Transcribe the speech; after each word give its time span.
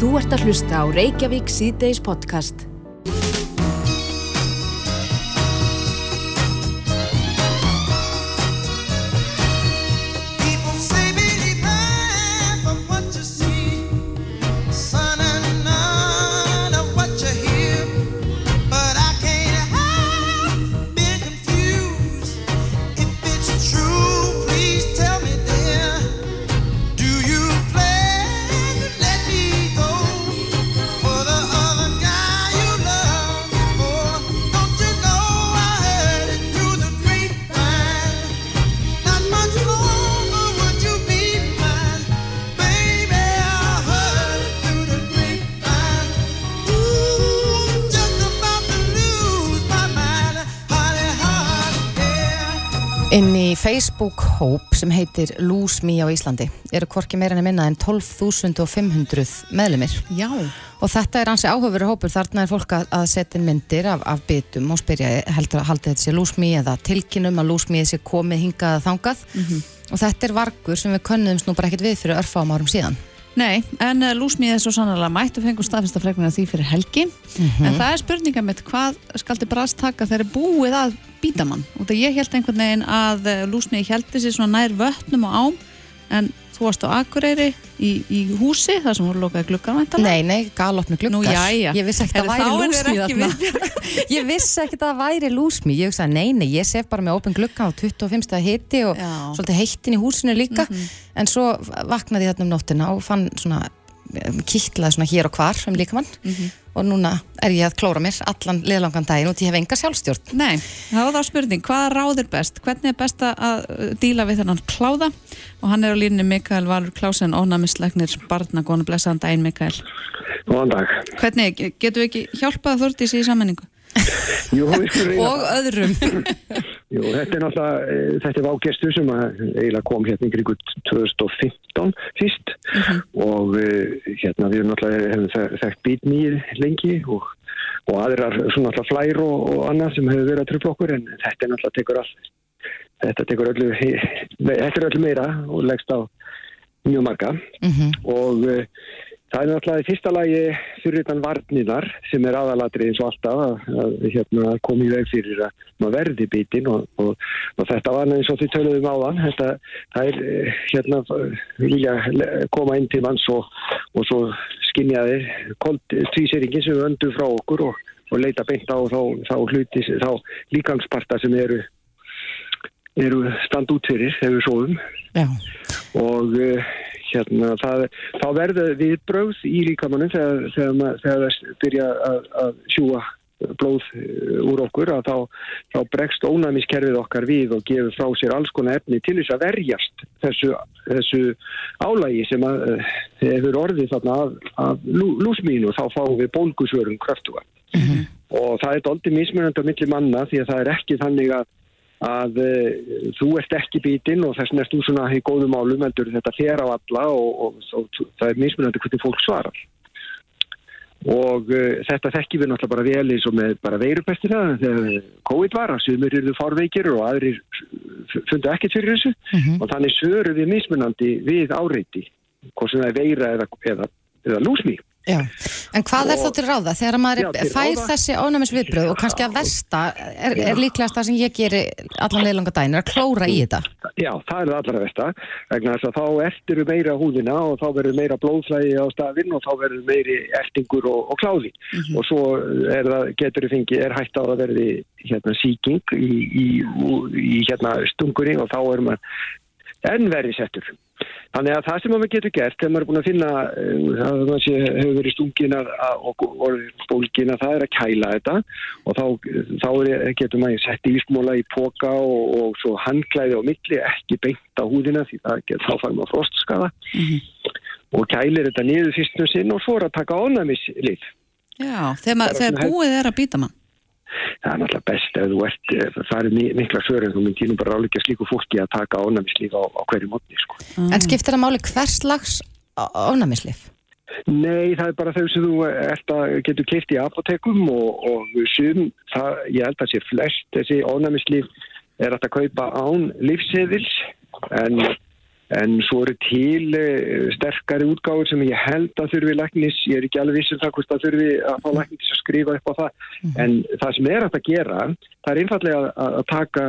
Þú 0.00 0.14
ert 0.16 0.32
að 0.32 0.46
hlusta 0.46 0.78
á 0.80 0.84
Reykjavík 0.96 1.50
síðdeis 1.52 2.00
podcast. 2.00 2.69
Í 54.00 54.02
Facebook-hóp 54.02 54.74
sem 54.74 54.90
heitir 54.90 55.30
Lose 55.38 55.84
Me 55.84 55.98
á 56.00 56.08
Íslandi 56.08 56.46
eru 56.72 56.86
hvorki 56.88 57.18
meira 57.20 57.36
en 57.36 57.44
minna 57.44 57.66
en 57.68 57.76
12.500 57.76 59.52
meðlumir 59.52 59.92
Já, 60.16 60.30
og 60.80 60.88
þetta 60.88 61.20
er 61.20 61.30
ansi 61.32 61.48
áhugaveri 61.50 61.84
hópur. 61.84 62.08
Þarna 62.08 62.44
er 62.44 62.48
fólk 62.48 62.72
að, 62.72 62.86
að 62.96 63.04
setja 63.12 63.40
myndir 63.40 63.90
af, 63.92 64.00
af 64.08 64.22
bitum 64.26 64.70
og 64.72 64.80
spyrja 64.80 65.20
heldur 65.36 65.60
að 65.60 65.68
halda 65.68 65.90
þetta 65.90 66.06
sé 66.06 66.14
Lose 66.16 66.40
Me 66.40 66.54
eða 66.62 66.78
tilkynum 66.80 67.42
að 67.42 67.52
Lose 67.52 67.68
Me 67.72 67.84
sé 67.84 68.00
komið 68.00 68.46
hingað 68.46 68.80
þangað. 68.86 69.24
Og 69.90 70.00
þetta 70.00 70.26
er 70.26 70.36
vargur 70.38 70.80
sem 70.80 70.96
við 70.96 71.04
könnumst 71.10 71.46
nú 71.46 71.54
bara 71.58 71.68
ekkert 71.68 71.84
við 71.90 71.98
fyrir 72.00 72.22
örfáum 72.22 72.54
árum 72.54 72.70
síðan 72.70 72.96
nei, 73.38 73.62
en 73.82 74.02
uh, 74.02 74.14
lúsmíð 74.16 74.56
er 74.56 74.62
svo 74.62 74.72
sannlega 74.74 75.10
mætt 75.12 75.38
og 75.38 75.46
fengur 75.46 75.66
staðfesta 75.66 76.02
freknina 76.02 76.32
því 76.34 76.46
fyrir 76.50 76.68
helgi. 76.70 77.06
En 77.62 77.78
það 77.78 77.86
er 77.92 78.02
spurninga 78.02 78.44
mitt, 78.44 78.64
hvað 78.66 78.98
skaldi 79.22 79.48
brast 79.50 79.78
taka 79.80 80.08
þegar 80.08 80.30
búið 80.34 80.76
að 80.80 80.96
býta 81.22 81.46
mann? 81.46 81.64
Og 81.78 81.88
það 81.88 82.00
ég 82.00 82.16
held 82.18 82.36
einhvern 82.36 82.62
veginn 82.64 82.86
að 82.86 83.28
uh, 83.30 83.42
lúsmíði 83.50 83.90
heldi 83.92 84.22
sér 84.22 84.36
svona 84.36 84.58
nær 84.58 84.76
vötnum 84.78 85.28
og 85.28 85.36
ám 85.42 85.60
en 86.10 86.32
þú 86.60 86.66
varst 86.68 86.84
á 86.84 86.88
Akureyri 87.00 87.46
í, 87.80 87.90
í 88.12 88.20
húsi 88.36 88.76
þar 88.84 88.96
sem 88.98 89.06
voru 89.08 89.22
lokaði 89.24 89.56
væntanlega. 89.56 90.04
Nei, 90.04 90.22
nei, 90.28 90.50
galopnu 90.56 90.98
gluggar 91.00 91.16
Nú, 91.16 91.22
jæja. 91.24 91.72
Ég 91.74 91.86
vissi 91.88 92.04
ekki 92.04 92.20
að 92.20 92.28
það 92.28 92.44
væri 92.44 92.60
lúsmi 92.60 92.94
þarna 93.00 93.30
Ég 94.12 94.28
vissi 94.28 94.60
ekki 94.66 94.76
að 94.78 94.84
það 94.84 95.00
væri 95.00 95.32
lúsmi 95.34 95.78
Ég 95.80 95.90
hugsaði, 95.90 96.12
nei, 96.14 96.28
nei, 96.36 96.48
ég 96.52 96.68
sef 96.68 96.86
bara 96.92 97.06
með 97.08 97.18
opin 97.22 97.36
glugga 97.40 97.66
á 97.66 97.70
25. 97.72 98.40
hiti 98.44 98.84
og 98.86 99.00
Já. 99.00 99.10
Svolítið 99.38 99.60
heitin 99.64 99.96
í 99.96 100.00
húsinu 100.04 100.36
líka 100.36 100.68
en 101.16 101.26
svo 101.30 101.48
vaknaði 101.90 102.28
ég 102.28 102.34
þarna 102.36 102.46
um 102.46 102.52
nóttina 102.54 102.92
og 102.94 103.02
fann 103.02 103.30
svona 103.40 103.64
kittlaði 104.50 104.96
svona 104.96 105.06
hér 105.10 105.28
og 105.30 105.36
hvar 105.38 105.58
um 105.70 105.76
líkamann 105.78 106.06
Mhm. 106.24 106.50
Og 106.74 106.86
núna 106.86 107.16
er 107.42 107.54
ég 107.54 107.66
að 107.66 107.76
klóra 107.80 108.02
mér 108.02 108.20
allan 108.30 108.60
liðlangan 108.66 109.06
daginn 109.08 109.30
og 109.30 109.40
ég 109.42 109.50
hef 109.50 109.58
enga 109.58 109.78
sjálfstjórn 109.80 110.34
Nei, 110.38 110.60
það 110.90 111.08
var 111.08 111.16
þá 111.16 111.28
spurning, 111.30 111.64
hvaða 111.66 111.88
ráð 111.94 112.22
er 112.22 112.30
best? 112.30 112.60
Hvernig 112.64 112.92
er 112.92 112.98
best 113.00 113.24
að 113.26 113.64
díla 114.02 114.26
við 114.28 114.42
þennan 114.42 114.62
kláða? 114.70 115.10
Og 115.60 115.72
hann 115.72 115.84
er 115.84 115.96
á 115.96 116.00
línni 116.00 116.26
Mikael 116.26 116.68
Valur 116.70 116.94
Klásen, 116.94 117.34
ónæmislegnir 117.36 118.14
barna, 118.30 118.62
góðan 118.62 118.84
og 118.84 118.90
blessaðan 118.92 119.22
daginn 119.24 119.44
Mikael. 119.44 119.74
Góðan 120.48 120.72
dag. 120.76 120.94
Hvernig, 121.20 121.60
getur 121.82 122.04
við 122.04 122.08
ekki 122.08 122.40
hjálpað 122.40 122.84
Þordís 122.84 123.16
í 123.18 123.26
sammenningu? 123.26 123.66
Jú, 124.56 124.66
og 124.66 125.42
öðrum. 125.54 125.92
Jú, 126.94 127.02
þetta 127.06 127.36
er 127.36 127.42
náttúrulega, 127.44 127.82
eh, 127.86 128.14
þetta 128.24 128.40
er 128.40 128.46
vágestu 128.46 128.90
sem 128.96 129.10
eiginlega 129.14 129.82
kom 129.86 130.06
hérna 130.08 130.26
í 130.26 130.32
kringu 130.34 130.56
2015 130.90 131.92
fyrst. 132.18 132.54
Og 133.14 133.54
eh, 133.60 134.00
hérna 134.22 134.50
við 134.52 134.66
náttúrulega 134.70 135.12
hefum 135.14 135.28
þe- 135.34 135.60
þekkt 135.62 135.82
bítnýr 135.86 136.38
lengi 136.62 136.96
og, 137.06 137.28
og 137.90 138.00
aðrar 138.04 138.36
svona 138.54 138.72
náttúrulega 138.72 138.88
flær 138.90 139.22
og, 139.26 139.36
og 139.54 139.62
annað 139.70 139.94
sem 139.98 140.10
hefur 140.10 140.28
verið 140.32 140.42
að 140.44 140.50
trufla 140.52 140.74
okkur 140.74 140.94
en 140.96 141.06
þetta 141.26 141.46
er 141.46 141.52
náttúrulega 141.54 141.76
tekur 141.78 142.00
all, 142.02 142.10
þetta 143.06 143.28
tekur 143.30 143.52
öllu, 143.54 143.70
þetta 144.40 144.72
er 144.82 144.88
öllu 144.90 145.04
meira 145.06 145.28
og 145.46 145.62
leggst 145.70 145.94
á 145.94 145.98
mjög 146.90 147.06
marga. 147.06 147.34
Mhm. 147.62 147.94
og 148.08 148.44
uh, 148.48 148.64
það 149.30 149.42
er 149.42 149.50
náttúrulega 149.50 149.82
í 149.82 149.86
fyrsta 149.86 150.12
lagi 150.14 150.38
fyrir 150.82 151.04
utan 151.04 151.22
varninar 151.22 151.86
sem 152.10 152.24
er 152.26 152.38
aðalatri 152.38 152.88
eins 152.88 153.00
og 153.02 153.10
alltaf 153.10 153.42
að, 153.44 153.68
að 153.84 153.92
hérna, 154.16 154.54
koma 154.66 154.86
í 154.86 154.90
veg 154.90 155.10
fyrir 155.10 155.42
að 155.46 155.66
maður 155.80 155.96
verði 155.96 156.26
bitin 156.34 156.70
og, 156.70 156.86
og, 157.00 157.28
og 157.56 157.68
þetta 157.70 157.94
var 157.94 158.14
eins 158.16 158.30
og 158.32 158.40
þið 158.40 158.52
töluðum 158.56 158.88
áðan 158.90 159.22
þetta, 159.26 159.48
það 159.94 160.10
er 160.10 160.20
eh, 160.34 160.62
hérna 160.72 161.00
vilja 161.60 161.96
koma 162.56 162.78
inn 162.80 162.90
til 162.92 163.02
manns 163.06 163.26
og, 163.32 163.46
og 163.94 164.08
svo 164.10 164.20
skinja 164.70 165.06
þeir 165.08 165.28
tvíseringin 166.16 166.66
sem 166.66 166.78
við 166.78 166.86
öndum 166.90 167.16
frá 167.16 167.26
okkur 167.30 167.68
og, 167.70 167.82
og 168.10 168.24
leita 168.24 168.46
beint 168.48 168.70
á 168.70 168.78
þá, 168.90 169.02
þá 169.30 169.36
hluti, 169.46 169.86
þá 170.02 170.10
líkangsparta 170.56 171.22
sem 171.22 171.38
eru 171.38 171.62
eru 173.00 173.22
stand 173.46 173.70
út 173.70 173.86
fyrir 173.86 174.12
sofum. 174.44 174.74
Já, 175.14 175.26
og 175.96 176.34
uh, 176.34 176.70
hérna 177.14 177.54
það, 177.60 177.86
þá 178.20 178.28
verður 178.36 178.74
viðbrögð 178.80 179.46
í 179.48 179.62
líkamannum 179.70 180.12
þegar, 180.12 180.44
þegar, 180.56 181.00
þegar 181.04 181.24
það 181.24 181.56
byrja 181.64 181.88
að, 182.10 182.28
að 182.44 182.60
sjúa 182.74 183.02
blóð 183.60 183.84
uh, 183.96 184.40
úr 184.50 184.62
okkur 184.66 184.92
að 184.94 185.06
þá, 185.08 185.16
þá 185.74 185.78
bregst 185.94 186.26
ónæmiskerfið 186.28 186.98
okkar 187.00 187.26
við 187.28 187.54
og 187.56 187.64
gefur 187.68 187.94
frá 187.96 188.08
sér 188.20 188.34
alls 188.36 188.52
konar 188.56 188.80
efni 188.80 189.00
til 189.04 189.16
þess 189.20 189.34
að 189.34 189.44
verjast 189.46 190.04
þessu, 190.24 190.52
þessu 190.88 191.22
álægi 191.86 192.26
sem 192.28 192.44
að 192.46 192.66
uh, 192.74 192.90
hefur 193.22 193.60
orðið 193.64 193.94
þarna 193.94 194.18
af, 194.24 194.50
af 194.66 194.84
lú, 194.88 195.14
lúsmínu 195.24 195.70
og 195.70 195.78
þá 195.78 195.86
fáum 195.96 196.18
við 196.20 196.32
bólgusvörun 196.36 197.00
kröftuga. 197.00 197.44
Og 198.34 198.60
það 198.62 198.76
er 198.76 198.82
doldið 198.86 199.16
mismunandi 199.16 199.62
á 199.62 199.68
milli 199.68 199.86
manna 199.90 200.26
því 200.30 200.42
að 200.42 200.50
það 200.50 200.60
er 200.60 200.70
ekki 200.74 200.96
þannig 201.00 201.32
að 201.34 201.48
að 202.00 202.38
uh, 202.40 203.10
þú 203.18 203.34
ert 203.40 203.58
ekki 203.58 203.82
bitinn 203.84 204.24
og 204.24 204.38
þess 204.38 204.72
þú 204.72 204.80
svona 204.86 205.10
í 205.12 205.20
góðum 205.20 205.52
málum 205.52 205.84
heldur 205.84 206.12
þetta 206.14 206.32
þér 206.38 206.64
á 206.64 206.66
alla 206.76 207.04
og, 207.12 207.28
og, 207.44 207.60
og, 207.76 208.00
það 208.20 208.32
er 208.32 208.40
mismunandi 208.40 208.80
hvernig 208.80 209.04
fólk 209.04 209.20
svarar. 209.24 209.60
Og 211.10 211.52
uh, 211.52 211.80
þetta 211.88 212.12
þekkjum 212.16 212.42
við 212.42 212.52
náttúrulega 212.52 212.74
bara 212.74 212.86
vel 212.88 213.14
eins 213.14 213.28
og 213.28 213.36
með 213.36 213.56
bara 213.64 213.80
veirupestina 213.80 214.40
þegar 214.62 215.08
COVID 215.28 215.56
var 215.60 215.74
að 215.74 215.84
sumir 215.86 216.18
eru 216.20 216.36
fárveikir 216.40 216.90
og 216.94 217.04
aðrir 217.08 217.40
fundu 218.32 218.52
ekkert 218.52 218.78
fyrir 218.78 218.96
þessu. 218.96 219.14
Og 219.60 219.68
þannig 219.68 219.96
svöru 219.98 220.36
við 220.36 220.52
mismunandi 220.54 221.14
við 221.28 221.52
áreiti 221.56 222.06
hvort 222.54 222.72
sem 222.72 222.80
það 222.80 222.88
er 222.88 222.96
veira 222.96 223.34
eða, 223.36 223.50
eða, 223.68 223.90
eða 224.24 224.44
lúsmi 224.46 224.80
já. 225.08 225.18
En 225.74 225.82
hvað 225.86 226.10
er 226.12 226.18
Og- 226.18 226.24
þá 226.26 226.30
til 226.36 226.44
ráða? 226.44 226.72
Þegar 226.76 226.98
maður 227.00 227.22
Já, 227.24 227.30
er, 227.40 227.48
fær 227.54 227.68
ráða- 227.70 227.86
þessi 227.90 228.16
ónæmisviðbröð 228.20 228.90
og 228.90 228.96
kannski 229.00 229.22
að 229.24 229.34
versta 229.38 229.80
er, 229.96 230.32
er 230.50 230.54
líklegast 230.60 230.94
það 230.96 231.04
sem 231.08 231.16
ég 231.20 231.32
geri 231.34 231.62
allan 231.98 232.24
liðlanga 232.26 232.52
daginn 232.52 232.74
er 232.74 232.82
að 232.82 232.90
klóra 232.92 233.26
í 233.30 233.38
þetta. 233.42 233.60
Já, 233.96 234.12
það 234.28 234.40
er 234.42 234.46
það 234.50 234.58
allra 234.60 234.82
versta 234.84 235.06
vegna 235.50 235.72
þess 235.76 235.88
að 235.90 235.96
þá 235.98 236.04
ertir 236.26 236.64
meira 236.68 236.94
húðina 237.00 237.36
og 237.50 237.58
þá 237.60 237.66
verður 237.78 237.96
meira 238.00 238.16
blóðflæði 238.20 238.74
á 238.76 238.86
stafinn 238.94 239.32
og 239.32 239.42
þá 239.46 239.52
verður 239.64 239.84
meiri 239.88 240.16
ertingur 240.40 240.84
og, 240.90 241.10
og 241.10 241.16
kláði. 241.22 241.52
Og 241.96 242.04
svo 242.04 242.22
er 242.70 242.84
það, 242.84 243.14
getur 243.16 243.46
þið 243.48 243.54
fengið, 243.56 243.84
er 243.86 243.96
hægt 243.98 244.20
á 244.20 244.22
að 244.24 244.36
verði 244.44 244.68
hérna 245.10 245.34
síking 245.40 245.82
í, 245.96 246.12
í, 246.44 246.46
í 247.16 247.40
hérna 247.48 247.78
stungunni 247.94 248.36
og 248.40 248.48
þá 248.52 248.60
er 248.74 248.84
maður 248.90 249.00
enn 249.90 250.10
verið 250.12 250.36
settur. 250.36 250.66
Þannig 251.30 251.54
að 251.54 251.66
það 251.68 251.76
sem 251.82 251.92
maður 251.94 252.10
getur 252.10 252.32
gert 252.34 252.56
þegar 252.58 252.70
maður 252.74 252.82
er 252.84 252.88
búin 252.88 253.00
að 253.00 253.06
finna 253.06 253.26
uh, 253.30 254.00
að 254.06 254.22
maður 254.24 254.42
sé, 254.42 254.54
hefur 254.64 254.96
verið 254.96 255.14
stungin 255.14 255.54
og, 255.54 256.24
bólgin 256.90 257.30
að 257.34 257.44
það 257.44 257.54
er 257.54 257.64
að 257.66 257.72
kæla 257.76 258.10
þetta 258.16 258.34
og 258.82 258.98
þá, 258.98 259.04
þá 259.62 259.68
er, 259.70 260.04
getur 260.18 260.42
maður 260.42 260.64
sett 260.64 260.90
ísmóla 260.90 261.36
í 261.38 261.44
póka 261.54 261.92
og, 261.94 262.34
og 262.40 262.58
svo 262.62 262.74
handklæði 262.82 263.38
á 263.38 263.42
milli 263.46 263.80
ekki 263.92 264.18
beint 264.26 264.58
á 264.58 264.64
húðina 264.66 265.06
því 265.06 265.20
það 265.22 265.54
þá 265.54 265.70
fær 265.84 265.94
maður 266.00 266.12
frostskaða 266.16 266.70
og 267.94 268.10
kælir 268.10 268.50
þetta 268.50 268.66
niður 268.66 268.92
fyrst 268.98 269.22
og 269.22 269.30
sinn 269.30 269.54
og 269.54 269.62
svo 269.62 269.78
er 269.78 269.86
að 269.86 269.96
taka 270.00 270.18
ánæmislið. 270.18 271.08
Já, 271.60 271.94
þegar, 272.00 272.36
þegar 272.38 272.70
búið 272.70 272.98
er 272.98 273.10
að 273.10 273.18
býta 273.18 273.40
mann. 273.42 273.54
Það 274.40 274.52
er 274.54 274.60
náttúrulega 274.62 274.88
best 274.88 275.18
ef 275.20 275.26
þú 275.30 275.40
ert, 275.46 275.72
ef 275.84 275.96
það 276.10 276.20
er 276.20 276.30
mi- 276.36 276.52
mikla 276.56 276.80
svörin 276.86 277.12
þú 277.12 277.24
myndir 277.26 277.48
nú 277.50 277.56
bara 277.60 277.74
ráleika 277.76 278.00
slíku 278.06 278.24
fólki 278.30 278.60
að 278.62 278.70
taka 278.72 279.02
ánæmislið 279.04 279.52
á, 279.52 279.62
á 279.68 279.82
hverju 279.90 280.08
mótni 280.08 280.38
sko. 280.40 280.56
En 280.80 281.00
skiptir 281.04 281.34
það 281.36 281.42
máli 281.44 281.60
hvers 281.60 281.98
slags 282.00 282.38
ónæmislif? 282.80 283.68
Nei, 284.26 284.74
það 284.74 284.88
er 284.88 284.96
bara 284.98 285.12
þau 285.14 285.26
sem 285.30 285.44
þú 285.44 285.58
ert 285.68 286.10
að 286.14 286.32
getur 286.48 286.66
keift 286.72 286.90
í 286.94 286.98
apotekum 286.98 287.60
og, 287.70 288.00
og 288.10 288.40
sum, 288.56 288.88
það, 289.12 289.36
ég 289.54 289.68
held 289.68 289.84
að 289.84 289.92
sé 289.92 290.00
flest 290.08 290.48
þessi 290.56 290.80
ónæmislif 290.88 291.46
er 292.00 292.16
að 292.16 292.26
kaupa 292.32 292.70
án 292.80 293.10
lífseðils 293.20 293.92
en 294.56 294.80
en 295.58 295.80
svo 295.88 296.04
eru 296.04 296.14
til 296.28 296.76
uh, 296.78 297.26
sterkari 297.34 297.88
útgáfur 297.90 298.28
sem 298.30 298.44
ég 298.46 298.62
held 298.68 299.02
að 299.02 299.10
þurfi 299.14 299.34
læknis, 299.40 299.80
ég 299.90 299.98
er 299.98 300.06
ekki 300.06 300.22
alveg 300.22 300.40
vissum 300.40 300.60
það 300.62 300.76
hvort 300.76 300.94
að 300.94 301.04
þurfi 301.06 301.32
að 301.50 301.60
fá 301.64 301.70
læknis 301.80 302.12
að 302.14 302.22
skrifa 302.22 302.56
upp 302.58 302.70
á 302.70 302.74
það 302.80 303.42
en 303.44 303.58
það 303.82 303.96
sem 303.98 304.10
er 304.14 304.28
að 304.28 304.40
gera 304.46 304.80
það 304.86 305.32
er 305.34 305.42
einfallega 305.44 305.82
að, 306.06 306.18
taka 306.30 306.66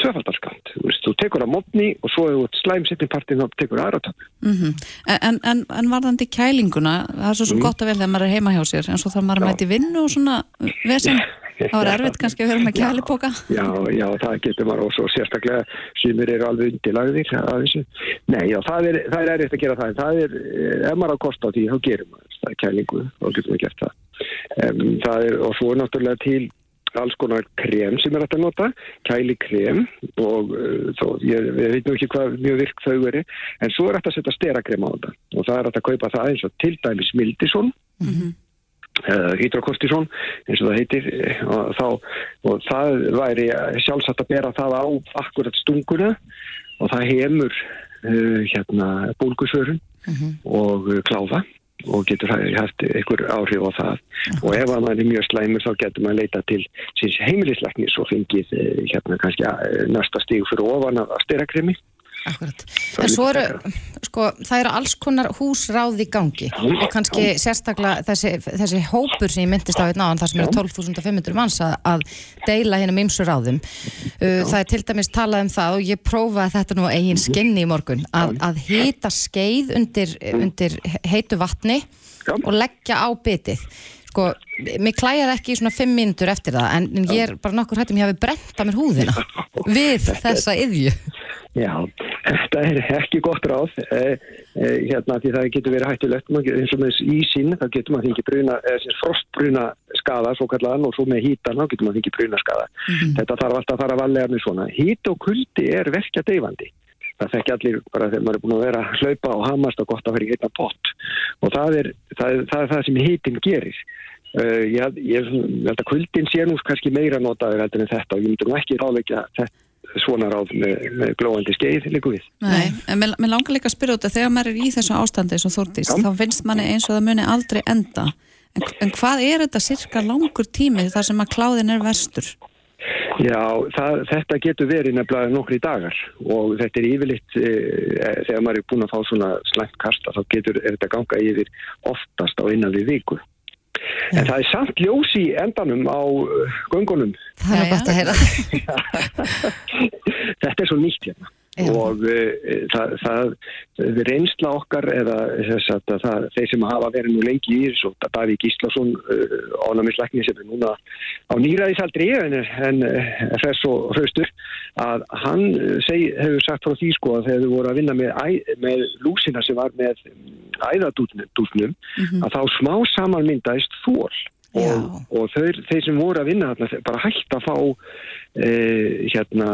tvöfaldarskant, 0.00 0.70
þú 0.80 0.94
þú 1.04 1.12
tekur 1.20 1.44
að 1.44 1.50
mótni 1.52 1.88
og 2.00 2.12
svo 2.14 2.26
hefur 2.30 2.60
slæm 2.60 2.86
setni 2.88 3.08
partin 3.12 3.42
þá 3.42 3.56
tekur 3.60 3.82
aðra 3.82 4.00
töfn. 4.06 4.28
Mm 4.46 4.72
en, 5.20 5.40
en, 5.44 5.64
en 5.68 5.90
varðandi 5.92 6.26
kælinguna, 6.30 6.94
það 7.10 7.30
er 7.30 7.36
svo 7.36 7.46
svo 7.50 7.56
Mm. 7.58 7.64
gott 7.66 7.82
að 7.82 7.90
vel 7.90 7.98
þegar 7.98 8.12
maður 8.14 8.26
er 8.26 8.34
heima 8.34 8.54
hjá 8.54 8.64
sér, 8.64 8.88
en 8.88 8.98
svo 9.02 9.10
þarf 9.10 9.26
maður 9.28 9.42
að 9.42 9.48
mæti 9.50 9.66
vinnu 9.68 10.04
og 10.04 10.10
svona 10.10 10.42
vesen. 10.86 11.20
Það 11.68 11.76
var 11.80 11.90
erfitt 11.94 12.18
kannski 12.22 12.44
að 12.44 12.52
vera 12.52 12.64
með 12.64 12.76
kælipoka. 12.78 13.30
Já, 13.52 13.66
já, 13.96 14.06
það 14.22 14.36
getur 14.46 14.68
maður 14.68 14.86
og 14.86 14.94
svo 14.96 15.08
sérstaklega 15.12 15.80
sumir 16.00 16.32
eru 16.36 16.48
alveg 16.48 16.74
undirlagðir 16.74 17.34
að 17.40 17.64
þessu. 17.64 17.82
Nei, 18.32 18.44
já, 18.50 18.58
það 18.68 18.88
er, 18.90 19.00
það 19.12 19.24
er 19.24 19.32
erfitt 19.34 19.58
að 19.58 19.64
gera 19.64 19.80
það, 19.80 19.90
en 19.92 19.98
það 20.00 20.22
er, 20.24 20.38
eh, 20.40 20.86
ef 20.90 21.02
maður 21.02 21.20
á 21.20 21.24
kost 21.26 21.44
á 21.44 21.48
því, 21.50 21.66
þá 21.72 21.76
gerum 21.88 22.14
maður 22.14 22.38
það 22.40 22.56
kælingu, 22.64 23.04
þá 23.18 23.26
getur 23.28 23.52
maður 23.52 23.64
gert 23.66 23.84
það. 23.84 23.98
Um, 24.60 24.80
það 25.04 25.26
er, 25.28 25.36
og 25.46 25.54
svo 25.58 25.70
er 25.72 25.80
náttúrulega 25.80 26.22
til 26.24 26.42
alls 26.98 27.14
konar 27.22 27.46
krem 27.60 27.96
sem 28.02 28.14
er 28.16 28.24
hægt 28.24 28.34
að 28.34 28.42
nota, 28.42 28.68
kæli 29.06 29.36
krem 29.38 29.84
og 30.18 30.50
uh, 30.56 30.90
þó, 30.98 31.06
ég, 31.22 31.50
ég 31.60 31.74
veit 31.76 31.86
nú 31.86 31.94
ekki 31.94 32.10
hvað 32.10 32.36
mjög 32.40 32.60
virk 32.64 32.84
þau 32.84 32.96
veri, 33.04 33.22
en 33.62 33.74
svo 33.76 33.88
er 33.88 33.98
hægt 33.98 34.10
að 34.10 34.16
setja 34.18 34.34
sterakrem 34.34 34.86
á 34.86 34.90
þetta 34.90 35.12
og 35.36 35.46
það 35.46 35.56
er 35.56 35.68
hægt 35.68 35.80
að 35.80 35.86
kaupa 35.90 36.12
það 36.16 36.32
eins 36.32 36.46
og 36.48 36.54
til 36.64 36.72
dæmis 36.82 37.12
Mildison 37.20 37.70
uh, 37.70 38.24
hydrokortisón 39.40 40.08
eins 40.46 40.62
og 40.62 40.70
það 40.70 40.78
heitir. 40.78 41.10
Eh, 41.14 41.44
og, 41.46 41.74
þá, 41.78 41.86
og 42.48 42.64
það 42.68 43.04
væri 43.18 43.46
sjálfsagt 43.84 44.24
að 44.24 44.32
bera 44.34 44.54
það 44.56 44.76
á 44.76 44.84
akkurat 45.24 45.62
stunguna. 45.62 46.14
Og 46.80 46.88
það 46.88 47.08
hefur 47.10 47.56
uh, 48.08 48.42
hérna 48.48 48.90
bólgusvörun 49.20 49.80
og 50.48 50.86
uh, 50.88 51.02
kláða 51.04 51.42
og 51.88 52.04
getur 52.06 52.32
hægt 52.32 52.82
einhver 52.84 53.22
áhrif 53.32 53.62
á 53.64 53.70
það. 53.78 54.00
Og 54.44 54.56
ef 54.56 54.68
að 54.68 54.82
maður 54.84 55.02
er 55.02 55.10
mjög 55.10 55.26
slæmur 55.28 55.64
þá 55.64 55.70
getur 55.82 56.04
maður 56.04 56.18
leita 56.20 56.42
til 56.50 56.60
síns 57.00 57.18
heimilislæknis 57.24 57.96
og 58.00 58.08
fengið 58.10 58.52
eh, 58.56 58.82
hérna 58.92 59.18
kannski 59.22 59.46
eh, 59.48 59.86
næsta 59.92 60.22
stíg 60.24 60.44
fyrir 60.50 60.66
ofan 60.68 61.00
af 61.02 61.24
sterakremi 61.24 61.76
Akkurat. 62.28 62.64
En 63.00 63.08
svo 63.08 63.26
eru, 63.30 63.72
sko, 64.04 64.26
það 64.44 64.62
eru 64.62 64.72
alls 64.76 64.94
konar 65.00 65.30
húsráð 65.38 66.02
í 66.04 66.06
gangi. 66.12 66.50
Og 66.60 66.82
kannski 66.92 67.30
sérstaklega 67.40 68.04
þessi, 68.04 68.34
þessi 68.44 68.80
hópur 68.90 69.32
sem 69.32 69.46
ég 69.46 69.50
myndist 69.52 69.80
á 69.80 69.88
einn 69.88 70.02
áðan, 70.04 70.20
þar 70.20 70.32
sem 70.32 70.42
eru 70.44 70.52
12.500 70.58 71.38
manns 71.38 71.56
að, 71.64 71.76
að 71.88 72.04
deila 72.44 72.80
hérna 72.82 73.04
ymsu 73.06 73.24
ráðum. 73.28 73.60
Uh, 74.20 74.42
það 74.50 74.58
er 74.58 74.68
til 74.74 74.82
dæmis 74.90 75.12
talað 75.14 75.46
um 75.46 75.52
það 75.54 75.78
og 75.78 75.88
ég 75.92 76.02
prófaði 76.10 76.54
þetta 76.58 76.76
nú 76.76 76.90
eigin 76.90 77.22
skinni 77.24 77.64
í 77.64 77.70
morgun, 77.70 78.04
að, 78.12 78.36
að 78.50 78.60
hita 78.68 79.12
skeið 79.14 79.72
undir, 79.80 80.12
undir 80.36 80.76
heitu 81.08 81.40
vatni 81.40 81.80
og 82.42 82.52
leggja 82.52 83.00
á 83.00 83.08
bitið. 83.16 83.64
Sko, 84.10 84.24
mér 84.82 84.94
klæjaði 84.98 85.34
ekki 85.36 85.52
í 85.54 85.58
svona 85.60 85.70
5 85.70 85.92
mínútur 85.94 86.30
eftir 86.32 86.56
það, 86.56 86.68
en, 86.74 86.86
en 86.98 87.04
ég 87.14 87.28
er 87.28 87.36
bara 87.38 87.54
nokkur 87.54 87.78
hættum 87.78 88.00
ég 88.00 88.08
hafi 88.08 88.16
brent 88.18 88.58
að 88.58 88.66
mér 88.66 88.78
húðina 88.80 89.14
við 89.70 90.08
þessa 90.24 90.56
yðju. 90.58 90.94
Já, 91.58 91.72
þetta 92.22 92.60
er 92.62 92.78
ekki 92.94 93.18
gott 93.26 93.46
ráð. 93.50 93.72
Eh, 93.90 94.12
eh, 94.54 94.76
hérna 94.86 95.16
því 95.18 95.32
það 95.34 95.46
getur 95.56 95.72
verið 95.74 95.96
getur- 95.98 96.58
eins 96.60 96.74
og 96.76 96.78
með 96.78 97.00
ísinn 97.10 97.56
þá 97.58 97.64
getur 97.74 97.94
maður 97.94 98.06
fengið 98.06 98.26
bruna, 98.28 98.58
eða 98.70 98.82
sem 98.84 98.98
frostbruna 99.00 99.64
skada 99.98 100.34
svo 100.38 100.46
kallaðan 100.46 100.86
og 100.86 100.94
svo 100.94 101.06
með 101.10 101.24
hítan 101.26 101.58
þá 101.58 101.66
getur 101.66 101.86
maður 101.86 101.98
fengið 101.98 102.16
bruna 102.18 102.38
skada 102.38 102.66
þetta 103.18 103.38
þarf 103.40 103.56
alltaf 103.58 103.74
að 103.74 103.82
fara 103.82 103.96
valega 103.98 104.28
með 104.30 104.42
svona. 104.44 104.66
Hít 104.70 105.10
og 105.10 105.18
kuldi 105.18 105.64
er 105.74 105.90
verkja 105.90 106.22
deyfandi. 106.22 106.70
Það 107.18 107.32
þekki 107.34 107.52
allir 107.52 107.80
bara 107.92 108.10
þegar 108.10 108.22
maður 108.22 108.38
er 108.38 108.44
búin 108.44 108.54
að 108.54 108.64
vera 108.64 108.84
að 108.84 109.00
hlaupa 109.00 109.32
og 109.34 109.46
hamast 109.50 109.80
og 109.80 109.86
gott 109.90 110.06
að 110.06 110.14
vera 110.14 110.24
í 110.24 110.30
einna 110.36 110.50
pott. 110.54 110.92
Og 111.42 111.50
það 111.50 111.80
er 111.80 111.90
það, 112.14 112.28
er, 112.30 112.44
það, 112.46 112.62
er 112.62 112.70
það 112.70 112.84
sem 112.86 113.00
hítin 113.02 113.42
gerir. 113.42 113.82
Uh, 114.30 114.62
ég, 114.70 115.00
ég, 115.02 115.26
held 115.66 115.74
að 115.74 115.88
kuldin 115.90 116.30
sé 116.30 116.44
nú 116.46 116.54
kannski 116.62 116.92
meira 116.94 117.18
notaður 117.18 117.64
en 117.66 117.88
þetta 117.90 118.14
og 118.14 118.22
ég 118.22 118.30
myndi 118.30 118.46
nú 118.46 118.54
ekki 118.54 118.78
ráðleikja 118.78 119.24
þetta 119.34 119.48
svona 120.04 120.30
ráð 120.30 120.52
með, 120.54 120.84
með 121.00 121.14
glóandi 121.20 121.54
skeið 121.56 121.88
líku 121.94 122.14
við. 122.14 122.26
Nei, 122.44 122.70
en 122.90 123.00
mér, 123.02 123.14
langar 123.30 123.56
líka 123.56 123.70
að 123.70 123.76
spyrja 123.76 123.96
út 123.98 124.06
að 124.08 124.16
þegar 124.18 124.34
maður 124.34 124.52
er 124.52 124.60
í 124.60 124.74
þessu 124.74 124.98
ástandi 124.98 125.36
eins 125.36 125.46
og 125.48 125.56
Þórdís, 125.56 125.90
Já. 125.90 126.02
þá 126.04 126.10
finnst 126.20 126.44
manni 126.48 126.68
eins 126.72 126.88
og 126.88 126.96
það 126.96 127.08
muni 127.08 127.26
aldrei 127.34 127.62
enda. 127.66 128.06
En, 128.58 128.66
en 128.82 128.94
hvað 128.96 129.24
er 129.26 129.44
þetta 129.44 129.62
cirka 129.62 130.04
langur 130.04 130.46
tími 130.46 130.88
þar 130.90 131.10
sem 131.10 131.22
að 131.22 131.34
kláðin 131.34 131.74
er 131.74 131.84
verstur? 131.84 132.30
Já, 133.20 133.42
það, 133.76 133.98
þetta 134.08 134.38
getur 134.40 134.68
verið 134.70 134.94
nefnilega 134.96 135.32
nokkri 135.34 135.58
dagar 135.60 135.96
og 136.24 136.54
þetta 136.60 136.80
er 136.80 136.86
yfirleitt 136.88 137.36
e, 137.36 137.50
þegar 138.28 138.44
maður 138.46 138.60
er 138.60 138.66
búin 138.72 138.86
að 138.86 138.94
fá 138.94 139.02
svona 139.10 139.28
slæmt 139.50 139.76
kasta 139.82 140.14
þá 140.16 140.20
getur 140.32 140.60
er 140.62 140.78
þetta 140.78 140.88
ganga 140.94 141.20
yfir 141.20 141.50
oftast 141.90 142.40
á 142.40 142.44
innan 142.48 142.72
við 142.72 142.88
viku. 142.94 143.18
En 144.10 144.26
það 144.26 144.36
er 144.36 144.48
samt 144.50 144.80
ljós 144.82 145.12
í 145.18 145.26
endanum 145.40 145.86
á 145.86 146.00
uh, 146.02 146.56
göngunum. 146.72 147.12
Það 147.40 147.60
er 147.60 147.68
gott 147.70 147.90
að 147.90 147.98
heyra. 148.00 148.14
Þetta 150.42 150.56
er 150.64 150.70
svo 150.70 150.78
nýtt 150.80 151.10
hérna. 151.10 151.30
Já. 151.58 151.66
og 151.74 152.04
uh, 152.06 152.28
það, 152.70 152.92
það, 153.02 153.32
það 153.80 153.96
reynsla 154.06 154.52
okkar 154.60 154.86
eða 154.94 155.16
þess 155.48 155.72
að 155.74 155.94
það, 156.04 156.26
þeir 156.36 156.48
sem 156.52 156.66
hafa 156.68 156.90
verið 156.94 157.16
nú 157.16 157.24
lengi 157.26 157.56
í 157.56 157.64
þessu, 157.64 157.90
það 158.04 158.12
Davíð 158.16 158.38
Gíslason 158.44 158.92
uh, 158.94 159.34
ánæmisleikni 159.66 160.26
sem 160.28 160.38
er 160.38 160.46
núna 160.46 160.70
á 161.26 161.34
nýraðisaldri 161.42 162.08
en, 162.20 162.38
en 162.38 162.80
þess 163.42 163.66
og 163.66 163.90
hraustur 163.96 164.30
að 164.86 165.06
hann 165.24 165.44
seg, 165.88 166.06
hefur 166.22 166.46
sagt 166.46 166.68
frá 166.68 166.78
því 166.78 166.92
sko 166.96 167.16
að 167.18 167.30
þegar 167.30 167.44
þau 167.44 167.54
voru 167.56 167.72
að 167.72 167.80
vinna 167.82 167.98
með, 167.98 168.12
með 168.62 168.84
lúsina 169.02 169.42
sem 169.42 169.58
var 169.58 169.74
með 169.80 170.04
æðadúsnum 170.70 171.74
að 172.22 172.36
þá 172.36 172.42
smá 172.60 172.74
saman 172.94 173.26
myndaðist 173.26 173.74
þól. 173.82 174.12
Og, 174.58 175.02
og 175.14 175.28
þeir, 175.34 175.60
þeir 175.68 175.84
sem 175.86 176.00
voru 176.00 176.22
að 176.22 176.30
vinna 176.32 176.50
þarna 176.54 176.80
bara 176.86 177.02
hægt 177.04 177.36
að 177.36 177.44
fá 177.44 177.54
e, 178.34 178.48
hérna 179.12 179.50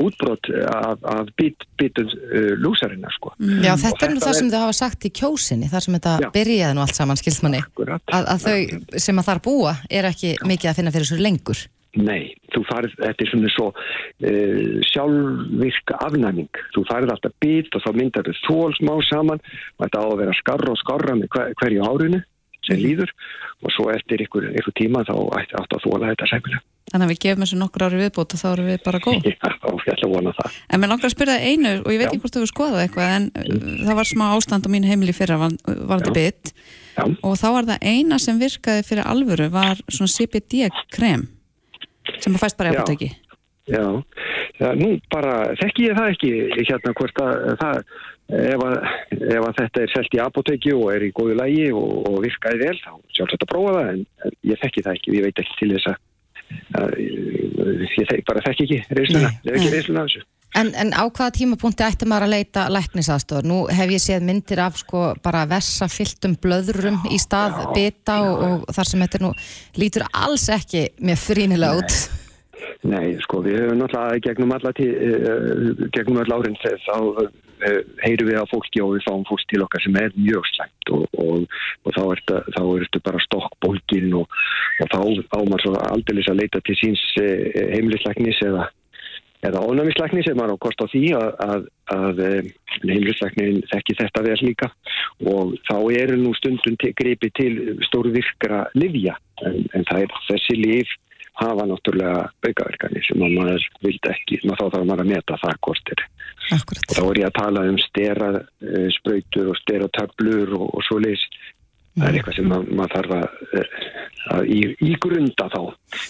útbrott 0.00 0.48
af, 0.70 1.04
af 1.06 1.30
bit, 1.38 1.66
bitum 1.78 2.08
e, 2.10 2.42
lúsarinnar 2.58 3.14
sko. 3.14 3.34
Já, 3.38 3.74
Og 3.74 3.84
þetta 3.84 4.08
er 4.08 4.14
nú 4.14 4.18
þetta 4.18 4.30
það 4.30 4.40
sem 4.40 4.50
þau 4.54 4.58
hafa 4.64 4.78
sagt 4.80 5.06
í 5.06 5.12
kjósinni, 5.20 5.70
þar 5.70 5.86
sem 5.86 5.98
þetta 5.98 6.16
Já. 6.24 6.30
byrjaði 6.34 6.78
nú 6.78 6.84
allt 6.86 6.98
saman, 6.98 7.20
skilst 7.20 7.46
manni, 7.46 7.62
Akkurat. 7.62 8.02
að, 8.10 8.32
að 8.34 8.48
þau 8.48 8.98
sem 9.06 9.22
að 9.22 9.30
þar 9.30 9.44
búa 9.46 9.76
er 9.90 10.10
ekki 10.10 10.34
mikið 10.42 10.72
að 10.72 10.80
finna 10.80 10.94
fyrir 10.94 11.10
svo 11.12 11.20
lengur. 11.22 11.64
Nei, 11.94 12.34
þú 12.50 12.64
farið, 12.66 12.94
þetta 12.98 13.22
er 13.22 13.28
svona 13.30 13.50
svo 13.54 13.68
e, 14.18 14.30
sjálfvirk 14.90 15.92
afnæming. 16.00 16.62
Þú 16.74 16.82
farið 16.88 17.12
alltaf 17.14 17.34
bit 17.44 17.76
og 17.78 17.84
þá 17.84 17.90
myndar 17.94 18.26
þau 18.26 18.40
þól 18.48 18.78
smá 18.80 18.94
saman 19.06 19.42
og 19.44 19.84
þetta 19.84 20.02
á 20.02 20.06
að 20.08 20.20
vera 20.24 20.38
skarra 20.40 20.72
og 20.74 20.80
skarra 20.82 21.14
með 21.20 21.30
hver, 21.36 21.52
hverju 21.60 21.86
árinu 21.86 22.24
sem 22.66 22.80
líður 22.80 23.12
og 23.64 23.72
svo 23.72 23.88
eftir 23.94 24.22
ykkur, 24.24 24.50
ykkur 24.60 24.76
tíma 24.76 25.04
þá 25.08 25.14
átt 25.40 25.54
að 25.56 25.84
þóla 25.86 26.12
þetta 26.12 26.30
sæmilega. 26.30 26.62
Þannig 26.92 27.06
að 27.06 27.12
við 27.14 27.20
gefum 27.24 27.44
þessu 27.44 27.58
nokkur 27.58 27.84
ári 27.86 28.00
viðbót 28.02 28.34
og 28.36 28.40
þá 28.40 28.48
erum 28.50 28.66
við 28.68 28.80
bara 28.84 29.00
góð. 29.02 29.24
Já, 29.24 29.32
ég 29.32 29.92
ætla 29.94 30.08
að 30.08 30.14
vona 30.14 30.34
það. 30.36 30.58
En 30.68 30.82
mér 30.82 30.92
langar 30.92 31.08
að 31.08 31.14
spyrja 31.14 31.36
einu 31.40 31.72
og 31.80 31.90
ég 31.94 32.00
veit 32.02 32.08
ekki 32.10 32.20
hvort 32.22 32.36
þú 32.36 32.42
hefur 32.42 32.52
skoðað 32.52 32.82
eitthvað 32.84 33.14
en 33.14 33.28
uh, 33.40 33.56
það 33.88 33.98
var 34.00 34.10
smá 34.10 34.24
ástand 34.28 34.68
á 34.68 34.72
mínu 34.74 34.90
heimili 34.90 35.16
fyrra 35.16 35.40
var, 35.40 35.56
var 35.64 36.04
þetta 36.04 36.54
Já, 36.94 37.04
og 37.26 37.34
þá 37.40 37.46
var 37.56 37.68
það 37.72 37.88
eina 37.90 38.20
sem 38.22 38.38
virkaði 38.38 38.86
fyrir 38.86 39.08
alvöru 39.10 39.48
var 39.50 39.80
svona 39.88 40.12
CBD-krem 40.12 41.26
sem 42.20 42.36
að 42.36 42.42
fæst 42.44 42.58
bara 42.60 42.70
Já. 42.70 42.78
apoteki. 42.78 43.10
já. 43.72 43.86
Já, 44.60 44.68
nú 44.78 44.92
bara 45.10 45.54
þekki 45.58 45.88
ég 45.88 45.96
það 45.98 46.12
ekki 46.12 46.30
hérna 46.68 46.92
hvort 46.94 47.20
að 47.24 47.56
það 47.58 47.80
ef 48.32 48.64
að, 48.64 48.76
ef 49.12 49.44
að 49.44 49.56
þetta 49.58 49.82
er 49.82 49.92
selt 49.92 50.16
í 50.16 50.20
apoteki 50.24 50.74
og 50.74 50.90
er 50.94 51.04
í 51.04 51.12
góðu 51.16 51.36
lægi 51.38 51.66
og, 51.76 51.90
og 52.08 52.20
virkaði 52.24 52.60
vel 52.62 52.76
þá 52.80 52.92
sjálfsagt 53.16 53.44
að 53.44 53.50
prófa 53.52 53.74
það 53.76 53.90
en, 53.92 54.04
ég 54.48 54.62
þekki 54.62 54.84
það 54.86 54.98
ekki, 54.98 55.16
ég 55.18 55.26
veit 55.26 55.42
ekki 55.42 55.58
til 55.60 55.72
þess 55.74 55.90
að, 55.90 55.98
að 56.80 56.94
ég 57.02 58.08
þek, 58.12 58.22
bara 58.30 58.46
þekki 58.46 58.64
ekki 58.68 58.80
reysluna, 59.00 59.34
ég 59.44 59.50
hef 59.50 59.60
ekki 59.60 59.74
reysluna 59.76 60.06
þessu. 60.08 60.24
En, 60.54 60.68
en 60.78 60.92
á 60.94 61.02
hvaða 61.10 61.32
tímapunkti 61.34 61.82
ætti 61.82 62.06
maður 62.06 62.28
að 62.28 62.34
leita 62.36 62.64
læknisaðstofur? 62.70 63.46
Nú 63.50 63.56
hef 63.74 63.90
ég 63.90 64.02
séð 64.02 64.22
myndir 64.22 64.60
af 64.62 64.76
sko 64.78 65.08
bara 65.24 65.42
vessa 65.50 65.88
fylltum 65.90 66.36
blöðrum 66.38 67.00
í 67.10 67.18
stað 67.18 67.58
bita 67.74 68.20
og, 68.22 68.44
og 68.46 68.76
þar 68.76 68.90
sem 68.90 69.02
þetta 69.02 69.18
er 69.18 69.24
nú 69.26 69.32
lítur 69.82 70.06
alls 70.14 70.46
ekki 70.54 70.86
með 71.02 71.24
frínilega 71.24 71.82
út. 71.82 71.96
Nei, 72.84 73.14
sko, 73.24 73.40
við 73.44 73.62
höfum 73.62 73.80
náttúrulega 73.80 74.22
gegnum 74.28 74.54
alla 74.56 74.72
uh, 74.74 75.88
gegnum 75.96 76.20
all 76.22 76.36
árin 76.36 76.58
þegar 76.62 76.84
þá 76.84 76.98
uh, 76.98 77.80
heyrum 78.04 78.30
við 78.30 78.40
á 78.40 78.44
fólki 78.50 78.82
og 78.84 78.94
við 78.96 79.06
fáum 79.08 79.26
fólk 79.28 79.44
til 79.50 79.64
okkar 79.64 79.84
sem 79.84 79.98
er 80.00 80.14
mjög 80.18 80.48
slæmt 80.52 80.94
og, 80.96 81.04
og, 81.24 81.58
og 81.84 81.96
þá 81.96 82.02
ertu 82.04 82.40
ertu 82.84 83.02
bara 83.06 83.24
stokkbólgin 83.24 84.14
og, 84.20 84.38
og 84.84 84.92
þá 84.92 84.98
ámar 85.40 85.64
svo 85.64 85.76
aldeilis 85.88 86.30
að 86.32 86.42
leita 86.42 86.64
til 86.64 86.78
síns 86.82 87.04
heimilisleiknis 87.16 88.42
eða 88.44 88.68
eða 89.44 89.62
ónæmisleikni 89.68 90.22
sem 90.24 90.40
er 90.40 90.52
á 90.52 90.56
kost 90.60 90.80
á 90.80 90.86
því 90.88 91.02
að, 91.18 91.26
að, 91.44 91.64
að 91.92 92.22
heimilisleiknin 92.84 93.60
þekki 93.72 93.96
þetta 94.00 94.24
vel 94.24 94.38
líka. 94.40 94.70
Og 95.28 95.54
þá 95.68 95.76
eru 96.00 96.18
nú 96.20 96.32
stundum 96.38 96.78
til, 96.80 96.92
gripi 96.96 97.30
til 97.36 97.54
stórvirkra 97.88 98.64
livja 98.78 99.16
en, 99.44 99.64
en 99.76 99.86
það 99.90 100.06
er 100.06 100.16
þessi 100.30 100.58
liv 100.60 100.94
hafa 101.40 101.66
náttúrulega 101.66 102.20
aukaverkanir 102.46 103.06
sem 103.06 103.22
að 103.24 103.36
maður 103.38 103.66
vildi 103.82 104.12
ekki, 104.12 104.40
maður 104.44 104.60
þá 104.60 104.76
þarf 104.76 104.88
maður 104.90 105.04
að 105.04 105.10
meta 105.10 105.40
það 105.42 105.60
hvort 105.66 105.92
er. 105.94 106.06
Akkurat. 106.54 106.86
Og 106.86 106.96
þá 106.96 107.04
er 107.04 107.20
ég 107.20 107.28
að 107.28 107.36
tala 107.40 107.66
um 107.70 107.82
stera 107.82 108.30
uh, 108.38 108.88
sprautur 108.98 109.52
og 109.52 109.60
stera 109.60 109.90
töflur 109.98 110.56
og, 110.58 110.66
og 110.70 110.86
svo 110.86 111.00
leys. 111.02 111.22
Það 111.94 112.08
er 112.08 112.18
eitthvað 112.18 112.36
sem 112.38 112.50
mað, 112.50 112.66
maður 112.74 112.96
þarf 112.96 113.14
að, 113.14 113.38
eh, 113.54 113.78
að 114.34 114.48
í, 114.50 114.58
í 114.82 114.96
grunda 115.02 115.46
þá 115.52 115.60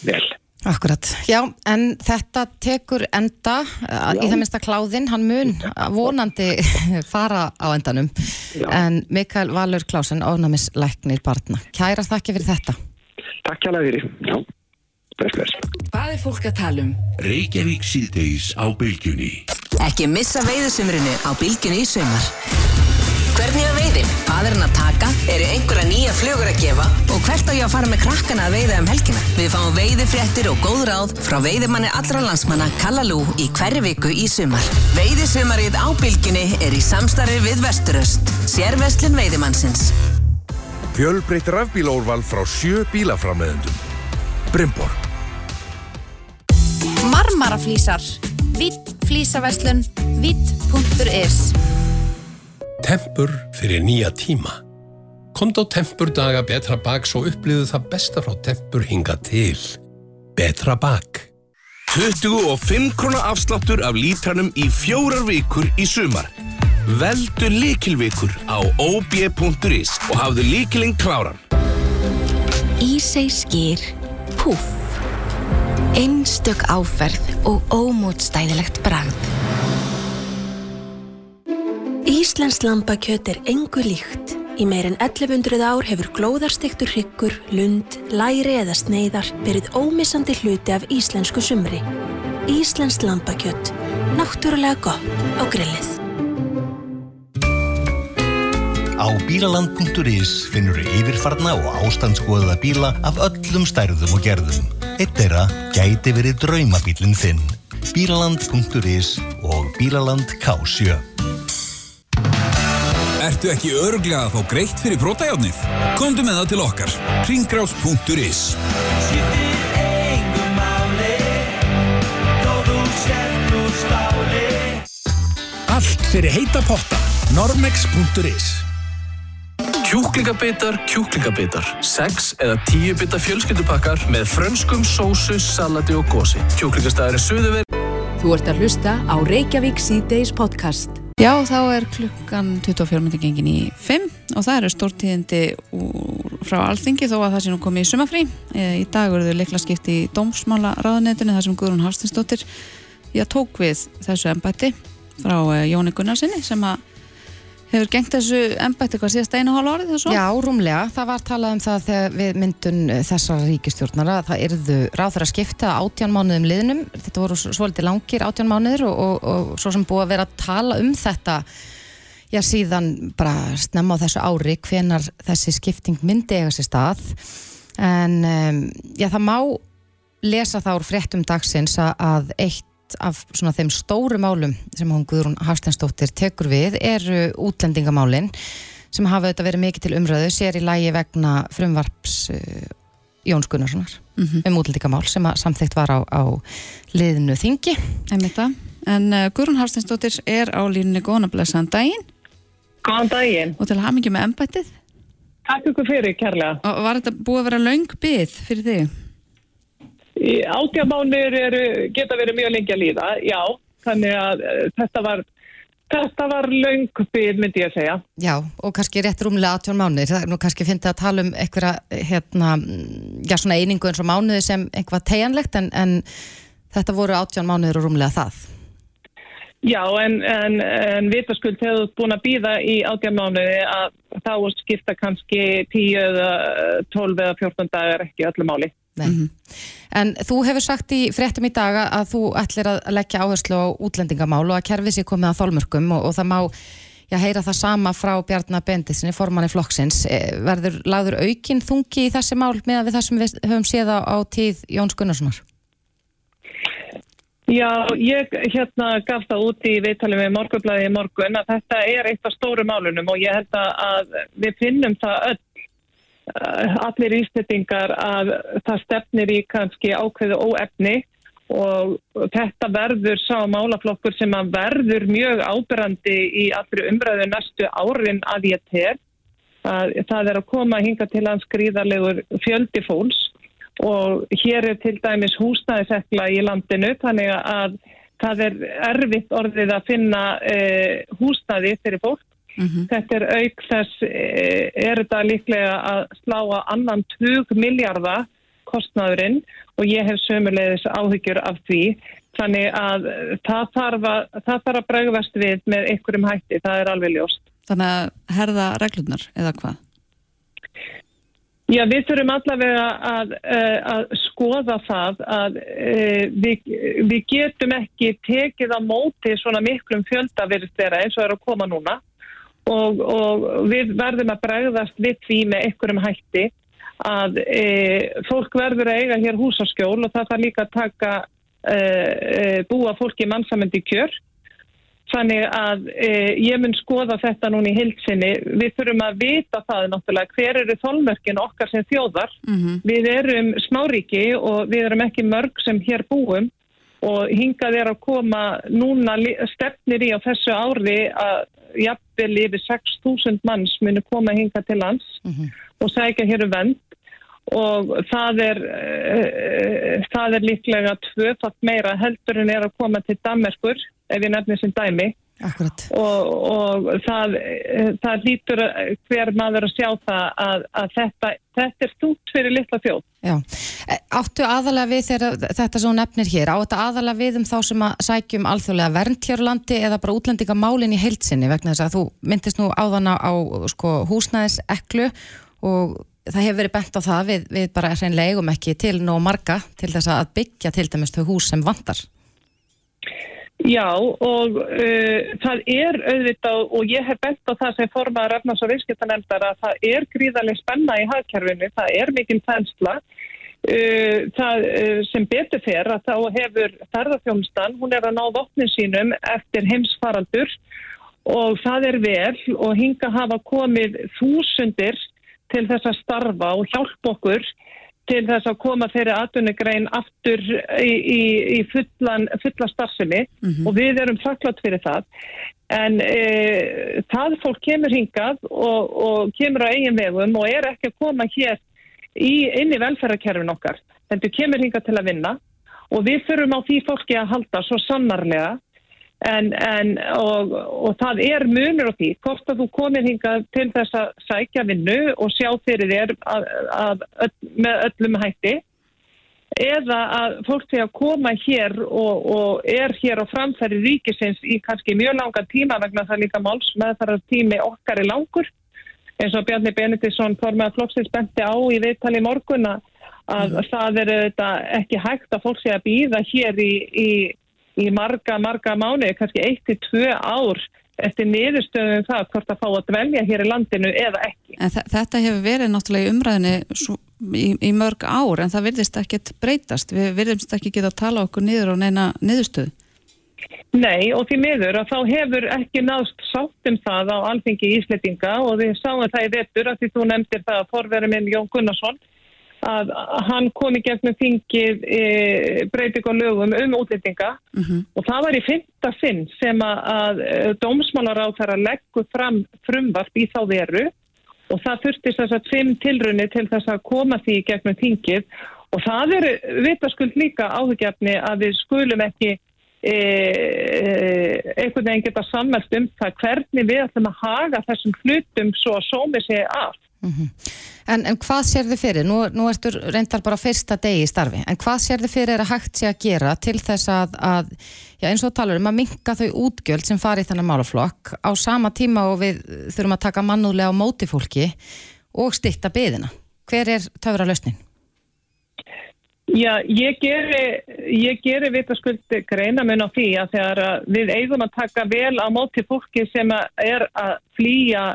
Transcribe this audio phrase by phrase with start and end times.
[0.08, 0.24] vel.
[0.64, 5.52] Akkurat, já, en þetta tekur enda uh, í það minnsta kláðinn, hann mun
[5.92, 6.46] vonandi
[7.12, 8.08] fara á endanum
[8.56, 8.64] Já.
[8.72, 11.60] en Mikael Valur Klásen, ofnæmislæknir barna.
[11.76, 12.76] Kæra þakki fyrir þetta.
[13.44, 14.08] Takk hjá fyrir.
[14.24, 14.38] Já,
[15.18, 15.54] bless, bless.
[15.90, 16.94] Hvað er fólk að tala um?
[17.24, 19.32] Reykjavík síðdeis á bylgjunni.
[19.84, 22.30] Ekki missa veiðusumrinu á bylgjunni í sumar.
[23.34, 24.10] Hvernig að veiðin?
[24.28, 25.08] Hvað er hann að taka?
[25.34, 26.84] Eru einhverja nýja flugur að gefa?
[27.10, 29.22] Og hvert á ég að fara með krakkana að veiða um helgina?
[29.34, 34.28] Við fáum veiðifréttir og góð ráð frá veiðimanni allra landsmanna Kallalú í hverju viku í
[34.30, 34.70] sumar.
[34.94, 38.34] Veiðisumarið á bylgjunni er í samstarfi við Vesturöst.
[38.54, 39.88] Sérverslun veiðimannsins.
[40.94, 43.82] Fjölbreytt rafbílaúrval frá sjö bílaframleðendum.
[44.54, 45.03] Brimborg.
[46.84, 48.00] Marmaraflísar
[48.58, 49.84] Vitt flísaverslun
[50.20, 51.52] Vitt.is
[52.84, 54.60] Tempur fyrir nýja tíma.
[55.32, 59.56] Komd á Tempur daga betra baks og upplýðu það besta frá Tempur hinga til.
[60.36, 61.22] Betra bak.
[61.94, 66.28] 25 krónar afsláttur af lítranum í fjórar vikur í sumar.
[67.00, 71.40] Veldu líkilvikur á ob.is og hafðu líkilinn kláran.
[72.84, 73.80] Ísei skýr,
[74.36, 74.83] púff.
[75.94, 79.28] Einstök áferð og ómótstæðilegt bragð.
[82.02, 84.34] Íslands lambakjöt er engu líkt.
[84.58, 90.74] Í meir en 1100 ár hefur glóðarstiktur hryggur, lund, læri eða sneiðar verið ómissandi hluti
[90.74, 91.78] af íslensku sumri.
[92.50, 93.70] Íslands lambakjöt.
[94.18, 95.93] Náttúrulega gott á grillið.
[99.04, 104.64] Á bílaland.is finnur yfirfarna og ástandskoðaða bíla af öllum stærðum og gerðum.
[104.96, 105.42] Eitt þeirra
[105.76, 107.42] gæti verið draumabílinn þinn.
[107.92, 110.96] Bílaland.is og Bílaland K7.
[113.26, 115.60] Ertu ekki öruglega að fá greitt fyrir brotajárnið?
[116.00, 116.96] Komdu með það til okkar.
[117.28, 118.42] Ringgrás.is
[125.76, 127.04] Allt fyrir heita potta.
[127.36, 128.63] Normex.is
[129.94, 131.66] Kjúklingabitar, kjúklingabitar.
[131.86, 136.40] Sex eða tíu bita fjölskyldupakkar með frönskum sósu, salati og gósi.
[136.58, 137.68] Kjúklingastæðurinn Suðuver.
[138.18, 140.98] Þú ert að hlusta á Reykjavík síðdeis podcast.
[141.22, 145.42] Já, þá er klukkan 24 minnir gengin í 5 og það eru stórtíðindi
[145.78, 148.24] úr, frá alþingi þó að það sé nú komið í sumafrí.
[148.50, 152.42] E, Í dag eru þau leikla skipti í dómsmála ráðunetinu þar sem Guðrún Hafstinsdóttir
[153.14, 154.72] já, tók við þessu embætti
[155.20, 156.82] frá eh, Jóni Gunnarsinni sem að
[157.74, 160.12] hefur gengt þessu embætti hvað síðast einu hálf árið þessu?
[160.14, 160.82] Já, rúmlega.
[160.94, 165.30] Það var talað um það þegar við myndun þessar ríkistjórnar að það yrðu ráður að
[165.32, 166.82] skipta átján mánuðum liðnum.
[166.94, 170.26] Þetta voru svo- svolítið langir átján mánuður og, og, og svo sem búið að vera
[170.28, 171.36] að tala um þetta
[172.34, 172.88] já, síðan
[173.18, 177.02] bara snemma á þessu ári hvenar þessi skipting myndi eiga sér stað.
[177.78, 178.60] En um,
[178.98, 179.36] já, það má
[180.24, 182.30] lesa þá fréttum dagsins að- að
[182.94, 188.30] eitt af svona þeim stóru málum sem hún Guðrún Hafstensdóttir tekur við eru útlendingamálin
[188.94, 192.38] sem hafa auðvitað verið mikið til umröðu sér í lægi vegna frumvarps uh,
[193.26, 196.22] Jóns Gunnarssonar um útlendingamál sem að samþykkt var á, á
[196.94, 197.74] liðinu þingi
[198.12, 198.54] Einmitt það.
[198.86, 202.08] En uh, Guðrún Hafsteinsdóttir er á línunni góðan að blessaðan daginn.
[202.84, 203.54] Góðan daginn.
[203.58, 204.74] Og til mikið með embættið.
[205.44, 206.60] Takk ykkur fyrir, kærlega.
[206.64, 208.92] Og var þetta búið að vera löng byð fyrir þig?
[210.48, 211.38] Átjamánir
[211.94, 213.40] geta verið mjög lengi að líða, já.
[213.84, 215.24] Þannig að uh, þetta var,
[215.92, 217.98] þetta var löng byrð, myndi ég að segja.
[218.24, 221.34] Já, og kannski rétt rúmlega 18 mánuðir það er nú kannski fyndið að tala um
[221.34, 221.74] einhverja
[222.12, 222.54] hérna,
[223.28, 226.00] já svona einingu eins og mánuði sem einhvað tegjanlegt en, en
[226.74, 228.44] þetta voru 18 mánuðir og rúmlega það
[229.64, 233.94] Já, en, en, en vitaskuld hefur þú búin að býða í átjamánuði að
[234.26, 235.40] þá skipta kannski
[235.72, 236.26] 10 eða
[236.92, 238.68] 12 eða 14 dagar ekki öllu máli.
[239.00, 239.28] Nei.
[239.94, 243.66] En þú hefur sagt í fréttum í dag að þú ætlir að leggja áherslu á
[243.74, 246.38] útlendingamál og að kerfið sér komið að þólmörkum og, og það má
[247.10, 250.04] já, heyra það sama frá Bjarnar Benditsinni, formanni flokksins.
[250.06, 253.98] Eh, Verður lagður aukin þungi í þessi mál með það sem við höfum séð á,
[254.02, 255.42] á tíð Jóns Gunnarssonar?
[257.44, 257.68] Já,
[258.00, 262.24] ég hérna gaf það út í viðtalið með morgunblæði í morgun að þetta er eitt
[262.24, 265.42] af stóru málunum og ég held að við finnum það öll
[266.86, 268.30] allir ístendingar að
[268.64, 271.02] það stefnir í kannski ákveðu óefni
[271.52, 271.98] og
[272.32, 278.48] þetta verður sá málaflokkur sem að verður mjög ábyrrandi í allri umræðu næstu árin að
[278.54, 278.96] ég ter
[279.64, 283.20] að það er að koma hinga til hans gríðarlegur fjöldi fólks
[283.84, 287.76] og hér er til dæmis húsnæðisekla í landinu þannig að
[288.22, 288.58] það er
[288.90, 292.22] erfitt orðið að finna uh, húsnæði fyrir fólk.
[292.90, 298.26] Þetta er auk þess, uh, er þetta líklega að slá að annan 20 miljardar
[298.68, 299.40] kostnaðurinn
[299.78, 301.82] og ég hef sömulegis áhyggjur af því.
[302.34, 303.08] Þannig að
[303.46, 307.42] það þarf að, það þarf að bregðast við með einhverjum hætti, það er alveg ljóst.
[307.68, 309.76] Þannig að herða reglurnar eða hvað?
[311.72, 316.74] Já, við þurfum allavega að, uh, að skoða það að uh, við,
[317.08, 321.46] við getum ekki tekið á móti svona miklum fjölda virðist vera eins og er að
[321.46, 321.96] koma núna
[322.70, 326.44] og, og við verðum að bregðast við því með einhverjum hætti
[327.04, 331.14] að uh, fólk verður að eiga hér húsaskjól og það þarf líka að taka
[332.68, 334.12] búa fólki mannsamöndi kjör
[335.12, 336.10] Þannig að e,
[336.42, 338.32] ég mun skoða þetta núna í hilsinni.
[338.58, 342.32] Við þurfum að vita það náttúrulega hver eru þólmörkin okkar sem þjóðar.
[342.48, 342.76] Mhm.
[342.88, 346.50] Við erum smáríki og við erum ekki mörg sem hér búum
[347.04, 348.42] og hingað er að koma
[348.72, 349.18] núna
[349.52, 351.44] stefnir í á þessu ári að
[351.78, 355.06] jafnvel yfir 6.000 manns munu koma hingað til lands
[355.80, 356.76] og sækja hér um vend
[357.52, 363.18] og það er, uh, það er líklega tvöfatt meira heldur en er að koma til
[363.24, 363.76] Danmerkur
[364.08, 365.10] ef ég nefnir sem dæmi
[365.44, 365.86] Akkurat.
[365.92, 368.64] og, og það, eh, það lítur
[369.10, 373.02] hver maður að sjá það að, að þetta, þetta er stútt fyrir litla þjóð.
[373.24, 373.36] Já,
[373.84, 377.56] E, áttu aðalega við þegar þetta hún nefnir hér, á þetta aðalega við um þá
[377.68, 381.84] sem að sækjum alþjóðlega vernd hér á landi eða bara útlendingamálin í heilsinni vegna þess
[381.84, 383.32] að þú myndist nú áðana á
[383.72, 385.10] sko, húsnæðiseklu
[385.68, 385.98] og
[386.30, 389.60] það hefur verið bent á það við, við bara hreinlega eigum ekki til nóg marga
[389.76, 392.00] til þess að byggja til dæmis þau hús sem vantar.
[393.62, 398.64] Já og uh, það er auðvitað og ég hef bent á það sem formaður efnars
[398.66, 402.96] og viðskiptanemndar að það er gríðarlega spenna í hagkerfinu, það er mikil þensla.
[403.64, 408.74] Uh, það uh, sem betur fer að þá hefur ferðarþjómsdan, hún er að ná vopnin
[408.74, 410.58] sínum eftir heimsfaraldur
[411.24, 414.98] og það er vel og hinga hafa komið þúsundir
[415.54, 417.46] til þess að starfa og hjálpa okkur
[418.10, 420.42] til þess að koma þeirri atvinnugrein aftur
[420.80, 421.20] í, í,
[421.56, 423.22] í fullan, fulla starfsemi
[423.64, 425.06] og við erum þakklátt fyrir það.
[425.72, 430.92] En e, það fólk kemur hingað og, og kemur á eigin vegum og er ekki
[430.92, 431.56] að koma hér
[432.14, 433.80] í, inn í velferðarkerfin okkar.
[434.12, 435.34] Þetta kemur hingað til að vinna
[435.94, 438.52] og við þurfum á því fólki að halda svo sannarlega
[439.24, 443.66] en, en, og, og það er munur á því hvort að þú komir hingað til
[443.72, 446.46] þess að sækja vinnu og sjá fyrir þér að,
[446.76, 448.54] að, að, með öllum hætti
[449.64, 454.96] eða að fólk að koma hér og, og er hér á framfæri ríkisins í kannski
[454.98, 458.50] mjög langan tíma vegna það líka máls með þar tími okkar er langur.
[459.22, 462.82] Eins og Bjarni Benediktsson formað flokksins benti á í viðtali morgun að
[463.24, 464.10] að það er
[464.80, 467.08] ekki hægt að fólk sé að býða hér í, í,
[467.80, 470.60] í marga, marga mánuði, kannski eitt til tvö ár
[471.02, 474.54] eftir niðurstöðum um það hvort að fá að dvelja hér í landinu eða ekki.
[474.62, 476.52] En þe- þetta hefur verið náttúrulega í umræðinni
[476.84, 476.94] svo,
[477.34, 479.90] í, í mörg ár en það virðist ekkert breytast.
[479.96, 482.70] Við virðumst ekki geta að tala okkur niður á neina niðurstöðu.
[483.74, 488.36] Nei og því miður að þá hefur ekki náðst sátt um það á alþingi Ísletinga
[488.46, 491.50] og við sáum það í vetur að því þú nefndir það að forverið minn Jón
[491.50, 491.98] Gunnarsson
[492.64, 492.92] að
[493.28, 495.00] hann kom í gegnum þingið e,
[495.72, 497.34] breyting á lögum um útlendinga.
[497.94, 502.40] Og það var í fymta sinn sem að, að dómsmálar á þar að leggu fram
[502.66, 503.84] frumvarp í þá veru.
[504.52, 508.26] Og það þurftist þess að fimm tilrunni til þess að koma því í gegnum þingið.
[508.74, 515.22] Og það eru vitaskuld líka áhugjafni að við skulum ekki e, e, einhvern veginn geta
[515.30, 519.78] sammælt um það hvernig við ætlum að haga þessum hlutum svo að sómi sig af.
[520.04, 522.04] En, en hvað sér þið fyrir?
[522.04, 525.52] Nú, nú ertu reyndar bara fyrsta degi í starfi, en hvað sér þið fyrir að
[525.54, 527.52] hægt sé að gera til þess að, að
[528.02, 531.30] já, eins og talar um að minka þau útgjöld sem fari í þennan málaflokk á
[531.40, 532.42] sama tíma og við
[532.74, 534.50] þurfum að taka mannúðlega á móti fólki
[535.14, 536.12] og stytta byðina.
[536.50, 537.56] Hver er töfra lausnin?
[539.34, 540.60] Já, ég geri,
[540.92, 543.60] ég geri vitaskuld greina mun á því að þegar
[543.96, 546.28] við eigum að taka vel á móti fólki sem
[546.60, 547.86] er að flýja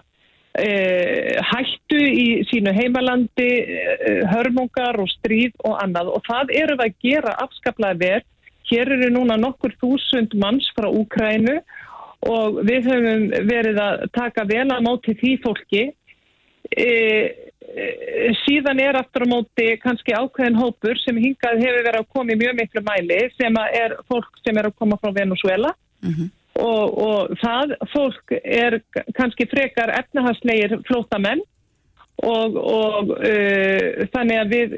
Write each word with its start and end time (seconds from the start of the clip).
hættu 0.59 1.99
í 1.99 2.27
sínu 2.49 2.73
heimalandi, 2.75 3.49
eh, 3.63 4.21
hörmungar 4.31 4.99
og 4.99 5.09
stríð 5.17 5.53
og 5.65 5.77
annað 5.83 6.13
og 6.15 6.23
það 6.27 6.55
eru 6.61 6.77
við 6.79 6.85
að 6.85 6.97
gera 7.03 7.35
afskaplega 7.45 7.99
vel. 7.99 8.21
Hér 8.69 8.91
eru 8.93 9.09
núna 9.13 9.37
nokkur 9.39 9.73
þúsund 9.81 10.35
manns 10.37 10.67
frá 10.77 10.87
Úkrænu 10.89 11.59
og 12.29 12.59
við 12.67 12.89
höfum 12.91 13.29
verið 13.49 13.79
að 13.81 14.03
taka 14.13 14.45
vel 14.45 14.67
á 14.69 14.77
móti 14.83 15.15
því 15.17 15.31
fólki. 15.41 15.83
E, 16.69 16.89
síðan 18.43 18.81
er 18.83 18.99
aftur 18.99 19.25
á 19.25 19.33
móti 19.33 19.67
kannski 19.81 20.13
ákveðin 20.13 20.59
hópur 20.59 20.97
sem 21.01 21.17
hingað 21.17 21.63
hefur 21.63 21.85
verið 21.87 22.01
að 22.01 22.11
koma 22.13 22.33
í 22.33 22.37
mjög 22.37 22.59
miklu 22.59 22.83
mæli 22.85 23.19
sem 23.37 23.57
að 23.57 23.77
er 23.81 23.95
fólk 24.09 24.41
sem 24.43 24.57
er 24.57 24.69
að 24.69 24.77
koma 24.77 24.99
frá 25.01 25.13
Venezuela 25.15 25.73
og, 26.59 26.97
og 27.03 27.37
það 27.41 27.73
fólk 27.93 28.35
er 28.39 28.79
kannski 29.17 29.47
frekar 29.51 29.91
efnahagslegir 29.95 30.75
flótamenn 30.87 31.41
og, 32.19 32.55
og 32.59 33.13
uh, 33.15 34.05
þannig 34.13 34.41
að 34.41 34.53
við, 34.55 34.75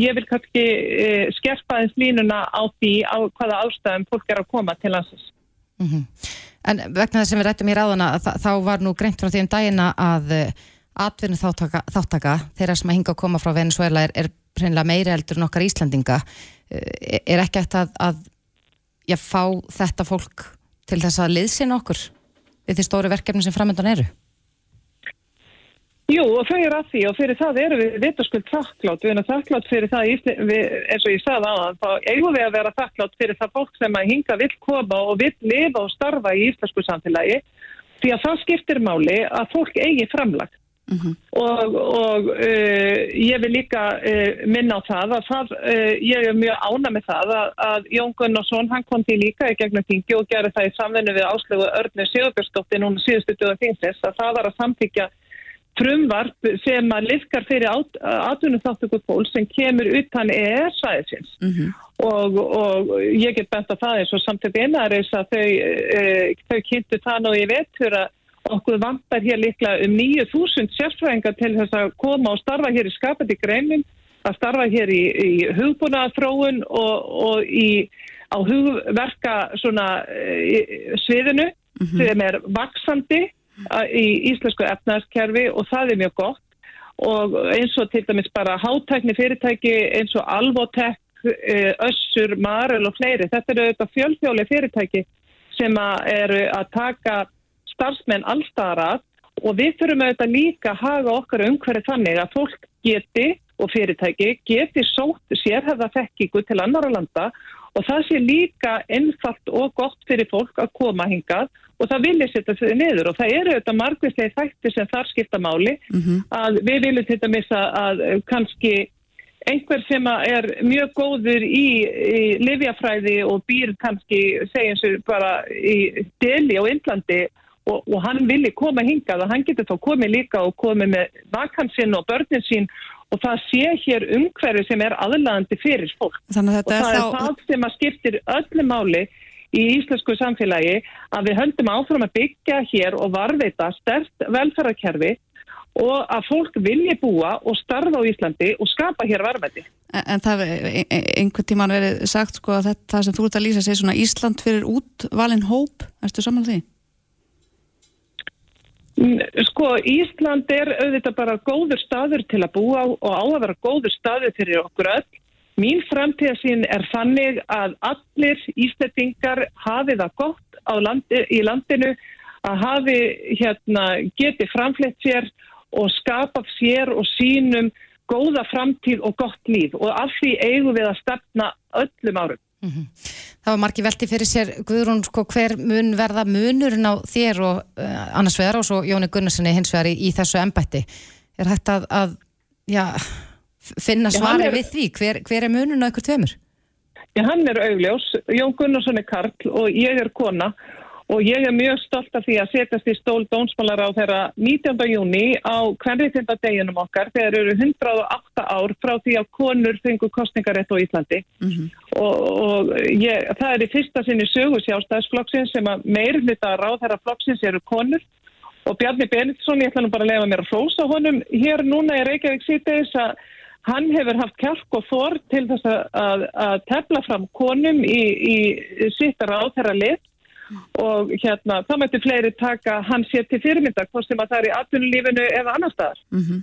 ég 0.00 0.16
vil 0.18 0.26
kannski 0.30 0.64
uh, 0.64 1.26
skerpa 1.38 1.82
eins 1.82 1.96
línuna 2.00 2.44
á 2.48 2.62
því 2.80 2.94
á 3.04 3.16
hvaða 3.28 3.60
ástæðum 3.66 4.08
fólk 4.12 4.32
er 4.32 4.40
að 4.42 4.50
koma 4.54 4.76
til 4.80 4.94
landsins. 4.94 5.28
Mhm. 5.82 6.06
En 6.62 6.78
vegna 6.94 7.20
þess 7.24 7.32
sem 7.32 7.40
við 7.40 7.48
rættum 7.48 7.72
í 7.72 7.74
ráðuna 7.74 8.12
þa- 8.22 8.36
þá 8.38 8.50
var 8.62 8.82
nú 8.84 8.92
greint 8.94 9.18
frá 9.18 9.28
því 9.32 9.40
um 9.42 9.50
dagina 9.50 9.88
að 9.98 10.30
atvinnu 11.02 11.34
þáttaka, 11.40 11.80
þáttaka 11.90 12.34
þeirra 12.54 12.76
sem 12.78 12.90
að 12.92 12.98
hinga 13.00 13.14
að 13.16 13.22
koma 13.24 13.40
frá 13.42 13.50
Venezuela 13.56 14.04
er, 14.06 14.12
er 14.14 14.84
meiri 14.86 15.10
eldur 15.10 15.40
en 15.40 15.46
okkar 15.48 15.64
Íslandinga 15.66 16.20
Eh, 16.72 17.20
er 17.34 17.42
ekki 17.42 17.60
eftir 17.60 17.82
að, 17.84 17.94
að 18.00 18.20
já, 19.10 19.16
fá 19.20 19.42
þetta 19.72 20.06
fólk 20.08 20.46
til 20.88 21.00
þess 21.02 21.22
að 21.22 21.36
liðsina 21.36 21.78
okkur 21.78 22.00
við 22.68 22.78
því 22.78 22.84
stóru 22.86 23.10
verkefni 23.12 23.44
sem 23.44 23.54
framöndan 23.54 23.90
eru? 23.92 24.06
Jú, 26.12 26.24
og 26.36 26.44
þau 26.48 26.58
eru 26.58 26.76
að 26.76 26.88
því 26.92 27.02
og 27.08 27.14
fyrir 27.16 27.38
það 27.38 27.58
eru 27.62 27.76
við 27.78 27.94
vitaskuld 28.02 28.48
þakklátt, 28.50 29.04
við 29.04 29.12
erum 29.12 29.26
þakklátt 29.28 29.68
fyrir 29.70 29.90
það, 29.92 30.08
við, 30.50 30.64
eins 30.92 31.06
og 31.06 31.14
ég 31.14 31.22
sagði 31.22 31.52
á 31.52 31.56
þá 31.78 31.88
eigum 32.10 32.34
við 32.36 32.44
að 32.44 32.56
vera 32.56 32.72
þakklátt 32.80 33.14
fyrir 33.22 33.38
það 33.38 33.54
fólk 33.56 33.78
sem 33.78 33.96
að 34.00 34.10
hinga 34.10 34.38
vill 34.42 34.56
koma 34.66 34.98
og 35.08 35.22
vill 35.22 35.36
lifa 35.52 35.84
og 35.86 35.92
starfa 35.94 36.34
í 36.36 36.48
íslensku 36.50 36.84
samfélagi. 36.88 37.38
Því 38.02 38.12
að 38.12 38.24
það 38.26 38.42
skiptir 38.42 38.82
máli 38.82 39.18
að 39.30 39.48
fólk 39.54 39.78
eigi 39.78 40.08
framlag 40.98 41.22
og, 41.32 41.74
og 41.74 42.28
uh, 42.34 42.98
ég 43.16 43.40
vil 43.42 43.54
líka 43.56 43.84
uh, 43.96 44.44
minna 44.50 44.78
á 44.78 44.86
það 44.88 45.14
að 45.16 45.26
það, 45.30 45.54
uh, 45.58 45.92
ég 46.04 46.28
er 46.28 46.38
mjög 46.38 46.66
ána 46.68 46.92
með 46.96 47.08
það 47.08 47.34
að, 47.38 47.54
að 47.68 47.88
Jón 47.96 48.14
Gunnarsson, 48.20 48.70
hann 48.72 48.86
kom 48.90 49.04
til 49.08 49.18
líka 49.22 49.50
í 49.50 49.58
gegnum 49.58 49.86
þingi 49.88 50.18
og 50.18 50.28
gerði 50.30 50.52
það 50.56 50.68
í 50.68 50.76
samvennu 50.78 51.16
við 51.16 51.28
áslögu 51.30 51.68
Örnu 51.80 52.08
Sigurbjörnsdóttir 52.10 52.82
núna 52.82 53.04
síðustu 53.04 53.36
döða 53.40 53.58
þingsins 53.64 54.06
að 54.06 54.18
það 54.20 54.38
var 54.38 54.50
að 54.50 54.58
samtíkja 54.60 55.08
frumvarp 55.80 56.50
sem 56.66 56.90
að 56.92 57.06
liðkar 57.08 57.46
fyrir 57.48 57.70
atvinnum 57.72 58.60
þáttöku 58.60 58.98
fólk 59.08 59.30
sem 59.32 59.46
kemur 59.48 59.88
utan 60.02 60.28
EES-svæðisins 60.28 61.30
og, 62.04 62.36
og 62.36 62.90
ég 63.00 63.32
get 63.38 63.48
bent 63.48 63.72
að 63.72 63.80
það 63.80 64.02
eins 64.02 64.12
og 64.12 64.20
samtöku 64.20 64.60
einaris 64.60 65.08
að 65.16 65.32
þau, 65.32 65.46
þau 66.50 66.58
kynntu 66.68 67.00
það 67.06 67.24
nú 67.24 67.32
í 67.38 67.46
vetur 67.48 67.96
að 68.02 68.10
okkur 68.50 68.78
vantar 68.82 69.22
hér 69.22 69.38
líklega 69.38 69.84
um 69.86 69.96
9000 69.96 70.70
sérfræðingar 70.76 71.36
til 71.38 71.52
þess 71.58 71.76
að 71.78 71.92
koma 71.96 72.32
og 72.34 72.40
starfa 72.42 72.72
hér 72.74 72.88
í 72.90 72.94
skapandi 72.94 73.36
greinum, 73.42 73.84
að 74.26 74.36
starfa 74.38 74.66
hér 74.70 74.90
í, 74.90 75.02
í 75.10 75.32
hugbúnaðarþróun 75.58 76.62
og, 76.68 76.94
og 77.26 77.44
í, 77.46 77.88
á 78.34 78.38
hugverka 78.42 79.36
svona 79.62 79.86
e, 80.08 80.62
sviðinu 81.06 81.50
sem 81.98 82.20
er 82.22 82.38
vaksandi 82.46 83.22
a- 83.70 83.86
í 83.88 84.06
íslensku 84.32 84.64
efnaðskerfi 84.68 85.48
og 85.50 85.66
það 85.70 85.90
er 85.94 86.02
mjög 86.04 86.14
gott 86.14 86.42
og 87.02 87.34
eins 87.56 87.74
og 87.82 87.90
til 87.90 88.04
dæmis 88.06 88.28
bara 88.34 88.58
hátækni 88.62 89.14
fyrirtæki 89.18 89.72
eins 89.98 90.12
og 90.14 90.24
Alvotek, 90.28 90.98
eh, 91.24 91.72
Össur, 91.82 92.36
Marel 92.38 92.86
og 92.86 92.94
fleiri. 92.94 93.26
Þetta 93.32 93.52
eru 93.54 93.64
auðvitað 93.64 93.92
fjölþjóli 93.96 94.44
fyrirtæki 94.50 95.02
sem 95.58 95.74
að 95.74 96.06
eru 96.12 96.40
að 96.52 96.70
taka 96.76 97.16
starfsmenn 97.82 98.26
allstaðar 98.30 98.84
að 98.86 99.00
og 99.42 99.56
við 99.58 99.78
þurfum 99.80 100.04
auðvitað 100.04 100.36
líka 100.36 100.74
að 100.74 100.82
haga 100.86 101.16
okkar 101.18 101.46
umhverju 101.48 101.86
þannig 101.88 102.20
að 102.20 102.36
fólk 102.36 102.68
geti 102.86 103.26
og 103.62 103.72
fyrirtæki 103.72 104.28
geti 104.48 104.84
sótt 104.92 105.36
sérhæða 105.42 105.88
þekkingu 105.96 106.44
til 106.46 106.60
annara 106.62 106.92
landa 106.92 107.30
og 107.72 107.84
það 107.88 108.06
sé 108.08 108.20
líka 108.20 108.78
einfalt 108.92 109.52
og 109.52 109.74
gott 109.78 110.08
fyrir 110.08 110.28
fólk 110.30 110.60
að 110.60 110.72
koma 110.76 111.08
hingað 111.08 111.48
og 111.80 111.88
það 111.90 112.04
vilja 112.06 112.28
setja 112.30 112.54
sig 112.58 112.74
niður 112.78 113.10
og 113.10 113.18
það 113.18 113.36
eru 113.38 113.54
auðvitað 113.54 113.78
margvíslega 113.80 114.34
þætti 114.38 114.74
sem 114.74 114.90
þar 114.92 115.08
skipta 115.10 115.40
máli 115.42 115.76
að 116.30 116.58
við 116.68 116.82
viljum 116.86 117.06
til 117.08 117.20
dæmis 117.22 117.48
að, 117.56 118.02
kannski 118.28 118.74
einhver 119.50 119.82
sem 119.88 120.06
er 120.06 120.46
mjög 120.62 120.92
góður 120.94 121.42
í, 121.42 121.66
í 121.82 122.22
livjafræði 122.44 123.16
og 123.26 123.42
býr 123.48 123.72
kannski, 123.82 124.20
segjum 124.52 124.78
sér 124.78 124.98
bara 125.08 125.32
í 125.50 126.04
Deli 126.22 126.60
á 126.60 126.64
Indlandi 126.70 127.24
og, 127.70 127.82
og 127.86 127.98
hann 128.06 128.24
vilji 128.28 128.52
koma 128.58 128.84
hingað 128.86 129.24
og 129.24 129.32
hann 129.32 129.44
getur 129.46 129.68
þá 129.68 129.76
komið 129.86 130.14
líka 130.16 130.42
og 130.42 130.56
komið 130.60 130.92
með 130.96 131.22
vakansinn 131.34 131.96
og 131.98 132.06
börnin 132.10 132.44
sín 132.48 132.68
og 133.12 133.20
það 133.22 133.42
sé 133.48 133.72
hér 133.84 134.06
umhverfi 134.16 134.64
sem 134.68 134.82
er 134.82 134.96
aðlaðandi 134.96 135.58
fyrir 135.60 135.90
fólk. 136.00 136.16
Og 136.28 136.36
það 136.38 136.54
er 136.54 136.62
er 136.78 136.86
þá... 136.86 137.18
það 137.18 137.42
sem 137.50 137.66
að 137.66 137.74
skiptir 137.76 138.20
öllu 138.38 138.64
máli 138.66 139.02
í 139.52 139.66
íslensku 139.76 140.16
samfélagi 140.16 140.78
að 141.12 141.28
við 141.28 141.38
höldum 141.42 141.72
áfram 141.74 142.06
að 142.06 142.14
byggja 142.16 142.62
hér 142.72 142.96
og 142.96 143.12
varveita 143.12 143.68
stert 143.76 144.26
velferðarkerfi 144.32 145.12
og 145.82 146.08
að 146.12 146.26
fólk 146.28 146.56
vilji 146.64 146.96
búa 147.00 147.36
og 147.48 147.56
starfa 147.60 148.00
á 148.00 148.02
Íslandi 148.04 148.50
og 148.60 148.68
skapa 148.68 149.06
hér 149.08 149.24
varveiti. 149.24 149.64
En, 149.92 150.04
en 150.14 150.20
það 150.24 150.42
hefur 150.44 150.68
ein- 150.68 150.88
ein- 150.88 151.08
einhvern 151.20 151.48
tíman 151.48 151.72
verið 151.72 152.02
sagt 152.08 152.40
sko 152.40 152.56
að 152.58 152.72
þetta 152.72 153.02
sem 153.04 153.16
þú 153.16 153.28
ert 153.28 153.38
að 153.38 153.44
lýsa 153.46 153.64
sé 153.64 153.76
svona 153.76 153.96
Ísland 153.96 154.40
fyrir 154.44 154.64
útvalin 154.68 155.44
hóp, 155.48 155.84
erstu 156.04 156.24
saman 156.24 156.44
því? 156.48 156.58
Sko, 159.48 159.72
Ísland 159.82 160.50
er 160.52 160.68
auðvitað 160.76 161.14
bara 161.16 161.40
góður 161.42 161.80
staður 161.80 162.22
til 162.30 162.42
að 162.44 162.52
búa 162.54 162.82
og 162.92 163.10
á 163.10 163.24
að 163.24 163.40
vera 163.42 163.56
góður 163.66 163.94
staður 163.96 164.34
fyrir 164.36 164.60
okkur 164.62 164.90
öll. 164.92 165.08
Mín 165.58 165.82
framtíðasín 165.88 166.62
er 166.70 166.84
þannig 166.92 167.40
að 167.50 167.74
allir 167.88 168.44
Íslandingar 168.54 169.42
hafi 169.64 169.96
það 169.98 170.14
gott 170.22 170.60
landi, 170.86 171.24
í 171.34 171.42
landinu, 171.42 171.90
að 172.46 172.62
hafi 172.62 172.98
hérna, 173.40 173.84
geti 174.18 174.46
framflett 174.54 174.96
sér 175.02 175.26
og 175.74 175.90
skapað 175.98 176.46
sér 176.58 176.94
og 176.94 177.06
sínum 177.16 177.72
góða 178.12 178.46
framtíð 178.52 179.02
og 179.02 179.16
gott 179.18 179.50
líf 179.50 179.74
og 179.78 179.90
af 179.90 180.14
því 180.20 180.36
eigum 180.46 180.76
við 180.78 180.88
að 180.88 181.00
stefna 181.02 181.52
öllum 181.82 182.22
árum. 182.22 182.42
Það 182.62 183.50
var 183.50 183.58
margi 183.58 183.82
velti 183.82 184.06
fyrir 184.06 184.28
sér, 184.28 184.52
Guðrún, 184.68 185.00
sko, 185.06 185.24
hver 185.32 185.56
mun 185.58 185.96
verða 185.98 186.22
munurinn 186.28 186.86
á 186.86 186.94
þér 187.10 187.40
og 187.42 187.56
uh, 187.82 188.04
annars 188.18 188.38
vegar 188.38 188.60
og 188.60 188.66
svo 188.68 188.82
Jóni 188.86 189.08
Gunnarssoni 189.10 189.54
hins 189.56 189.72
vegar 189.74 189.90
í, 189.90 189.96
í 189.98 190.12
þessu 190.14 190.38
embætti. 190.38 190.84
Er 191.42 191.50
hægt 191.50 191.72
að, 191.72 191.88
að 191.90 192.14
já, 192.70 192.84
finna 193.82 194.12
svari 194.14 194.46
er- 194.46 194.54
við 194.54 194.70
því? 194.76 194.86
Hver, 194.98 195.20
hver 195.26 195.48
er 195.48 195.52
munurinn 195.52 195.82
á 195.82 195.90
ykkur 195.90 196.06
tveimur? 196.06 196.36
Já, 197.12 197.24
hann 197.28 197.42
er 197.50 197.58
augljós, 197.66 198.06
Jón 198.32 198.54
Gunnarsson 198.56 198.96
er 199.02 199.04
karl 199.10 199.50
og 199.50 199.66
ég 199.68 199.98
er 200.00 200.08
kona 200.16 200.52
og 200.54 200.62
ég 201.20 201.44
er 201.44 201.52
mjög 201.52 201.80
stolt 201.82 202.14
af 202.16 202.24
því 202.24 202.36
að 202.40 202.52
setjast 202.52 202.88
í 202.88 202.94
stól 202.96 203.24
dónsmálar 203.32 203.82
á 203.84 203.88
þeirra 203.96 204.20
19. 204.38 204.84
júni 204.88 205.24
á 205.42 205.68
kvenriðtindadeginum 205.82 206.78
okkar 206.84 207.10
þegar 207.12 207.36
eru 207.40 207.56
108 207.58 208.44
ár 208.46 208.74
frá 208.80 208.94
því 209.02 209.16
að 209.20 209.28
konur 209.36 209.80
fengu 209.82 210.08
kostningarétt 210.14 210.70
á 210.72 210.76
Íslandi. 210.78 211.20
Og, 211.98 212.14
og 212.46 212.72
ég, 212.94 213.26
það 213.40 213.50
er 213.50 213.64
í 213.66 213.70
fyrsta 213.74 214.04
sinni 214.06 214.28
sögu 214.30 214.62
sjálfstæðisflokksins 214.64 215.52
sem 215.56 215.68
að 215.68 215.84
meir 215.84 216.20
hluta 216.22 216.54
ráðherra 216.60 217.00
flokksins 217.02 217.42
eru 217.42 217.60
konur. 217.64 218.04
Og 218.70 218.78
Bjarni 218.78 219.08
Benediktsson, 219.10 219.58
ég 219.58 219.72
ætla 219.72 219.82
nú 219.82 219.90
bara 219.90 220.06
að 220.06 220.12
lefa 220.12 220.30
mér 220.30 220.44
að 220.44 220.52
hrósa 220.52 220.86
honum 220.86 221.18
hér 221.34 221.64
núna 221.66 221.98
í 221.98 222.06
Reykjavík 222.06 222.46
síðdeis 222.46 222.94
að 222.94 223.16
hann 223.66 223.90
hefur 223.90 224.18
haft 224.22 224.38
kjálk 224.38 224.78
og 224.78 224.86
þor 224.86 225.18
til 225.34 225.44
þess 225.50 225.66
að, 225.66 225.82
að, 225.98 226.24
að 226.46 226.56
tefla 226.70 227.02
fram 227.08 227.26
konum 227.34 227.82
í, 227.82 228.00
í 228.32 228.38
sitt 228.94 229.22
ráðherra 229.26 229.74
lið 229.74 229.98
og 230.82 231.12
hérna, 231.22 231.60
þá 231.68 231.74
mætti 231.80 232.00
fleiri 232.04 232.32
taka 232.38 232.80
hann 232.88 233.04
sér 233.10 233.26
til 233.30 233.40
fyrirmynda, 233.44 233.86
hvort 233.90 234.08
sem 234.08 234.20
að 234.20 234.32
það 234.32 234.38
er 234.38 234.48
í 234.48 234.54
atvinnulífinu 234.58 235.28
eða 235.40 235.56
annar 235.58 235.76
staðar. 235.76 236.02
Mm 236.14 236.42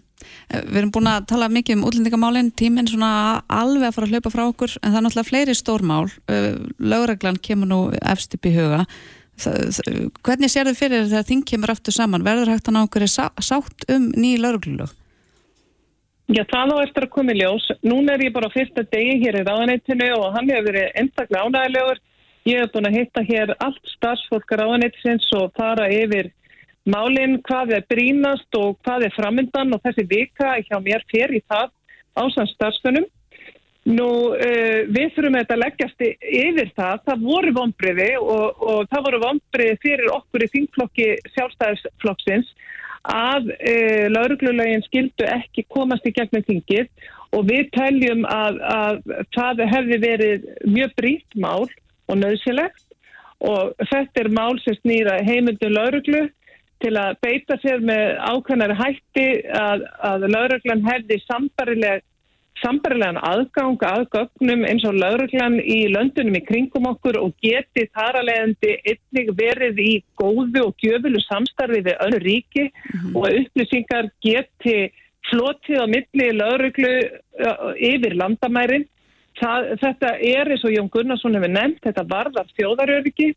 Við 0.50 0.78
erum 0.82 0.92
búin 0.92 1.08
að 1.08 1.28
tala 1.32 1.48
mikið 1.48 1.78
um 1.78 1.86
útlendingamálinn, 1.88 2.52
tíminn 2.52 2.90
svona 2.92 3.42
alveg 3.48 3.88
að 3.88 3.96
fara 3.96 4.08
að 4.08 4.12
hlaupa 4.12 4.32
frá 4.34 4.42
okkur, 4.50 4.74
en 4.82 4.92
það 4.92 4.98
er 5.00 5.06
náttúrulega 5.06 5.30
fleiri 5.30 5.56
stórmál. 5.56 6.10
Lögreglan 6.80 7.40
kemur 7.40 7.70
nú 7.70 7.80
efst 8.02 8.36
upp 8.36 8.50
í 8.50 8.52
huga. 8.58 8.82
Það, 9.40 9.60
það, 9.78 10.00
hvernig 10.28 10.52
sér 10.52 10.68
þau 10.68 10.76
fyrir 10.76 11.08
þegar 11.08 11.30
þing 11.30 11.46
kemur 11.48 11.72
aftur 11.72 11.96
saman? 11.96 12.26
Verður 12.28 12.52
hægt 12.52 12.68
að 12.68 12.76
ná 12.76 12.82
okkur 12.84 13.08
sátt 13.08 13.88
um 13.96 14.10
ný 14.12 14.34
lögreglulög? 14.42 14.92
Já, 16.30 16.44
það 16.46 16.76
á 16.78 16.84
eftir 16.84 17.08
að 17.08 17.14
koma 17.16 17.34
í 17.34 17.40
ljós. 17.40 17.64
Núna 17.82 18.14
er 18.14 18.28
ég 18.28 18.36
bara 18.36 18.52
fyrsta 18.54 18.84
degi 18.92 19.16
hér 19.24 19.40
í 19.40 19.46
ráðanettinu 19.48 20.10
og 20.20 20.36
hann 20.36 20.52
hefur 20.52 20.68
verið 20.68 20.92
einstaklega 21.02 21.48
ánægilegur. 21.48 22.02
Ég 22.48 22.62
hef 22.62 22.72
búin 22.72 22.88
að 22.88 23.00
hitta 23.02 23.24
hér 23.26 23.52
allt 23.60 23.90
starfsfólk 23.96 24.52
ráðanettisins 24.56 25.28
og 25.36 25.52
fara 25.60 25.90
yfir 25.92 26.32
málinn, 26.90 27.40
hvað 27.46 27.76
er 27.78 27.88
brínast 27.92 28.56
og 28.58 28.78
hvað 28.86 29.10
er 29.10 29.16
framöndan 29.18 29.76
og 29.76 29.82
þessi 29.84 30.06
vika 30.08 30.56
hjá 30.64 30.78
mér 30.84 31.04
fer 31.12 31.34
í 31.36 31.42
það 31.50 31.74
ásans 32.20 32.54
starfsfönum. 32.56 33.08
Nú, 33.90 34.08
uh, 34.36 34.80
við 34.92 35.14
þurfum 35.16 35.38
þetta 35.40 35.56
að 35.56 35.62
leggjast 35.64 36.02
y- 36.06 36.16
yfir 36.46 36.72
það. 36.78 37.04
Það 37.08 37.22
voru 37.28 37.54
vonbriði 37.56 38.10
og, 38.22 38.64
og 38.72 38.82
það 38.92 39.06
voru 39.08 39.22
vonbriði 39.24 39.78
fyrir 39.84 40.12
okkur 40.14 40.46
í 40.46 40.50
þingflokki 40.56 41.08
sjálfstæðisflokksins 41.36 42.52
að 43.10 43.52
uh, 43.56 44.06
lauruglulögin 44.16 44.86
skildu 44.88 45.28
ekki 45.28 45.66
komast 45.72 46.08
í 46.08 46.16
gegnum 46.16 46.46
þingið 46.48 46.88
og 47.36 47.46
við 47.50 47.70
teljum 47.76 48.26
að, 48.26 48.60
að 48.64 49.00
það 49.36 49.64
hefði 49.74 50.02
verið 50.04 50.50
mjög 50.66 50.96
brýtt 50.98 51.40
mál 51.40 51.70
og 52.10 52.20
nöðsilegt 52.20 52.86
og 53.46 53.88
þetta 53.88 54.26
er 54.26 54.34
mál 54.36 54.60
sem 54.64 54.76
snýra 54.82 55.20
heimildum 55.24 55.72
lauruglu 55.78 56.26
til 56.84 56.94
að 57.00 57.18
beita 57.24 57.58
sér 57.64 57.82
með 57.84 58.20
ákveðnari 58.24 58.78
hætti 58.80 59.28
að, 59.56 59.84
að 60.10 60.28
lauruglan 60.32 60.86
hefði 60.88 61.20
sambarileg 61.26 62.06
sambarilegan 62.60 63.20
aðgang 63.24 63.84
að 63.88 64.06
gögnum 64.14 64.66
eins 64.68 64.84
og 64.88 64.98
lauruglan 65.00 65.60
í 65.64 65.78
löndunum 65.94 66.36
í 66.36 66.44
kringum 66.44 66.90
okkur 66.92 67.20
og 67.22 67.32
geti 67.44 67.86
þar 67.96 68.20
að 68.20 68.28
leiðandi 68.30 68.74
einnig 68.92 69.30
verið 69.40 69.80
í 69.84 69.94
góðu 70.20 70.66
og 70.66 70.84
gjöfulu 70.84 71.22
samstarfi 71.24 71.84
við 71.88 72.02
önnu 72.06 72.22
ríki 72.26 72.66
og 73.14 73.22
að 73.30 73.40
upplýsingar 73.44 74.12
geti 74.26 74.78
flotið 75.30 75.84
á 75.84 75.86
milli 75.88 76.30
lauruglu 76.36 76.94
yfir 77.92 78.18
landamærin. 78.20 78.88
Það, 79.40 79.68
þetta 79.84 80.10
er 80.26 80.50
eins 80.52 80.64
og 80.68 80.74
Jón 80.74 80.90
Gunnarsson 80.92 81.38
hefur 81.38 81.52
nefnt, 81.54 81.80
þetta 81.86 82.04
varðar 82.10 82.50
þjóðaröryggi, 82.58 83.30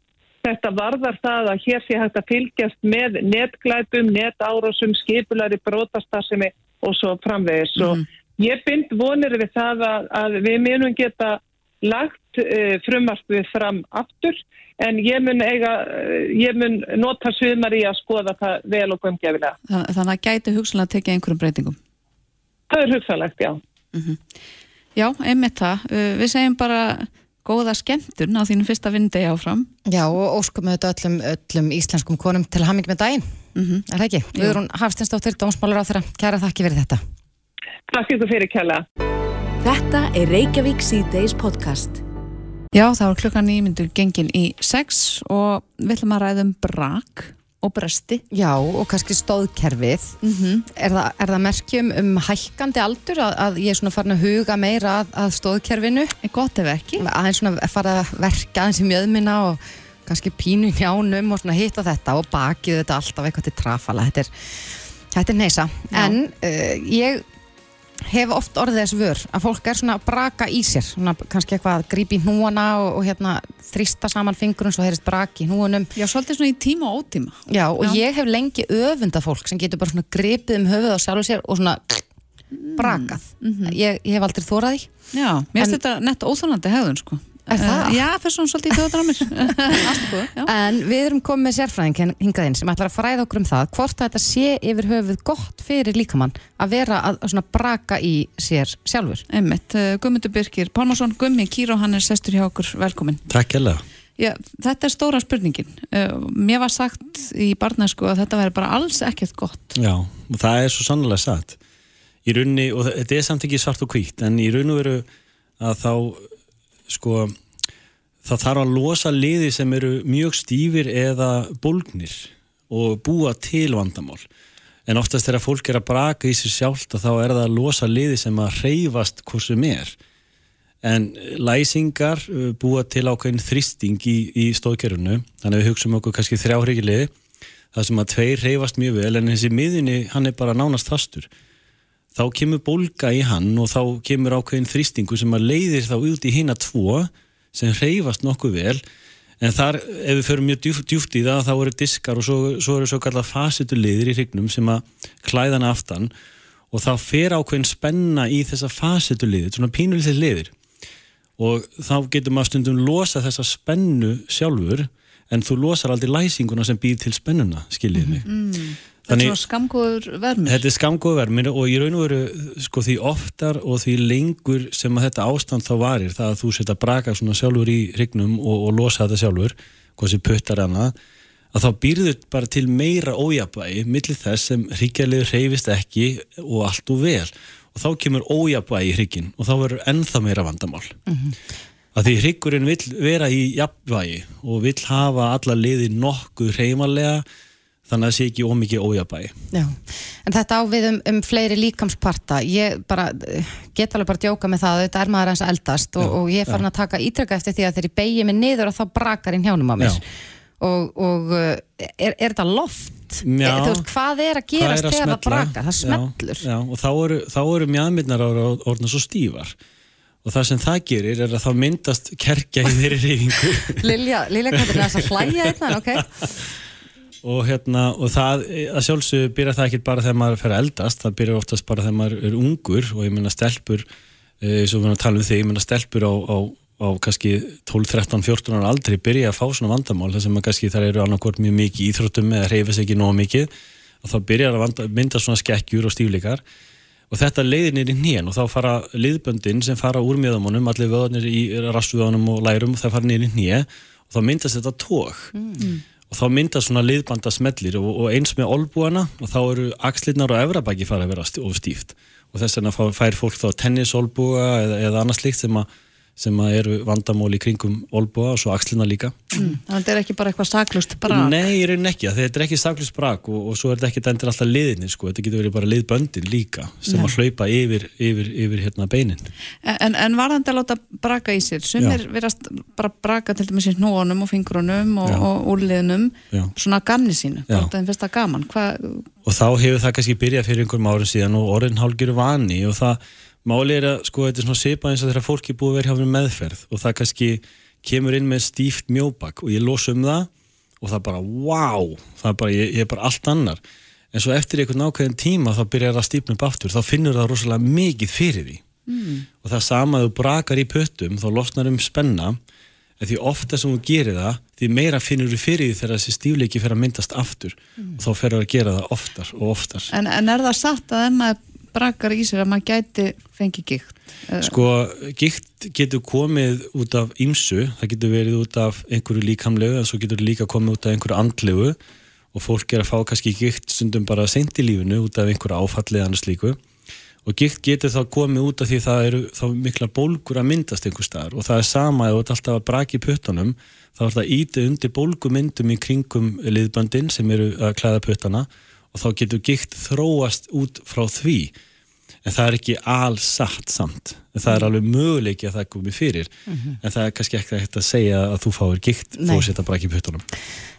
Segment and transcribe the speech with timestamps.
[0.42, 6.48] þetta varðar það að hér sé hægt að fylgjast með netglæpum, netárásum, skipulari, brotastasimi
[6.82, 7.76] og svo framvegis.
[7.86, 8.02] Og
[8.42, 11.36] ég bind vonir við það að, að við munum geta
[11.82, 14.34] lagt uh, frumvarpið fram aftur
[14.82, 19.00] en ég mun, eiga, uh, ég mun nota svimar í að skoða það vel og
[19.06, 19.54] gömgefilega.
[19.70, 21.78] Þann- Þannig að gæti hugsanlega að tekja einhverjum breytingum.
[22.72, 23.52] Það er hugsalegt, já.
[24.98, 25.84] Já, einmitt það.
[25.90, 26.80] Uh, Við segjum bara
[27.48, 29.64] góða skemmtun á þínum fyrsta vindegi áfram.
[29.90, 33.24] Já, og óskum þetta öllum, öllum íslenskum konum til hamming með daginn.
[33.56, 33.82] Mhm.
[33.92, 34.22] Er það ekki?
[34.22, 34.42] Jú.
[34.42, 36.04] Guðrún Hafstinsdóttir, dómsmálur á þeirra.
[36.20, 37.00] Kæra þakki fyrir þetta.
[37.92, 38.78] Takk ykkur fyrir kjalla.
[39.62, 42.02] Þetta er Reykjavík C-Days podcast.
[42.72, 47.24] Já, þá er klukkan nýmyndur gengin í sex og við ætlum að ræða um brak
[47.62, 48.18] og bresti.
[48.34, 50.06] Já, og kannski stóðkerfið.
[50.22, 50.64] Mhm.
[50.74, 54.24] er, það, er það merkjum um hækkandi aldur að, að ég er svona farin að
[54.26, 56.06] huga meira að, að stóðkerfinu?
[56.22, 57.02] Er gott ef ekki.
[57.06, 59.72] Aðeins svona að fara að verka aðeins í mjöðmina og
[60.08, 64.08] kannski pínu njánum og svona hitt og þetta og bakið þetta alltaf eitthvað til trafala.
[64.10, 64.32] Þetta er,
[65.14, 65.68] þetta er neisa.
[66.02, 67.22] En uh, ég
[68.10, 71.56] hef oft orðið þess vör að fólk er svona að braka í sér svona kannski
[71.56, 73.34] eitthvað að grípa í hnúana og, og hérna
[73.72, 75.86] þrista saman fingurum svo heyrist braki í hnúanum.
[75.96, 77.34] Já, svolítið svona í tíma og ótíma.
[77.48, 77.94] Já, og Já.
[77.98, 81.44] ég hef lengi öfunda fólk sem getur bara svona gripið um höfuð á sjálfu sér
[81.44, 81.76] og svona
[82.78, 83.28] brakað.
[83.72, 84.88] ég, ég hef aldrei þórað því.
[85.16, 87.18] Já, mér finnst þetta nett óþólandi hegðun sko.
[87.50, 87.80] Er það?
[87.88, 89.14] Eh, Já, fyrir svona svolítið í
[90.38, 90.44] já.
[90.46, 93.72] En við erum komið með sérfræðing hingað inn sem ætlar að fræða okkur um það
[93.74, 98.12] hvort að þetta sé yfir höfuð gott fyrir líkamann að vera að svona braka í
[98.38, 99.24] sér sjálfur.
[99.34, 103.18] Einmitt, uh, Guðmundur Birkir Pálmarsson, Gummi Kíró, hann er sestur hjá okkur, velkomin.
[103.32, 103.74] Takk hella.
[104.20, 105.70] Já, þetta er stóra spurningin.
[105.90, 109.78] Uh, mér var sagt í barnæsku að þetta væri bara alls ekkert gott.
[109.80, 111.56] Já, og það er svo sannlega satt.
[112.22, 114.98] Í rauninni, og þetta er samt ekki svart og hvítt, en í raun og veru
[115.62, 115.92] að þá,
[116.92, 117.26] sko,
[118.22, 122.14] það þarf að losa liði sem eru mjög stífir eða bólgnir
[122.72, 124.20] og búa til vandamál.
[124.88, 127.86] En oftast þegar fólk er að braka í sér sjálft þá er það að losa
[127.86, 129.92] liði sem að reyfast hvort sem er.
[130.82, 136.16] En læsingar uh, búa til ákveðin þristing í, í stóðkerfunu, þannig að við hugsaum okkur
[136.16, 137.06] kannski þrjáhriki liði,
[137.72, 141.28] það sem að tveir reyfast mjög vel, en þessi miðunni, hann er bara nánast fastur.
[142.12, 146.26] Þá kemur bólga í hann og þá kemur ákveðin þristingu sem að leiðir þá út
[146.28, 147.06] í hina tvo
[147.56, 148.76] sem reyfast nokkuð vel,
[149.42, 152.38] en þar, ef við förum mjög djúft, djúft í það, þá eru diskar og svo,
[152.62, 154.84] svo eru svo kallar fasitu liðir í hrygnum sem að
[155.26, 156.08] klæða hana aftan.
[156.72, 160.52] Og þá fer ákveðin spenna í þessa fasitu liðir, svona pínulítið liðir.
[161.42, 164.86] Og þá getur maður stundum losa þessa spennu sjálfur
[165.32, 168.24] en þú losar aldrei læsinguna sem býr til spennuna, skiljið mig.
[168.24, 168.72] Mm.
[169.02, 170.50] Þetta er Þannig- skamgóður vermur.
[170.52, 172.18] Þetta er skamgóð vermir og í raun og veru
[172.62, 176.52] sko því oftar og því lengur sem að þetta ástand þá varir það að þú
[176.54, 179.56] setja braka svona sjálfur í hrygnum og, og losa þetta sjálfur
[179.98, 180.86] hvað sem puttar hana
[181.52, 186.06] að þá býrður bara til meira ójabægi millir þess sem hryggjarlegu reyfist ekki
[186.46, 187.26] og allt og vel.
[187.74, 190.86] Og þá kemur ójabægi í hryggin og þá verður ennþá meira vandamál.
[191.92, 197.18] Að því hryggurinn vill vera í jafnvægi og vill hafa alla liði nokkuð reymalega
[197.92, 199.64] þannig að það sé ekki ómikið ójabægi Já,
[200.26, 202.40] en þetta á við um, um fleiri líkamsparta.
[202.46, 205.98] Ég bara eh, get alveg bara djóka með það að þetta er maður eins eldast
[206.00, 208.38] og, og ég er farin að taka ítreka eftir því að þegar ég beigi mig
[208.38, 210.00] niður og þá brakar inn hjánum á mér.
[210.62, 213.20] Og, og eh, er, er þetta loft?
[213.26, 213.50] Já.
[213.50, 215.68] Er, þú veist, hvað er að gerast er þegar það brakar?
[215.68, 216.42] Það smellur.
[216.42, 219.54] Já, já, og þá eru, eru mjadmyndnar orðna svo stífar
[220.22, 223.54] og það sem það gerir er að þá myndast kerkja í þeirri reyfingu
[223.90, 225.90] Lilja, Lilja hvað er þess að hlæja þetta, ok?
[227.22, 231.04] og hérna og það, að sjálfsög byrja það ekki bara þegar maður fer að eldast,
[231.04, 233.84] það byrja oftast bara þegar maður er ungur og ég menna stelpur
[234.42, 236.36] eins og við erum að tala um þig, ég menna stelpur á, á,
[236.82, 237.36] á kannski
[237.70, 240.88] 12, 13, 14 ára aldrei byrja að fá svona vandamál þar sem að kannski þar
[240.88, 243.46] eru annarkvort mjög mikið í íþróttum eða reyfis ekki nóg mikið
[244.02, 246.42] og þá byrjar að vanda, mynda svona skekkjur og stífleikar.
[247.12, 251.26] Og þetta leiðir í hnén og þá fara liðböndin sem fara úr miðamunum, allir vöðanir
[251.28, 255.20] í rassuðanum og lærum og það fara í hnén og þá myndast þetta tók
[256.12, 260.42] og þá myndast svona liðbandasmellir og, og eins með olbúana og þá eru axlirnar og
[260.42, 261.94] efrabæki fara að vera of stíft.
[262.32, 265.72] Og þess vegna fær fólk þá tennisolbúa eða, eða annars líkt sem, að-
[266.22, 269.52] sem að eru vandamál í kringum olbúa og svo axlina líka Mm.
[269.64, 271.20] Þannig að þetta er ekki bara eitthvað saklust brak.
[271.32, 274.02] Nei, ég raunin ekki, þetta er ekki saklust brak og, og svo er þetta ekki
[274.12, 275.08] endur alltaf liðinni sko.
[275.08, 277.06] þetta getur verið bara liðböndin líka sem Nei.
[277.06, 279.22] að hlaupa yfir, yfir, yfir hérna beinin
[279.62, 283.76] En, en varðandi að láta braka í sér, sumir virast bara braka til dæmis í
[283.78, 286.10] hnóunum og fingrunum og, og úrliðnum,
[286.52, 287.56] svona ganni sínu, Já.
[287.56, 288.46] bara þeim finnst það gaman.
[288.52, 288.68] Hva,
[289.24, 292.76] og þá hefur það kannski byrjað fyrir einhverjum árum síðan og orðin hálgjur vani og
[292.76, 293.12] það
[293.48, 295.96] máli er að sko þetta er svona svipa eins og þegar fólki er búið vera
[295.96, 297.30] hjá meðferð og það kannski
[297.86, 300.28] kemur inn með stíft mjóbak og ég losa um það
[300.82, 303.62] og það bara wow, það er bara, ég, ég er bara allt annar.
[304.12, 307.16] En svo eftir einhvern ákveðin tíma þá byrjar það að stífna upp aftur, þá finnur
[307.16, 308.58] það rosalega mikið fyrir því.
[308.82, 309.18] Mm.
[309.46, 312.32] og það sama að þú brakar í puttum þá losnar um spenna.
[312.98, 316.14] En því ofta sem þú gerir það því meira finnur þú fyrir því þegar þessi
[316.16, 317.54] stífleiki fer að myndast aftur.
[317.78, 317.94] Mm.
[317.94, 319.88] og þá fer það að gera það oftar og oftar.
[319.94, 321.40] En, en er það satt að ef maður
[321.74, 323.06] brakar í sér að maður gæti
[323.36, 324.02] fengið gikt?
[324.28, 324.66] Eh, Sko,
[325.18, 330.00] gikt getur komið út af ýmsu, það getur verið út af einhverju líkamlegu, en svo
[330.02, 331.72] getur líka komið út af einhverju andlegu.
[332.32, 335.58] Og fólk er að fá kannski gikt stundum bara seint í lífinu út af einhverju
[335.66, 336.54] áfallið annars líku
[337.22, 340.88] og gikt getur þá komið út af því það eru þá mikla bólgur að myndast
[340.88, 341.36] einhver staðar.
[341.38, 343.52] Og það er sama ef þú ert alltaf að braki puttunum
[343.92, 348.42] þá er það ítið undir bólgumyndum í kringum liðböndin sem eru að klæða puttana
[348.92, 351.38] og þá getur gikt þróast út frá því
[352.22, 355.92] en það er ekki alls satt samt en það er alveg möguleiki að það komi
[355.92, 356.76] fyrir Mhm.
[356.82, 359.64] en það er kannski ekki hægt að segja að þú fáir gikt þó að setja
[359.64, 360.22] braki í puttunum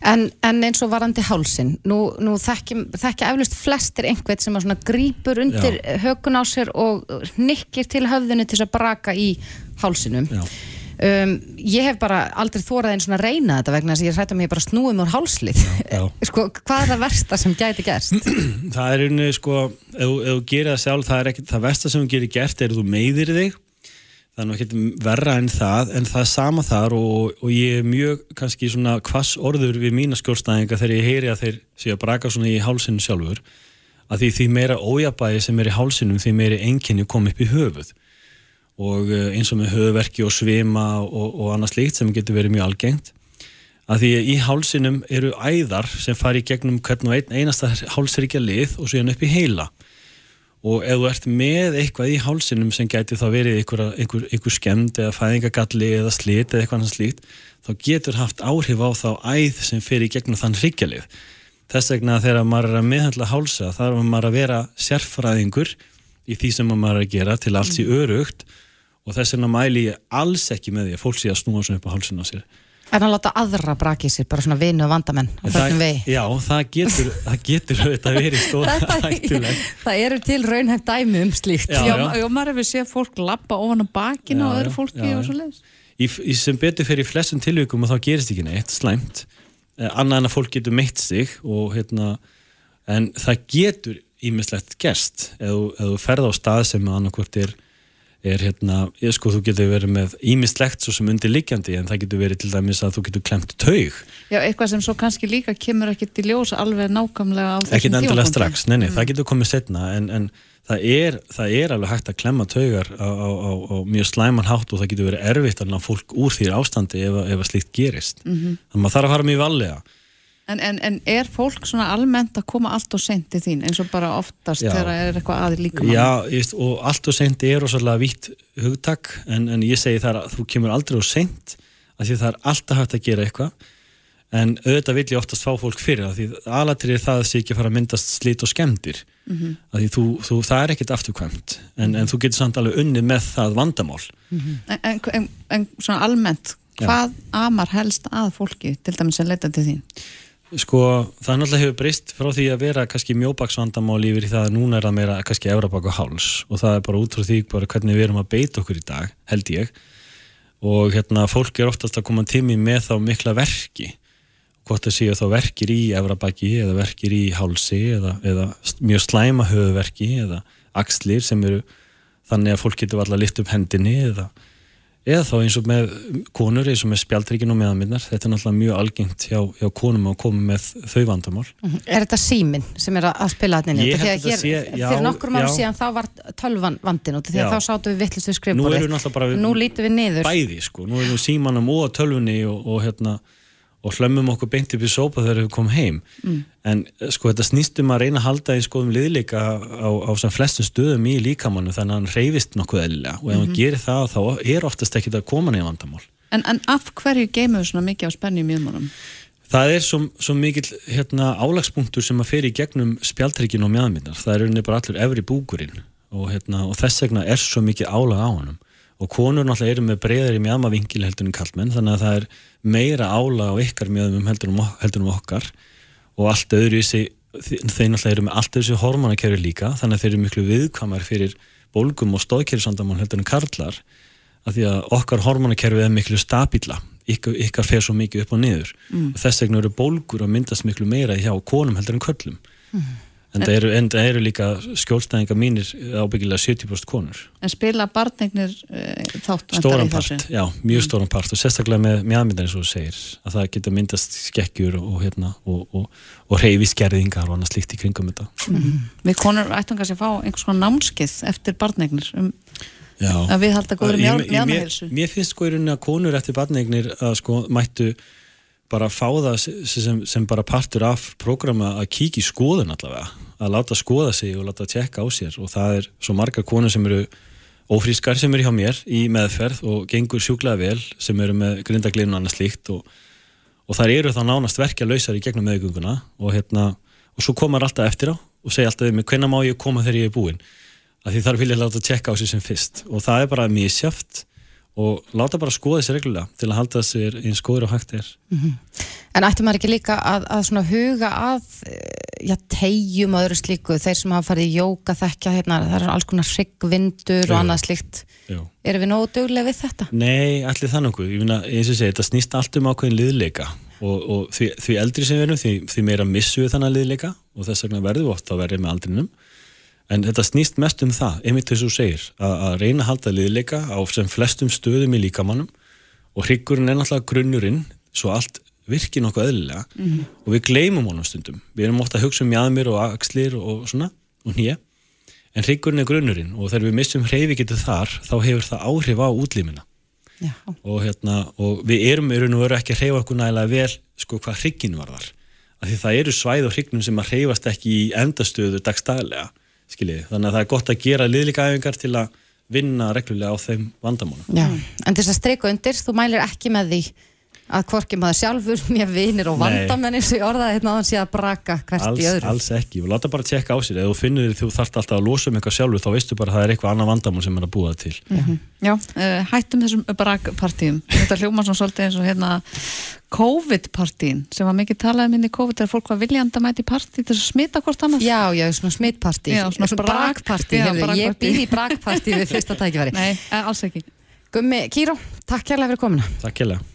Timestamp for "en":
0.04-0.32, 0.43-0.63, 25.41-25.49, 25.99-26.07, 72.93-73.01, 90.21-90.29, 92.85-93.09, 101.79-101.89, 109.97-110.07, 110.07-110.29, 120.51-120.60, 120.60-120.79, 120.84-120.97, 129.32-129.45, 129.56-129.63, 134.34-134.51, 141.79-141.93, 141.95-142.10, 144.36-144.58, 144.84-144.99, 145.13-145.27, 145.56-145.63, 196.63-196.86, 206.31-206.42, 206.50-206.62, 221.27-221.33, 224.54-224.62, 225.04-225.10, 233.19-233.27, 241.99-242.06, 243.34-243.42, 243.77-243.88, 247.42-247.52, 299.13-299.26, 319.92-320.06, 335.36-335.44, 354.86-354.98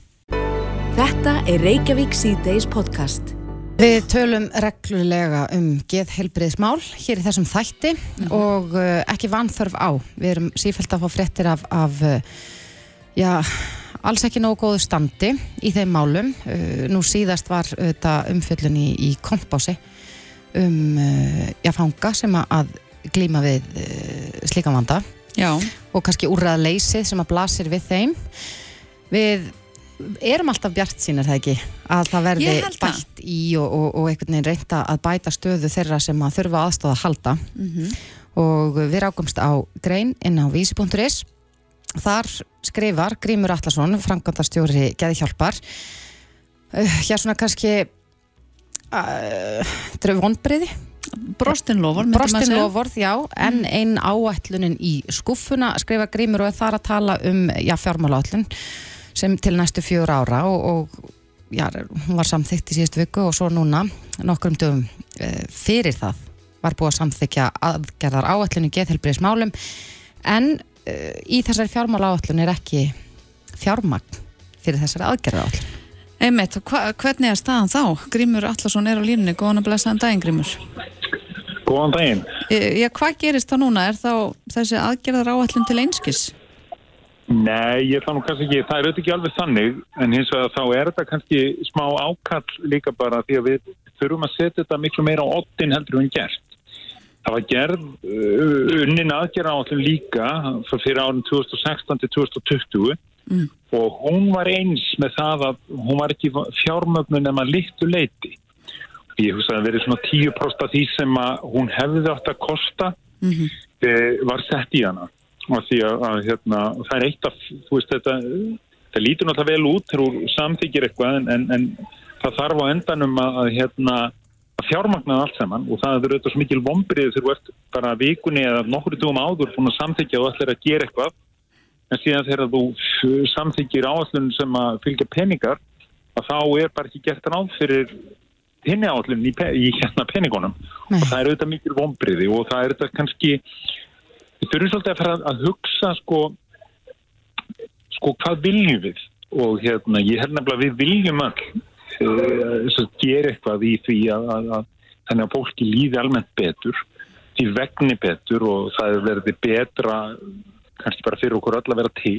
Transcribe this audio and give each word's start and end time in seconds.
Þetta 0.99 1.33
er 1.47 1.63
Reykjavík 1.63 2.15
C-Days 2.17 2.65
podcast. 2.67 3.35
Við 3.79 4.07
tölum 4.11 4.49
reglulega 4.59 5.45
um 5.55 5.77
geðheilbriðismál 5.87 6.81
hér 6.99 7.21
í 7.21 7.23
þessum 7.23 7.45
þætti 7.47 7.93
og 8.35 8.73
uh, 8.75 9.05
ekki 9.07 9.31
vanþörf 9.31 9.77
á. 9.79 9.95
Við 10.19 10.33
erum 10.33 10.49
sífælt 10.59 10.97
að 10.97 11.05
fá 11.05 11.13
fréttir 11.15 11.49
af, 11.53 11.63
af 11.71 12.01
uh, 12.03 12.17
já, 13.15 13.31
alls 14.03 14.27
ekki 14.27 14.43
nógu 14.43 14.59
góðu 14.65 14.81
standi 14.83 15.31
í 15.63 15.71
þeim 15.77 15.95
málum. 15.95 16.33
Uh, 16.43 16.89
nú 16.91 17.05
síðast 17.07 17.47
var 17.53 17.71
þetta 17.71 18.17
umfjöllun 18.35 18.81
í, 18.83 18.89
í 18.99 19.13
kompási 19.23 19.77
um 20.59 20.99
uh, 20.99 21.47
já, 21.63 21.71
fanga 21.77 22.11
sem 22.19 22.35
að- 22.43 22.75
glíma 23.15 23.45
við 23.47 23.63
uh, 23.79 24.43
slíkan 24.51 24.75
vanda 24.75 24.99
Já. 25.39 25.53
og 25.95 26.03
kannski 26.03 26.27
úrraðleysið 26.27 27.07
sem 27.07 27.23
að 27.23 27.31
blasir 27.31 27.71
við 27.71 27.87
þeim. 27.87 28.19
Við 29.15 29.47
erum 30.23 30.49
alltaf 30.53 30.73
bjart 30.77 31.01
sín, 31.03 31.19
er 31.19 31.27
það 31.27 31.39
ekki? 31.41 31.55
Að 31.91 32.11
það 32.13 32.27
verði 32.29 32.53
bætt 32.83 33.23
í 33.25 33.39
og, 33.59 33.67
og, 33.79 33.89
og 33.99 34.09
einhvern 34.13 34.35
veginn 34.37 34.47
reynda 34.47 34.83
að 34.93 35.01
bæta 35.09 35.33
stöðu 35.35 35.71
þeirra 35.73 35.99
sem 36.03 36.23
að 36.23 36.37
þurfa 36.39 36.65
aðstóða 36.69 36.95
að 36.95 37.03
halda 37.05 37.33
Mhm. 37.59 37.93
og 38.39 38.77
við 38.79 39.01
rákumst 39.03 39.39
á 39.43 39.51
grein 39.83 40.15
inn 40.23 40.39
á 40.39 40.47
vísi.is 40.53 41.25
þar 41.99 42.29
skrifar 42.63 43.17
Grímur 43.19 43.51
Atlason 43.51 43.97
framkvæmdastjóri 43.99 44.93
Geði 45.01 45.17
Hjálpar 45.23 45.57
uh, 45.59 46.99
hér 47.09 47.19
svona 47.19 47.35
kannski 47.41 47.73
uh, 48.93 49.65
þetta 49.95 50.11
eru 50.13 50.21
vonbriði 50.23 50.69
Brostin 51.41 51.81
lofur, 51.81 52.05
myndi 52.05 52.13
maður 52.19 52.21
Brostin 52.21 52.47
segja. 52.51 52.61
lofurð, 52.61 52.97
já, 53.01 53.13
en 53.41 53.63
ein 53.65 53.95
áætlunin 53.97 54.75
í 54.77 54.99
skuffuna 55.09 55.71
skrifa 55.81 56.05
Grímur 56.13 56.45
og 56.45 56.55
þar 56.59 56.77
að 56.77 56.85
tala 56.91 57.15
um 57.31 57.47
já, 57.65 57.75
fjármálaáætlun 57.81 58.45
sem 59.19 59.37
til 59.39 59.57
næstu 59.59 59.83
fjör 59.85 60.11
ára 60.11 60.45
og, 60.49 60.65
og 60.65 61.11
já, 61.51 61.67
hún 62.07 62.19
var 62.19 62.29
samþykkt 62.29 62.73
í 62.73 62.79
síðustu 62.79 63.03
viku 63.03 63.27
og 63.29 63.35
svo 63.37 63.51
núna 63.53 63.85
nokkrum 64.25 64.59
dögum 64.59 64.85
uh, 64.85 65.43
fyrir 65.51 65.97
það 65.97 66.25
var 66.63 66.77
búið 66.79 66.93
að 66.93 66.99
samþykja 66.99 67.49
aðgerðar 67.71 68.31
í 68.65 68.71
geðhelbriðismálum 68.77 69.53
en 70.25 70.53
uh, 70.59 71.17
í 71.27 71.43
þessari 71.47 71.73
fjármálaáætlun 71.75 72.45
er 72.45 72.55
ekki 72.55 72.89
fjármagn 73.59 74.23
fyrir 74.63 74.81
þessari 74.85 75.11
aðgerðar 75.11 75.49
áætlun 75.49 75.77
Einmitt, 76.19 76.57
hva, 76.67 76.89
hvernig 76.99 77.31
er 77.31 77.39
staðan 77.39 77.71
þá? 77.71 78.09
Grímur 78.11 78.47
Allarsson 78.49 78.89
er 78.91 78.99
á 78.99 79.03
línunni, 79.07 79.37
góðan 79.39 79.61
að 79.61 79.69
blessaðan 79.69 80.01
daginn 80.03 80.23
Grímur. 80.25 80.51
Góðan 81.69 81.95
daginn. 81.95 82.23
E, 82.51 82.59
já, 82.81 82.89
hvað 82.99 83.21
gerist 83.23 83.53
þá 83.53 83.61
núna? 83.63 83.85
Er 83.87 83.99
þá 84.01 84.35
þessi 84.51 84.81
aðgerðar 84.83 85.31
áætlun 85.37 85.69
til 85.69 85.79
einskis? 85.79 86.23
Nei, 87.29 87.85
ég 87.91 87.99
ætla 88.01 88.15
nú 88.17 88.23
kannski 88.25 88.47
ekki, 88.47 88.63
það 88.65 88.79
er 88.79 88.87
auðvitað 88.87 89.03
ekki 89.03 89.13
alveg 89.13 89.35
þannig, 89.37 89.75
en 90.01 90.15
hins 90.17 90.31
vegar 90.33 90.55
þá 90.55 90.63
er 90.79 90.89
þetta 90.91 91.05
kannski 91.11 91.41
smá 91.69 91.85
ákall 92.01 92.69
líka 92.73 92.93
bara 92.97 93.21
því 93.29 93.37
að 93.41 93.49
við 93.51 93.73
þurfum 94.01 94.25
að 94.25 94.37
setja 94.37 94.63
þetta 94.63 94.79
miklu 94.81 95.05
meira 95.05 95.27
á 95.27 95.37
ottin 95.37 95.75
heldur 95.77 96.01
en 96.01 96.09
gert. 96.15 96.41
Það 97.27 97.35
var 97.35 97.45
gerð 97.51 97.83
uh, 97.85 98.73
unnin 98.87 99.13
aðgerða 99.13 99.53
áallum 99.59 99.83
líka 99.85 100.31
fyrir 100.81 101.03
árin 101.03 101.21
2016 101.29 102.01
til 102.05 102.13
2020 102.17 102.97
Mm. 103.29 103.45
og 103.77 103.99
hún 104.07 104.31
var 104.33 104.49
eins 104.49 104.81
með 104.97 105.11
það 105.19 105.43
að 105.51 105.57
hún 105.69 105.99
var 106.01 106.13
ekki 106.15 106.31
fjármögnun 106.63 107.27
nema 107.27 107.43
litlu 107.45 107.85
leiti 107.93 108.31
ég 109.21 109.35
hugsa 109.37 109.53
að 109.53 109.59
það 109.59 109.67
verið 109.67 109.83
svona 109.85 109.99
10% 110.07 110.65
af 110.65 110.71
því 110.73 110.83
sem 110.95 111.19
hún 111.43 111.69
hefði 111.75 112.09
átt 112.15 112.31
að 112.33 112.39
kosta 112.47 112.89
Mhm. 113.21 113.51
e, 113.85 113.91
var 114.25 114.41
sett 114.49 114.73
í 114.73 114.81
hana 114.87 115.11
og 115.57 115.67
því 115.69 115.81
að, 115.89 116.07
að 116.09 116.19
hérna, 116.29 116.63
það 116.89 116.97
er 116.99 117.07
eitt 117.09 117.29
af 117.29 117.39
þú 117.69 117.79
veist 117.79 117.93
þetta 117.95 118.17
það 118.95 119.05
lítur 119.05 119.29
náttúrulega 119.29 119.55
vel 119.55 119.71
út 119.73 119.91
þegar 119.91 120.17
þú 120.17 120.33
samþykir 120.35 120.87
eitthvað 120.89 121.19
en, 121.19 121.29
en, 121.35 121.47
en 121.55 121.67
það 122.23 122.39
þarf 122.41 122.63
á 122.63 122.65
endanum 122.73 123.21
að, 123.23 123.39
að 123.43 123.53
hérna 123.59 123.97
að 124.59 124.69
fjármagna 124.69 125.15
það 125.15 125.25
allt 125.25 125.39
saman 125.39 125.67
og 125.69 125.81
það 125.83 125.95
er 125.95 126.13
auðvitað 126.13 126.35
svo 126.35 126.43
mikil 126.43 126.61
vombrið 126.67 127.11
þegar 127.15 127.27
þú 127.27 127.33
ert 127.35 127.51
bara 127.77 127.95
vikunni 128.01 128.45
eða 128.45 128.67
nokkur 128.67 128.99
dugum 128.99 129.21
áður 129.23 129.55
búin 129.55 129.71
að 129.71 129.79
samþykja 129.79 130.21
og 130.21 130.31
ætlir 130.33 130.53
að 130.55 130.63
gera 130.67 130.89
eitthvað 130.89 131.17
en 131.89 132.03
síðan 132.03 132.27
þegar 132.27 132.51
þú 132.53 132.63
samþykir 133.35 133.89
áallun 133.89 134.31
sem 134.37 134.57
að 134.61 134.81
fylgja 134.85 135.09
peningar 135.15 135.61
að 136.19 136.27
þá 136.27 136.39
er 136.65 136.73
bara 136.75 136.91
ekki 136.91 137.05
gert 137.05 137.29
ráð 137.31 137.53
fyrir 137.57 137.93
hinni 138.67 138.89
áallun 138.91 139.25
í, 139.25 139.33
í 139.33 139.71
hérna 139.79 140.07
peningunum. 140.11 140.55
Og 140.91 141.05
það 141.07 141.19
er 141.19 141.31
auðvitað 141.31 141.53
mikil 141.53 141.77
vombriði 141.77 142.29
og 142.33 142.49
það 142.51 142.59
er 142.59 142.75
auðvitað 142.75 142.95
kannski 142.99 143.33
við 144.49 144.65
þurfum 144.65 144.73
svolítið 144.73 144.93
að 144.93 145.01
fara 145.03 145.17
að 145.31 145.47
hugsa 145.47 145.93
sko, 146.01 146.21
sko 147.99 148.15
hvað 148.25 148.43
viljum 148.49 148.83
við? 148.89 149.07
Og 149.29 149.61
hérna 149.61 150.01
ég 150.01 150.23
held 150.23 150.33
nefnilega 150.33 150.57
að 150.57 150.65
við 150.65 150.77
viljum 150.81 151.25
all 151.25 151.41
uh, 152.09 152.85
gera 153.03 153.33
eitthvað 153.33 153.67
í 153.69 153.75
því 153.85 153.99
að, 154.15 154.31
að, 154.35 154.53
að 154.59 154.71
þannig 155.09 155.27
að 155.27 155.35
fólki 155.35 155.69
líði 155.69 156.01
almennt 156.01 156.31
betur 156.39 156.81
því 157.39 157.53
vegni 157.55 157.97
betur 158.03 158.45
og 158.49 158.73
það 158.75 158.97
er 158.97 159.05
verið 159.05 159.37
betra 159.45 159.99
kannski 160.79 161.05
bara 161.07 161.19
fyrir 161.21 161.37
okkur 161.39 161.59
öll 161.59 161.71
að 161.73 161.81
vera 161.83 161.93
til. 162.01 162.19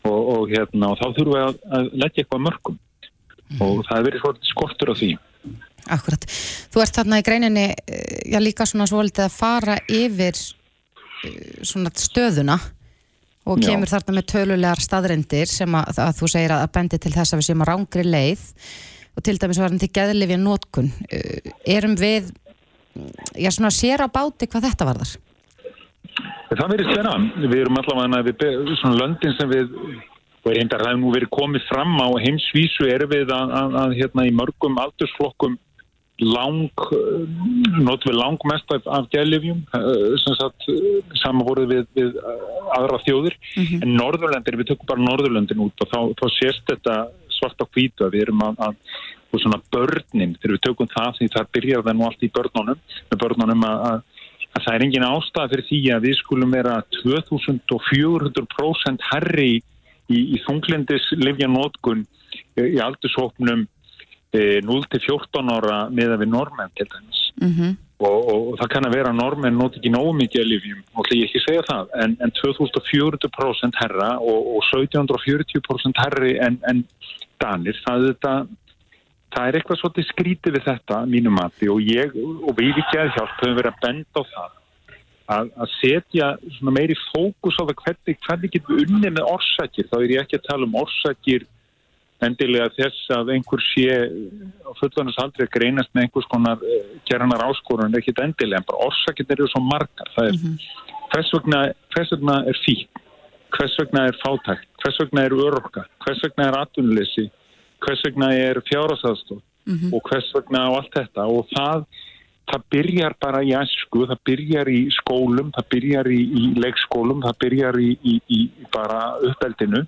Og, 0.00 0.20
og, 0.32 0.44
hérna, 0.48 0.92
og 0.92 1.00
þá 1.00 1.16
þurfum 1.16 1.34
við 1.34 1.42
að, 1.44 1.58
að 1.76 1.90
leggja 2.02 2.22
eitthvað 2.22 2.38
að 2.38 2.46
mörgum. 2.46 2.78
Og 3.60 3.82
það 3.88 4.08
er 4.08 4.16
svolítið 4.22 4.48
skortur 4.48 4.92
á 4.92 4.94
því. 5.00 5.10
Akkurat. 5.90 6.24
Þú 6.70 6.82
ert 6.84 6.96
þarna 7.00 7.18
í 7.20 7.26
greininni 7.26 7.66
eh, 7.74 8.16
já 8.30 8.38
líka 8.40 8.66
svona 8.68 8.86
svolítið 8.88 9.26
að 9.26 9.36
fara 9.36 9.76
yfir 9.90 10.38
eh, 10.38 10.59
svona 11.66 11.92
stöðuna 11.94 12.58
og 13.48 13.60
Já. 13.60 13.70
kemur 13.70 13.90
þarna 13.90 14.16
með 14.16 14.28
tölulegar 14.34 14.82
staðrendir 14.82 15.50
sem 15.50 15.74
að, 15.78 15.98
að 16.04 16.12
þú 16.20 16.30
segir 16.34 16.54
að 16.54 16.68
bendi 16.76 17.00
til 17.00 17.12
þess 17.14 17.34
að 17.34 17.40
við 17.40 17.48
séum 17.48 17.64
að 17.64 17.70
rángri 17.72 18.04
leið 18.06 18.44
og 19.16 19.24
til 19.26 19.36
dæmis 19.40 19.60
var 19.60 19.72
hann 19.72 19.80
til 19.82 19.90
geðlifja 19.96 20.38
nótkun. 20.40 20.92
Erum 21.66 21.96
við 21.98 22.30
já 23.38 23.50
svona 23.52 23.72
sér 23.74 24.04
á 24.04 24.08
báti 24.12 24.48
hvað 24.50 24.68
þetta 24.68 24.88
varðar? 24.88 25.16
Það 26.50 26.72
verið 26.74 26.92
spenna. 26.92 27.16
Við 27.40 27.58
erum 27.60 27.80
allavega 27.80 28.22
við, 28.26 28.46
svona 28.80 29.00
löndin 29.00 29.36
sem 29.38 29.50
við 29.50 29.74
og 30.40 30.54
reyndar 30.56 30.80
það 30.80 30.94
er 30.94 31.00
nú 31.00 31.10
verið 31.12 31.32
komið 31.36 31.66
fram 31.68 31.98
á 32.00 32.08
heimsvísu 32.22 32.86
erum 32.88 33.10
við 33.12 33.32
að, 33.34 33.50
að, 33.60 33.74
að 33.82 33.96
hérna 33.98 34.24
í 34.24 34.32
mörgum 34.32 34.78
aldursflokkum 34.80 35.58
lang 36.20 36.68
not 37.80 38.04
við 38.04 38.18
langmest 38.18 38.72
af, 38.74 38.86
af 38.86 39.08
gælifjum 39.12 39.62
sem 40.20 40.36
sagt 40.36 40.66
samanvorið 41.22 41.72
við, 41.72 41.86
við 41.96 42.18
uh, 42.20 42.34
aðra 42.76 43.00
þjóðir. 43.06 43.38
En 43.80 43.96
Norðurlendir, 43.96 44.58
við 44.60 44.72
tökum 44.72 44.90
bara 44.90 45.06
Norðurlendin 45.06 45.64
út 45.64 45.84
og 45.84 45.92
þá, 45.92 46.00
þá 46.20 46.26
sést 46.36 46.68
þetta 46.68 46.96
svart 47.40 47.64
á 47.64 47.66
hvítu 47.72 48.04
að 48.04 48.16
við 48.16 48.26
erum 48.26 48.44
að, 48.44 48.60
að 48.68 48.74
og 49.30 49.38
svona 49.38 49.62
börnin, 49.70 50.34
þegar 50.40 50.56
við 50.56 50.64
tökum 50.66 50.88
það 50.90 51.10
því 51.18 51.26
það 51.34 51.50
byrjar 51.56 51.84
það 51.86 51.96
nú 51.96 52.04
allt 52.06 52.22
í 52.26 52.34
börnunum 52.34 52.78
með 53.12 53.18
börnunum 53.22 53.62
að, 53.68 53.76
að, 53.90 53.98
að 54.50 54.60
það 54.64 54.74
er 54.74 54.84
engin 54.86 55.06
ástæða 55.06 55.50
fyrir 55.52 55.66
því 55.68 55.80
að 55.94 56.04
við 56.06 56.14
skulum 56.18 56.50
vera 56.56 56.74
2400% 56.98 59.06
herri 59.12 59.52
í, 60.10 60.18
í 60.18 60.36
þunglindis 60.46 61.06
livjanótkun 61.20 62.00
í 62.58 62.78
aldurshópnum 62.82 63.60
e, 63.64 63.66
0-14 64.38 65.52
ára 65.56 65.78
með 65.90 66.14
að 66.14 66.22
við 66.24 66.34
normenn 66.34 66.74
til 66.78 66.86
dæmis. 66.90 67.22
Mhm. 67.40 67.76
og, 68.00 68.18
og, 68.32 68.38
og 68.50 68.54
það 68.60 68.70
kann 68.72 68.86
að 68.88 68.94
vera 68.96 69.10
að 69.10 69.18
normenn 69.20 69.58
nót 69.58 69.74
ekki 69.76 69.90
nógu 69.92 70.12
mikið 70.16 70.40
að 70.40 70.50
livjum 70.50 70.78
og 70.94 71.02
ætla 71.02 71.18
ég 71.18 71.26
ekki 71.26 71.40
að 71.40 71.46
segja 71.48 71.64
það 71.68 71.90
en, 72.04 72.16
en 72.24 72.32
2400% 72.38 73.80
herra 73.82 74.08
og, 74.18 74.40
og 74.56 74.62
1740% 74.70 76.00
herri 76.04 76.32
en, 76.40 76.56
en 76.70 76.84
danir. 77.42 77.76
Það 77.84 78.06
er 78.06 78.14
þetta 78.14 78.34
það 79.30 79.48
er 79.48 79.58
eitthvað 79.58 79.80
svolítið 79.82 80.08
skrítið 80.08 80.56
við 80.56 80.64
þetta 80.66 81.02
að 81.02 81.12
mínu 81.12 81.34
mati 81.34 81.68
og 81.70 81.84
ég 81.84 82.16
og 82.16 82.54
við 82.58 82.80
ekki 82.82 82.98
að 83.02 83.12
hjálp 83.16 83.36
höfum 83.42 83.58
verið 83.60 83.70
að 83.70 83.84
benda 83.84 84.22
á 84.22 84.30
það 84.32 84.56
að, 85.30 85.50
að 85.62 85.72
setja 85.76 86.30
meiri 86.66 86.96
fókus 87.10 87.58
á 87.60 87.62
það 87.62 87.76
hvernig, 87.84 88.18
hvernig 88.26 88.54
getum 88.54 88.78
við 88.78 88.94
unni 88.96 89.12
með 89.14 89.30
orsakir. 89.30 89.88
Þá 89.90 89.96
er 90.00 90.14
ég 90.14 90.24
ekki 90.24 90.40
að 90.40 90.46
tala 90.48 90.66
um 90.66 90.78
orsakir 90.80 91.46
endilega 92.26 92.70
þess 92.76 93.10
að 93.16 93.34
einhver 93.34 93.62
sé 93.64 93.88
á 94.66 94.70
fullvannis 94.80 95.18
aldrei 95.22 95.46
að 95.46 95.54
greinast 95.56 95.92
með 95.94 96.06
einhvers 96.06 96.30
konar 96.32 96.64
gerðanar 97.08 97.46
áskorun 97.48 97.96
ekki 97.98 98.14
endilega, 98.16 98.60
en 98.60 98.68
bara 98.68 98.88
orsakir 98.88 99.28
eru 99.36 99.48
svo 99.50 99.62
margar. 99.64 100.10
Það 100.16 100.32
er, 100.32 100.58
hvers, 101.14 101.32
vegna, 101.36 101.62
hvers 101.94 102.12
vegna 102.16 102.40
er 102.50 102.60
fík 102.64 103.00
hvers 103.56 103.76
vegna 103.80 104.06
er 104.08 104.18
fátækt, 104.22 104.68
hvers 104.82 104.98
vegna 105.02 105.24
er 105.26 105.34
örorka? 105.34 105.84
Hvers 106.04 106.22
vegna 106.24 106.48
er 106.48 106.58
atvinnuleysi? 106.60 107.26
Hvers 107.84 108.04
vegna 108.06 108.30
er 108.36 108.60
fjárhásaðstof 108.68 109.42
og 109.94 110.06
hvers 110.08 110.30
vegna 110.34 110.66
og 110.70 110.78
allt 110.80 110.96
þetta? 110.96 111.26
Og 111.30 111.48
það, 111.54 111.84
það 112.50 112.64
byrjar 112.74 113.16
bara 113.22 113.42
í 113.46 113.52
æsku, 113.56 114.04
það 114.10 114.22
byrjar 114.28 114.70
í 114.72 114.80
skólum 114.96 115.52
það 115.56 115.68
byrjar 115.74 116.10
í, 116.10 116.20
í 116.40 116.44
leikskólum 116.64 117.24
það 117.26 117.40
byrjar 117.44 117.80
í, 117.80 117.90
í, 118.02 118.14
í 118.28 118.40
bara 118.74 119.02
uppeldinu 119.30 119.84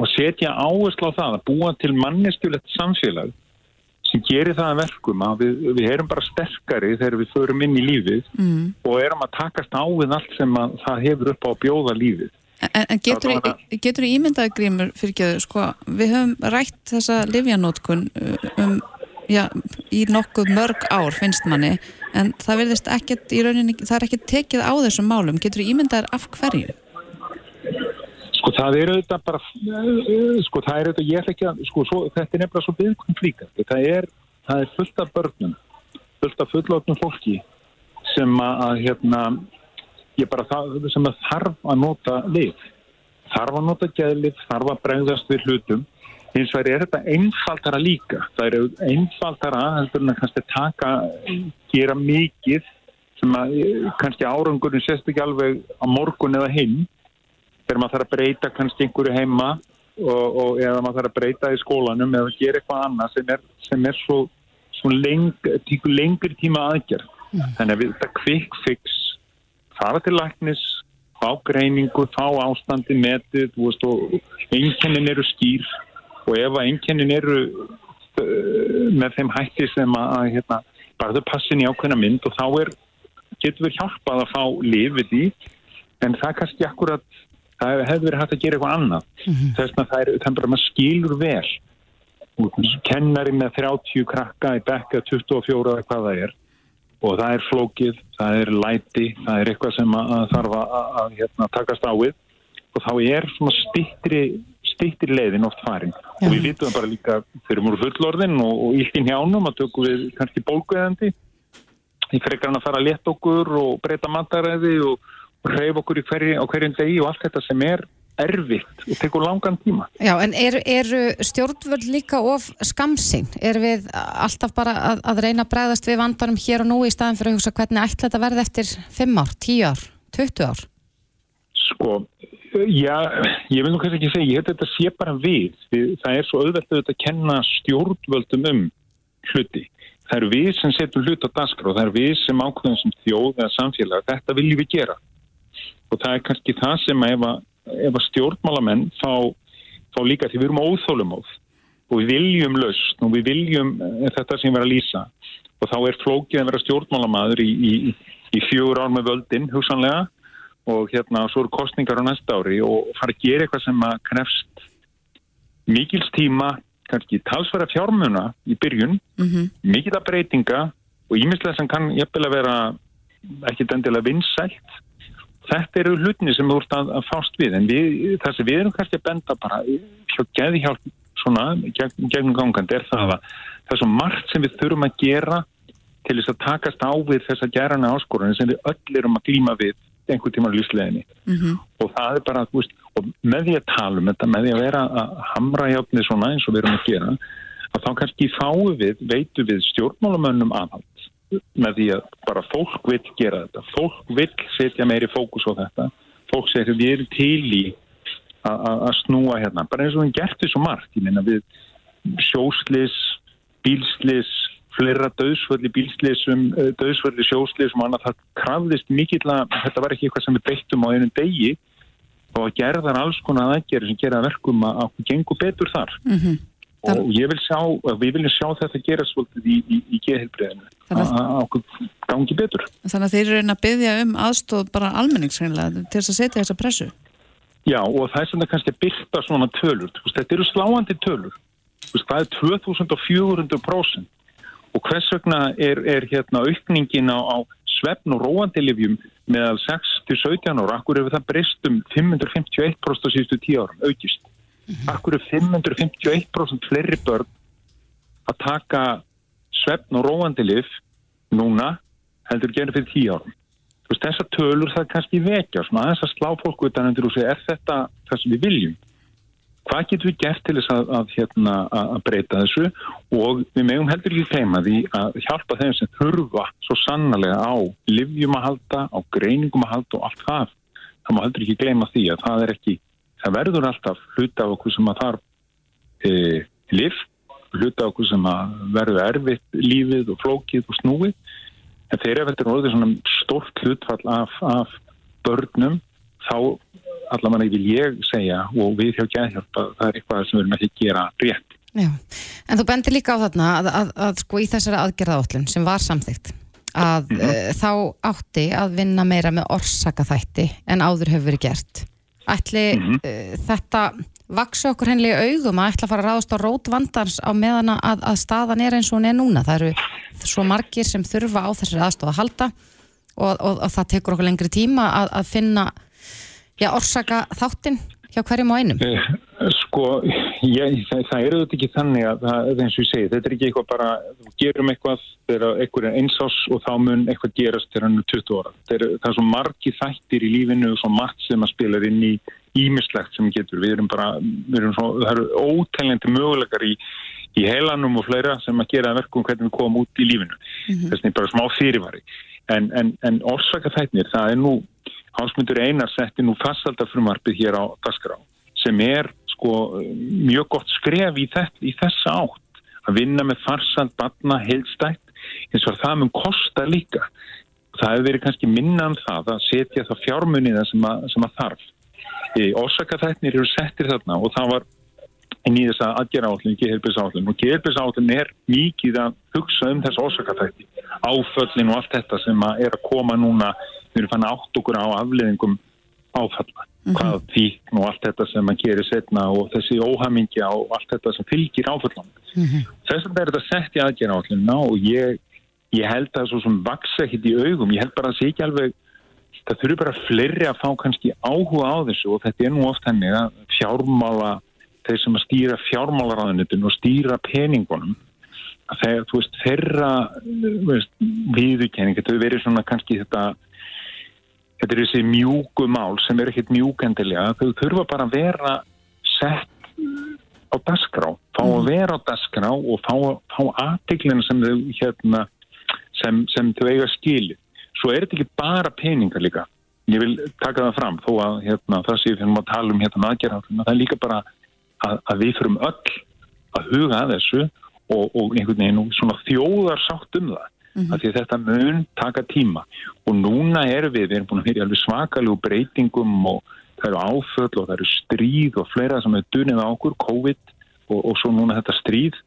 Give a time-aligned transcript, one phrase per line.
[0.00, 3.30] og setja áherslu á það að búa til manneskjulegt samfélag
[4.10, 7.76] sem gerir það að verkum að við, við erum bara sterkari þegar við förum inn
[7.78, 8.74] í lífið Mm.
[8.82, 11.96] og erum að takast á við allt sem að það hefur upp á að bjóða
[12.00, 12.30] lífið
[12.60, 13.38] En, en getur,
[13.80, 18.02] getur ímyndaði grímur fyrir ekki sko, við höfum rætt þessa livjanótkun
[18.60, 18.74] um,
[19.32, 19.46] já,
[19.88, 21.78] í nokkuð mörg ár finnst manni,
[22.12, 26.10] en það verðist ekkert í rauninni, það er ekkert tekið á þessum málum, getur ímyndaðir
[26.12, 26.76] af hverju?
[28.50, 29.38] Sko það er auðvitað bara,
[30.42, 33.16] sko það er auðvitað, ég ætla ekki að, sko svo, þetta er nefnilega svo viðkvæm
[33.20, 33.46] flíka.
[33.60, 34.08] Það er,
[34.48, 35.52] það er fullt af börnum,
[36.18, 37.36] fullt af fullotnum fólki
[38.10, 39.22] sem að, hérna,
[40.18, 42.66] ég bara það, sem að þarf að nota lif.
[43.30, 45.88] Þarf að nota geðlif, þarf að bregðast við hlutum.
[46.34, 48.24] Hins vegar er þetta einfaldara líka.
[48.34, 50.94] Það er einfaldara, heldur en að kannski taka,
[51.70, 52.66] gera mikið
[53.20, 53.60] sem að
[54.00, 56.80] kannski árangurinn sést ekki alveg á morgun eða hinn
[57.70, 59.48] þegar maður þarf að breyta kannski einhverju heima
[60.00, 63.44] og, og eða maður þarf að breyta í skólanum eða gera eitthvað annað sem er,
[63.68, 64.16] sem er svo,
[64.80, 65.50] svo leng,
[65.86, 67.06] lengri tíma aðgerð.
[67.30, 68.96] Þannig að við þetta quick fix,
[69.78, 70.62] fara til læknis,
[71.20, 74.18] fá greiningu, fá ástandi metið, veist, og
[74.50, 75.66] einkennin eru skýr
[76.26, 80.60] og ef að einkennin eru uh, með þeim hætti sem að, að hérna,
[81.00, 82.74] bara þau passin í ákveðna mynd og þá er,
[83.40, 85.24] getur við hjálpað að fá lifið í
[86.04, 87.20] en það er kannski akkurat
[87.60, 89.08] það hefur verið hægt að gera eitthvað annað.
[89.58, 91.50] Þess að það er, er bara maður skilur vel.
[92.88, 96.36] Kennari með 30 krakka í bekka 24 eða hvað það er.
[97.00, 99.94] Og það er flókið, það er læti það er eitthvað sem
[100.34, 102.16] þarf að, að, að hérna, takast á við.
[102.70, 104.22] Og þá er svona stittri
[104.80, 105.92] stittri leiðin oft farin.
[106.20, 109.58] Og við vitum bara líka þegar við erum fullorðin og, og illt í njánum að
[109.60, 111.10] tökum við kannski bólguðandi
[112.10, 115.10] í frekar hann að fara að leta okkur og breyta mataræði og,
[115.44, 117.84] og hreyfa okkur hverju, á hverjum degi og allt þetta sem er
[118.20, 119.86] erfitt og tekur langan tíma.
[120.00, 120.90] Já, en eru er
[121.24, 123.28] stjórnvöld líka of skamsinn?
[123.40, 126.92] Er við alltaf bara að, að reyna að bregðast við vandanum hér og nú í
[126.92, 129.84] staðin fyrir að hugsa hvernig ætla þetta verði eftir 5 ár, 10 ár,
[130.18, 130.62] 20 ár?
[131.64, 131.90] Sko,
[132.66, 132.96] já,
[133.48, 135.58] ég vil nú kannski ekki segja, ég held að þetta sé bara við.
[136.04, 138.64] það er svo auðvelt að kenna stjórnvöldum um
[139.32, 139.68] hluti.
[140.10, 142.94] Það eru við sem setjum hlut á daskra og það eru við sem ákveðum sem
[143.04, 144.06] þjóð eða samfélag.
[144.08, 144.96] Þetta viljum við gera.
[145.90, 147.42] Og það er kannski það sem ef að,
[147.88, 149.12] ef að stjórnmálamenn fá,
[149.94, 151.32] fá líka því við erum óþólumóð
[151.90, 155.04] og við viljum lausn og við viljum eh, þetta sem við erum að lýsa
[155.60, 157.72] og þá er flókið að vera stjórnmálamaður í, í,
[158.38, 160.06] í fjögur ár með völdin hugsanlega
[160.70, 163.96] og hérna svo eru kostningar á næsta ári og fara að gera eitthvað sem að
[164.06, 164.66] krefst
[165.70, 166.50] mikils tíma,
[166.90, 169.50] kannski talsverða fjármuna í byrjun, Mm -hmm.
[169.62, 170.72] mikil að breytinga
[171.10, 172.74] og ímislega sem kann að vera
[173.50, 174.70] ekkit endilega vinsælt.
[175.50, 178.60] Þetta eru hlutinni sem þú ert að, að fást við en við, það sem við
[178.60, 181.46] erum kannski að benda bara hjá geðhjálp svona
[181.76, 185.40] gegn, gegnum gangandi er það að það er svo margt sem við þurfum að gera
[186.08, 189.56] til þess að takast á við þessa gerana áskorunni sem við öll erum að glíma
[189.60, 189.74] við
[190.10, 191.04] einhvern tíma á lífsleginni
[191.82, 194.54] og það er bara, þú veist, og með því að tala um þetta, með því
[194.54, 197.12] að vera að hamra hjálpni svona eins og við erum að gera
[197.70, 200.99] að þá kannski fáum við, veitum við stjórnmálamönnum aðhald
[201.30, 203.62] með því að bara fólk vil gera þetta.
[203.76, 205.90] Fólk vil setja meiri fókus á þetta.
[206.32, 207.64] Fólk segir við erum til í
[208.44, 211.42] að- snúa hérna, bara eins og við gert því svo margt, við
[212.30, 212.96] sjóslis,
[213.62, 214.30] bílslis
[214.78, 216.44] fleira döðsvöldi bílslisum
[216.80, 220.88] döðsvöldi sjóslisum annað það krafðist mikill að þetta var ekki eitthvað sem við beittum á
[220.94, 221.56] einum degi.
[222.38, 225.90] Og gerðar alls konar aðgerði sem gera verkum að okkur gengur betur þar.
[226.06, 226.38] Mhm.
[226.88, 227.58] Og ég vil sjá,
[228.00, 231.62] við viljum sjá þetta gera svolítið í, í, í geðheilbreyðinu Þannig að okkur
[232.08, 236.12] gangi betur Þannig að þeir eru reyna að byggja um aðstóð bara almenningsreinlega til þess
[236.12, 236.88] að setja þessa pressu.
[237.68, 239.92] Já, og það er sem það kannski byrta svona tölur.
[240.08, 241.36] Þetta eru sláandi tölur.
[241.92, 244.08] Það er 2400 prósent.
[244.74, 247.36] Og hvers vegna er, er hérna aukningin á, á
[247.80, 248.96] svefn og róandilifjum
[249.30, 254.29] meðal 6-17 ára, akkur hefur það breyst um 551% á síðustu 10 árum, aukist.
[254.90, 257.28] Akkur er 551% fleiri börn
[258.30, 258.82] að taka
[259.62, 260.68] svefn og róandilif
[261.34, 261.74] núna
[262.30, 263.34] heldur gerði fyrir 10 árum.
[263.90, 267.32] Veist, þessar tölur það kannski vekja, svona aðeins að slá fólku utan undir og segja,
[267.32, 267.78] er þetta
[268.10, 268.76] það sem við viljum?
[269.70, 272.68] Hvað getum við gert til þess að, að, hérna, að breyta þessu
[273.18, 277.54] og við megum heldur ekki teima því að hjálpa þeim sem þurfa svo sannlega á
[277.90, 280.54] livjum að halda, á greiningum að halda og allt það.
[281.00, 282.76] Það má heldur ekki gleyma því að það er ekki,
[283.22, 285.22] það verður alltaf hluta af okkur sem að þarf
[286.06, 286.12] e,
[286.76, 286.96] liv,
[287.56, 291.14] hluta af okkur sem að verður erfitt lífið og flókið og snúið
[291.90, 294.74] en þegar þetta er orðið svona stórt hlutfall af, af
[295.26, 295.80] börnum
[296.28, 296.36] þá
[297.10, 300.56] allavega vil ég segja og við hjá geðhjálp að það er eitthvað sem við erum
[300.56, 301.56] ekki að gera rétt.
[301.70, 301.90] Já,
[302.50, 305.82] en þú bendir líka á þarna að, að, að sko í þessari aðgerðaállun sem var
[305.82, 306.32] samþygt
[306.70, 307.70] að mm þá
[308.06, 311.80] átti að vinna meira með orsakaþætti en áður hefur verið gert.
[312.30, 312.98] Ætli mm
[313.46, 313.90] þetta
[314.30, 317.30] vaksa okkur henni í augum að ætla að fara að ráðast á rót vandans á
[317.34, 319.42] meðan að, að staðan er eins og hún er núna.
[319.46, 322.50] Það eru svo margir sem þurfa á þessari aðstofa að halda
[323.16, 325.64] og, og, og það tekur okkur lengri tíma að, að finna
[326.60, 327.80] já, orsaka þáttin
[328.14, 328.80] hjá hverjum og einum.
[328.84, 329.10] Eh,
[329.56, 330.02] Sko,
[330.44, 333.28] ég, það, það eru þetta ekki þannig að það er eins og ég segi, þetta
[333.28, 333.86] er ekki eitthvað bara,
[334.20, 338.08] við gerum eitthvað þegar eitthvað er einsás og þá mun eitthvað gerast þegar hann er
[338.12, 338.52] 20 ára.
[338.68, 341.80] Það er, það er svo margi þættir í lífinu og svo margt sem að spila
[341.88, 342.12] inn í
[342.60, 343.62] ímislegt sem getur.
[343.62, 346.72] Við erum bara, við erum svo, það eru óteljandi möguleikar í,
[347.40, 350.36] í heilanum og fleira sem að gera verkum hvernig við komum út í lífinu.
[350.90, 352.04] Þess vegna bara smá fyrirvari.
[352.50, 354.56] En, en, en orsaka þættinir, það er nú,
[355.18, 358.16] Hásmundur Einar setti nú fastaldafrumarpið hér á Dasgrá
[358.60, 363.92] sem er sko mjög gott skref í, þess, í þessa átt að vinna með farsand,
[363.96, 365.00] batna, heilstætt
[365.54, 367.02] eins og það mun kosta líka.
[367.80, 371.34] Það hefur verið kannski minna um það að setja það fjármuniða sem, að- sem að
[371.40, 371.64] þarf.
[372.36, 374.66] E, orsakaþætnir eru settir þarna og það var
[375.48, 380.66] inn í þessa aðgerðállin, geðhelbisállin og geðhelbisállin er mikið að hugsa um þessa orsakaþætti
[381.00, 383.54] áföllin og allt þetta sem að er að koma núna.
[383.90, 385.56] Við erum fann átt okkur á afleðingum
[386.16, 390.88] áfalla hvað fíkn og allt þetta sem að gera setna og þessi óhamingja og allt
[390.94, 392.08] þetta sem fylgir áfallan
[392.88, 395.18] þess að er þetta sett í aðgerðállina og ég,
[395.76, 398.30] ég held að svo sem vaksa ekkit í augum, ég held bara að það sé
[398.32, 398.76] ekki alveg
[399.44, 402.88] það þurfi bara fleiri að fá kannski áhuga á þessu og þetta er nú oft
[402.88, 404.32] henni að fjármála
[404.88, 407.96] þeir sem að stýra fjármálaráðunitin og stýra peningunum
[408.70, 409.92] að þeir, þú veist, þeirra
[411.36, 413.24] viðurkenning, þetta hefur verið svona kannski þetta
[414.60, 418.54] þetta er þessi mjúku mál sem er ekkit mjúkendilega, þau þurfa bara að vera
[419.16, 419.48] sett
[420.50, 422.94] á dasgrá, fá að vera á dasgrá og fá,
[423.32, 425.22] fá aðtiklina sem þau hérna
[426.00, 427.38] sem, sem þau eiga skili.
[427.80, 429.46] Svo er þetta ekki bara peningar líka.
[429.90, 433.10] Ég vil taka það fram þó að hérna, það sé þegar maður tala um hérna
[433.10, 434.20] aðgerðan, það er líka bara
[434.86, 435.92] að, að við þurfum öll
[436.58, 437.42] að huga að þessu
[437.90, 440.48] og, og einhvern veginn og svona þjóðar sátt um það.
[440.70, 442.60] Mm Því að þetta mun taka tíma.
[443.10, 447.00] Og núna erum við, við erum búin að fyrir alveg svakalegu breytingum og það eru
[447.10, 450.54] áföll og það eru stríð og fleira sem er dunið á okkur, COVID
[450.94, 452.20] og, og svo núna þetta stríð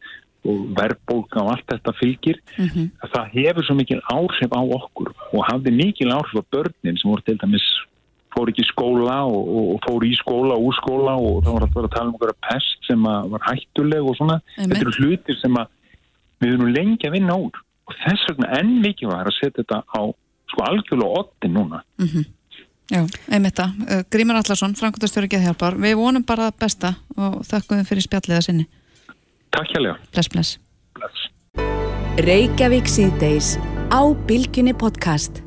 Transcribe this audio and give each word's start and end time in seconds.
og 0.44 0.60
verðbólka 0.76 1.40
og 1.40 1.54
allt 1.54 1.72
þetta 1.72 1.96
fylgir. 2.02 2.42
Að 3.00 3.16
það 3.16 3.32
hefur 3.38 3.68
svo 3.70 3.78
mikil 3.80 4.02
áhrif 4.12 4.52
á 4.52 4.62
okkur 4.62 5.14
og 5.32 5.42
hafði 5.48 5.72
mikil 5.80 6.12
áhrif 6.12 6.36
á 6.36 6.44
börnin 6.52 7.00
sem 7.00 7.10
voru 7.10 7.24
til 7.24 7.40
dæmis 7.40 7.70
fór 8.34 8.50
ekki 8.52 8.64
í 8.66 8.70
skóla 8.70 9.18
og, 9.30 9.50
og, 9.62 9.80
fór 9.86 10.06
í 10.08 10.14
skóla 10.20 10.58
og 10.58 10.68
úr 10.70 10.78
skóla 10.80 11.14
og 11.18 11.44
það 11.46 11.54
var 11.58 11.66
alltaf 11.68 11.84
að 11.84 11.94
tala 11.96 12.10
um 12.10 12.16
okkur 12.18 12.34
pest 12.50 12.88
sem 12.90 13.08
að 13.14 13.30
var 13.34 13.48
hættuleg 13.50 14.10
og 14.10 14.18
svona 14.20 14.40
Einmitt. 14.58 14.78
þetta 14.78 14.86
eru 14.88 14.96
hlutir 15.00 15.40
sem 15.42 15.60
að 15.62 15.68
við 16.44 16.54
erum 16.58 16.74
lengi 16.76 17.08
að 17.08 17.16
vinna 17.20 17.38
úr 17.40 17.60
og 17.88 17.98
þess 18.04 18.30
vegna 18.32 18.52
enn 18.60 18.74
mikið 18.84 19.12
var 19.14 19.28
að 19.30 19.38
setja 19.40 19.64
þetta 19.64 19.82
á 19.86 20.02
sko 20.54 20.66
algjörlega 20.70 21.20
oddin 21.24 21.54
núna 21.60 21.84
Mhm. 22.02 22.26
Já, 22.92 23.00
einmitt 23.32 23.56
það. 23.56 23.78
Uh, 23.88 24.02
Grímur 24.12 24.36
Allarsson, 24.36 24.74
Frankundastjóri 24.76 25.30
Geðhjálpar. 25.32 25.78
Við 25.80 25.96
vonum 25.98 26.26
bara 26.28 26.50
það 26.52 26.58
besta 26.60 26.90
og 27.16 27.40
þakkum 27.48 27.80
við 27.80 27.88
fyrir 27.90 28.06
spjalliða 28.06 28.42
sinni. 28.44 28.66
Takk 29.56 29.72
hérlega. 29.72 29.96
Bless, 30.12 30.28
bless. 30.28 30.60
Reykjavík 32.20 32.92
síðdeis 32.92 33.56
á 33.90 34.02
Bilginni 34.28 34.74
podcast. 34.78 35.43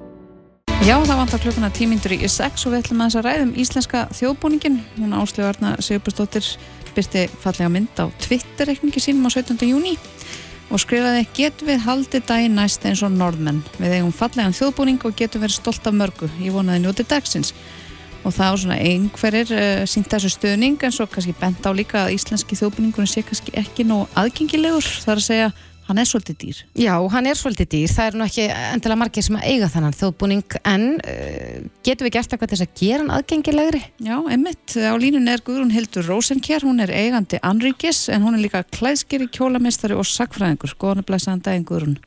Já, 0.84 0.98
það 1.00 1.16
vantar 1.16 1.40
klukkuna 1.40 1.68
tímyndur 1.72 2.12
í 2.12 2.28
sex 2.28 2.66
og 2.66 2.74
við 2.74 2.82
ætlum 2.82 3.00
aðeins 3.00 3.16
að 3.16 3.24
ræðum 3.26 3.52
íslenska 3.62 4.02
þjóðbúningin. 4.18 4.76
Hún 4.98 5.14
Áslegu 5.16 5.46
Arna 5.48 5.70
Sigurbjörnsdóttir 5.80 6.50
byrti 6.96 7.22
fallega 7.40 7.70
mynd 7.72 7.96
á 7.96 8.12
Twitter-reikningi 8.20 9.00
sínum 9.00 9.24
á 9.26 9.30
17. 9.32 9.64
júni 9.66 9.96
og 10.70 10.82
skrifaði 10.82 11.24
getum 11.36 11.70
við 11.70 11.82
haldið 11.86 12.26
daginn 12.28 12.56
næst 12.58 12.84
eins 12.86 13.02
og 13.06 13.14
norðmenn. 13.14 13.62
Við 13.78 13.96
eigum 13.98 14.14
fallegan 14.14 14.56
þjóðbúning 14.56 15.00
og 15.06 15.16
getum 15.16 15.44
verið 15.46 15.60
stolt 15.60 15.88
af 15.88 15.96
mörgu. 15.96 16.28
Ég 16.42 16.54
vonaði 16.54 16.84
njóti 16.84 17.06
dagsins. 17.08 17.54
Og 18.26 18.34
það 18.34 18.50
á 18.50 18.54
svona 18.58 18.78
einhverjir 18.82 19.52
uh, 19.54 19.84
sínt 19.86 20.10
þessu 20.10 20.32
stöðning 20.34 20.82
en 20.82 20.94
svo 20.94 21.06
kannski 21.06 21.36
bent 21.38 21.62
á 21.62 21.70
líka 21.70 22.04
að 22.04 22.16
íslenski 22.16 22.58
þjóðbúningunum 22.58 23.10
sé 23.10 23.22
kannski 23.22 23.54
ekki 23.58 23.86
nóg 23.86 24.10
aðgengilegur. 24.18 24.82
Það 24.82 25.14
er 25.14 25.22
að 25.22 25.28
segja, 25.28 25.50
hann 25.86 26.00
er 26.02 26.08
svolítið 26.08 26.38
dýr. 26.42 26.62
Já, 26.82 26.94
hann 27.12 27.28
er 27.30 27.38
svolítið 27.38 27.68
dýr, 27.74 27.92
það 27.92 28.08
er 28.10 28.18
nú 28.18 28.26
ekki 28.26 28.46
endilega 28.54 29.00
margir 29.02 29.26
sem 29.26 29.38
að 29.38 29.46
eiga 29.52 29.70
þannan 29.72 29.96
þjóðbúning 29.96 30.56
en 30.72 30.86
uh, 30.96 31.60
getum 31.86 32.08
við 32.08 32.16
gert 32.16 32.34
eitthvað 32.34 32.52
til 32.52 32.58
þess 32.58 32.66
að 32.66 32.82
gera 32.82 33.04
hann 33.04 33.14
aðgengilegri? 33.16 33.82
Já, 34.08 34.16
einmitt. 34.20 34.76
Á 34.76 34.94
línun 35.00 35.30
er 35.32 35.44
Guðrún 35.46 35.72
Hildur 35.74 36.10
Rosenkjær, 36.10 36.66
hún 36.66 36.82
er 36.84 36.92
eigandi 36.94 37.40
Anríkis 37.46 38.06
en 38.12 38.26
hún 38.26 38.38
er 38.38 38.44
líka 38.46 38.64
klæðskeri, 38.76 39.30
kjólamistari 39.32 39.96
og 39.96 40.08
sakfræðingur. 40.10 40.76
Góðan 40.80 41.04
að 41.04 41.10
blæsaðan 41.12 41.46
daginn 41.46 41.66
Guðrún. 41.68 41.98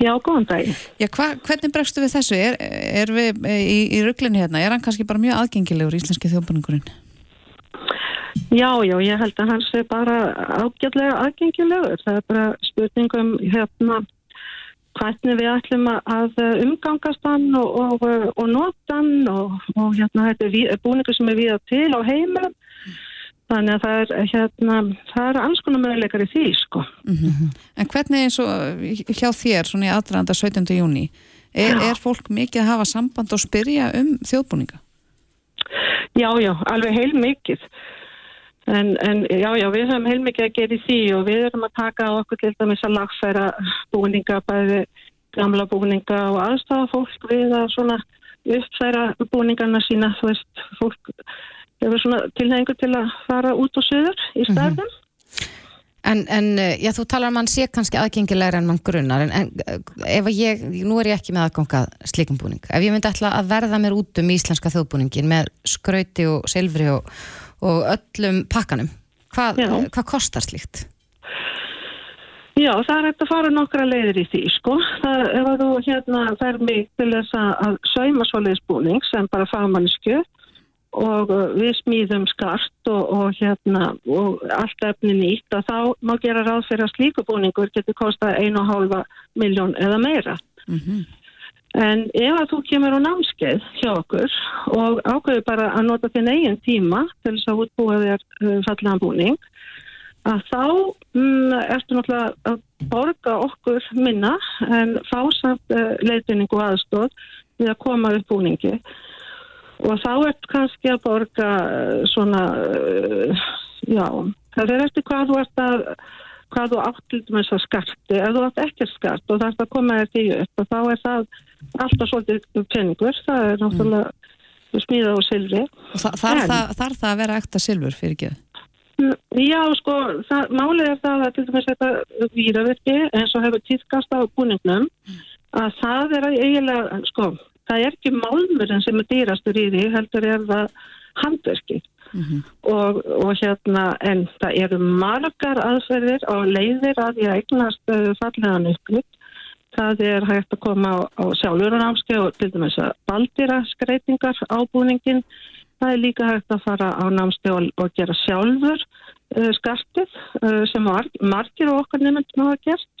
Já, 0.00 0.12
góðan 0.24 0.46
daginn. 0.48 0.76
Já, 1.00 1.06
hva, 1.12 1.28
hvernig 1.46 1.72
bregstu 1.72 2.02
við 2.02 2.14
þessu? 2.16 2.36
Er, 2.36 2.58
er 3.02 3.12
við 3.12 3.38
eh, 3.48 3.62
í, 3.62 3.78
í 3.98 4.02
rugglinni 4.06 4.42
hérna? 4.42 4.60
Er 4.62 4.74
hann 4.74 4.84
kannski 4.84 5.06
bara 5.08 5.22
mjög 5.22 5.40
aðgengilegur 5.42 5.96
íslenski 5.98 6.30
þjóðbúningurinn? 6.32 6.84
Já, 8.52 8.70
já, 8.84 8.96
ég 9.04 9.20
held 9.20 9.38
að 9.42 9.50
hans 9.52 9.70
er 9.76 9.84
bara 9.90 10.16
ágjörlega 10.62 11.18
aðgengilegur. 11.26 12.00
Það 12.04 12.18
er 12.20 12.26
bara 12.28 12.44
spurningum 12.64 13.32
hérna 13.52 14.00
hvernig 14.98 15.38
við 15.40 15.48
ætlum 15.54 15.86
að- 15.88 16.62
umgangast 16.66 17.22
hann 17.24 17.54
og, 17.56 17.78
og, 18.02 18.02
og 18.36 18.48
nota 18.48 18.98
hann 18.98 19.28
og, 19.28 19.56
og 19.76 19.94
hérna 19.96 20.28
þetta 20.32 20.50
er 20.72 20.80
búningur 20.84 21.16
sem 21.16 21.28
er 21.32 21.38
við 21.40 21.58
til 21.68 21.88
á 21.96 22.00
heimilum. 22.04 22.54
Þannig 23.52 23.74
að 23.74 23.82
það 23.84 24.14
er 24.16 24.28
hérna, 24.32 24.76
það 25.12 25.26
er 25.28 25.38
alls 25.42 25.60
konar 25.60 25.82
möguleikar 25.82 26.22
í 26.24 26.28
því, 26.32 26.44
sko. 26.56 26.84
En 27.76 27.88
hvernig 27.90 28.22
eins 28.24 28.38
og 28.40 28.80
hjá 29.12 29.28
þér, 29.36 29.68
svona 29.68 29.90
í 29.90 29.92
aðranda 29.92 30.32
17. 30.32 30.64
júni, 30.78 31.10
er, 31.52 31.76
er 31.76 32.00
fólk 32.00 32.30
mikið 32.32 32.62
að 32.62 32.70
hafa 32.70 32.86
samband 32.88 33.32
og 33.36 33.42
spyrja 33.42 33.90
um 33.98 34.14
þjóðbúninga? 34.24 34.80
Já, 36.16 36.28
já, 36.40 36.52
alveg 36.72 36.96
heil 36.96 37.12
mikið. 37.16 37.60
En, 38.70 38.92
en 39.02 39.24
já, 39.26 39.48
já, 39.58 39.66
við 39.74 39.88
höfum 39.90 40.04
heil 40.06 40.20
mikið 40.22 40.44
að 40.46 40.52
gera 40.54 40.76
í 40.76 40.82
því 40.84 40.98
og 41.16 41.24
við 41.26 41.46
erum 41.48 41.64
að 41.66 41.78
taka 41.80 42.06
á 42.06 42.12
okkur 42.20 42.38
til 42.38 42.52
dæmis 42.60 42.84
að 42.86 42.94
lagfæra 42.94 43.46
búninga, 43.90 44.38
bæði 44.46 44.84
gamla 45.34 45.66
búninga 45.66 46.20
og 46.30 46.38
aðstafa 46.44 46.90
fólk 46.92 47.26
við 47.32 47.54
að 47.58 47.72
svona 47.74 47.98
uppfæra 48.42 49.04
búningarna 49.32 49.82
sína, 49.86 50.12
þú 50.20 50.30
veist, 50.30 50.64
fólk 50.78 51.12
hefur 51.82 52.02
svona 52.04 52.22
tilhengur 52.38 52.78
til 52.78 52.92
að 52.94 53.10
fara 53.26 53.54
út 53.58 53.78
og 53.78 53.86
söður 53.88 54.26
í 54.38 54.46
stærðum. 54.46 54.98
En, 56.02 56.24
en 56.34 56.48
uh, 56.58 56.72
já, 56.82 56.90
þú 56.94 57.04
talar 57.06 57.30
um 57.30 57.36
að 57.38 57.44
hann 57.44 57.50
sé 57.52 57.68
kannski 57.70 57.98
aðgengilegri 57.98 58.58
en 58.58 58.66
mann 58.66 58.80
grunnar, 58.82 59.22
en, 59.22 59.30
en 59.30 59.52
uh, 59.62 60.06
ef 60.10 60.30
ég, 60.34 60.64
nú 60.82 60.98
er 60.98 61.12
ég 61.12 61.20
ekki 61.20 61.34
með 61.34 61.46
aðgangað 61.46 61.92
slikum 62.10 62.40
búning, 62.40 62.62
ef 62.66 62.82
ég 62.82 62.94
myndi 62.94 63.10
ætla 63.10 63.30
að 63.38 63.52
verða 63.52 63.78
mér 63.82 63.94
út 63.94 64.18
um 64.18 64.32
íslenska 64.34 64.72
þjóðbúningin 64.74 65.30
með 65.30 65.52
skrauti 65.70 66.26
og 66.26 66.50
silfri 66.50 66.90
og, 66.90 67.06
og 67.62 67.84
öllum 67.94 68.42
pakkanum, 68.50 68.90
hvað, 69.34 69.62
hvað 69.94 70.08
kostar 70.08 70.44
slíkt? 70.44 70.86
Já, 72.58 72.72
það 72.84 72.98
er 72.98 73.06
hægt 73.08 73.22
að 73.24 73.30
fara 73.30 73.50
nokkra 73.52 73.84
leiðir 73.88 74.18
í 74.20 74.26
því, 74.28 74.42
sko. 74.58 74.76
Það, 75.00 75.22
ef 75.38 75.48
að 75.48 75.62
þú 75.62 75.70
hérna 75.86 76.22
fer 76.40 76.58
mig 76.60 76.82
til 77.00 77.08
þess 77.14 77.38
að, 77.38 77.78
sauma 77.94 78.26
svoleiðis 78.28 78.62
búning 78.68 79.00
sem 79.08 79.28
bara 79.32 79.48
fagmannisku 79.48 80.18
og 80.92 81.32
uh, 81.32 81.54
við 81.56 81.72
smíðum 81.78 82.26
skart 82.28 82.90
og, 82.92 83.02
og 83.16 83.38
hérna 83.38 83.94
og 84.04 84.42
allt 84.52 84.84
efni 84.84 85.14
nýtt 85.16 85.56
að 85.56 85.64
þá 85.70 85.78
má 86.04 86.12
gera 86.20 86.44
ráð 86.44 86.66
fyrir 86.68 86.84
að 86.84 86.92
slíku 86.92 87.24
búningur 87.24 87.72
getur 87.72 87.96
og 88.60 88.68
hálfa 88.68 89.00
miljón 89.40 89.72
eða 89.80 89.98
meira. 90.02 90.36
En 91.80 92.02
ef 92.12 92.34
að 92.36 92.50
þú 92.50 92.58
kemur 92.68 92.94
á 92.96 93.00
námskeið 93.00 93.62
hjá 93.80 93.92
okkur 93.94 94.34
og 94.76 94.98
ákveður 95.08 95.44
bara 95.46 95.70
að 95.72 95.86
nota 95.88 96.10
þinn 96.12 96.28
eigin 96.28 96.58
tíma 96.66 97.06
til 97.24 97.32
þess 97.38 97.48
að 97.48 97.62
útbúa 97.64 98.00
þér 98.02 98.24
uh, 98.26 98.58
fallegan 98.66 99.00
búning, 99.00 99.38
að 100.28 100.42
þá 100.50 100.66
mm, 101.16 101.54
ertu 101.72 101.96
náttúrulega 101.96 102.50
að 102.50 102.58
borga 102.92 103.38
okkur 103.46 103.88
minna 103.96 104.34
en 104.68 104.98
fá 105.08 105.22
samt 105.38 105.72
uh, 105.72 105.94
leiðbynning 106.04 106.52
og 106.52 106.64
aðstóð 106.66 107.08
við 107.62 107.72
að 107.72 107.80
koma 107.86 108.12
upp 108.18 108.28
búningi. 108.28 108.74
Og 109.82 109.96
þá 110.04 110.12
ertu 110.28 110.52
kannski 110.52 110.92
að 110.92 111.04
borga 111.08 111.50
uh, 111.64 112.02
svona, 112.12 112.42
uh, 112.68 113.46
já, 113.88 114.06
það 114.58 114.74
er 114.76 114.84
eftir 114.90 115.08
hvað 115.08 115.32
þú 115.32 115.40
ert 115.40 115.64
að 115.64 115.86
hvað 116.52 116.72
þú 116.72 116.80
átt 116.82 117.02
til 117.10 117.22
dæmis 117.28 117.52
að 117.54 117.62
skarti. 117.66 118.18
Ef 118.18 118.34
þú 118.34 118.44
átt 118.46 118.62
ekkert 118.66 118.92
skart 118.92 119.32
og 119.32 119.40
það 119.40 119.48
er 119.48 119.64
að 119.64 119.72
koma 119.72 119.98
þér 120.00 120.12
því 120.12 120.24
upp 120.38 120.62
og 120.62 120.68
þá 120.70 120.78
er 120.82 121.02
það 121.02 121.26
alltaf 121.84 122.10
svolítið 122.10 122.66
peningur, 122.74 123.20
það 123.26 123.48
er 123.48 123.62
náttúrulega 123.62 124.82
smíða 124.86 125.12
og 125.18 125.26
silfri. 125.26 125.66
Og 125.92 126.00
þa 126.00 126.14
þarf, 126.22 126.46
það, 126.50 126.72
þarf 126.80 127.02
það 127.02 127.12
að 127.12 127.20
vera 127.22 127.38
ekta 127.42 127.62
silfur 127.62 127.98
fyrir 127.98 128.16
ekki? 128.16 128.32
Mm, 129.02 129.14
Já, 129.42 129.60
sko, 129.80 129.98
það, 130.28 130.56
málið 130.58 130.88
er 130.88 130.98
það 131.02 131.26
að 131.26 131.34
til 131.36 131.46
dæmis 131.48 131.68
þetta 131.70 131.90
víravirki 132.36 132.98
eins 133.10 133.36
og 133.36 133.46
hefur 133.46 133.64
týðkast 133.68 134.16
á 134.16 134.20
búningnum 134.36 134.88
að 135.52 135.78
það 135.80 136.16
er 136.18 136.28
eiginlega, 136.30 137.00
sko, 137.10 137.30
það 137.68 137.86
er 137.86 137.96
ekki 137.96 138.14
málmurinn 138.16 138.84
sem 138.84 139.00
er 139.00 139.08
dýrastur 139.10 139.58
í 139.60 139.68
því, 139.72 139.86
heldur 139.96 140.28
er 140.28 140.46
það 140.48 140.66
handverki 142.12 142.42
og, 142.62 143.00
og 143.24 143.32
hérna, 143.40 143.84
en 144.00 144.26
það 144.40 144.58
eru 144.64 144.78
margar 144.78 145.60
aðferðir 145.62 146.26
og 146.30 146.46
leiðir 146.46 147.00
að 147.00 147.18
því 147.18 147.28
að 147.28 147.36
eignast 147.40 147.92
uh, 147.92 148.12
fallegan 148.20 148.70
upplut. 148.72 149.18
Það 149.72 150.02
er 150.04 150.26
hægt 150.28 150.52
að 150.52 150.60
koma 150.66 150.90
á, 150.92 150.98
á 151.16 151.24
sjálfurnámski 151.40 152.18
og 152.20 152.34
til 152.36 152.50
dæmis 152.52 152.76
að 152.76 152.92
baldýra 153.08 153.62
skreitingar 153.70 154.36
á 154.52 154.58
búningin. 154.72 155.22
Það 155.80 155.94
er 155.94 156.02
líka 156.02 156.28
hægt 156.28 156.52
að 156.52 156.66
fara 156.66 156.90
á 156.92 157.04
námski 157.08 157.50
og, 157.50 157.70
og 157.80 157.94
gera 157.96 158.16
sjálfur 158.24 158.84
uh, 158.84 159.48
skartið 159.58 160.10
uh, 160.42 160.62
sem 160.68 160.84
mar 160.84 161.08
margir 161.20 161.72
og 161.72 161.86
okkar 161.86 162.04
nefndum 162.04 162.46
hafa 162.46 162.60
gert. 162.68 162.92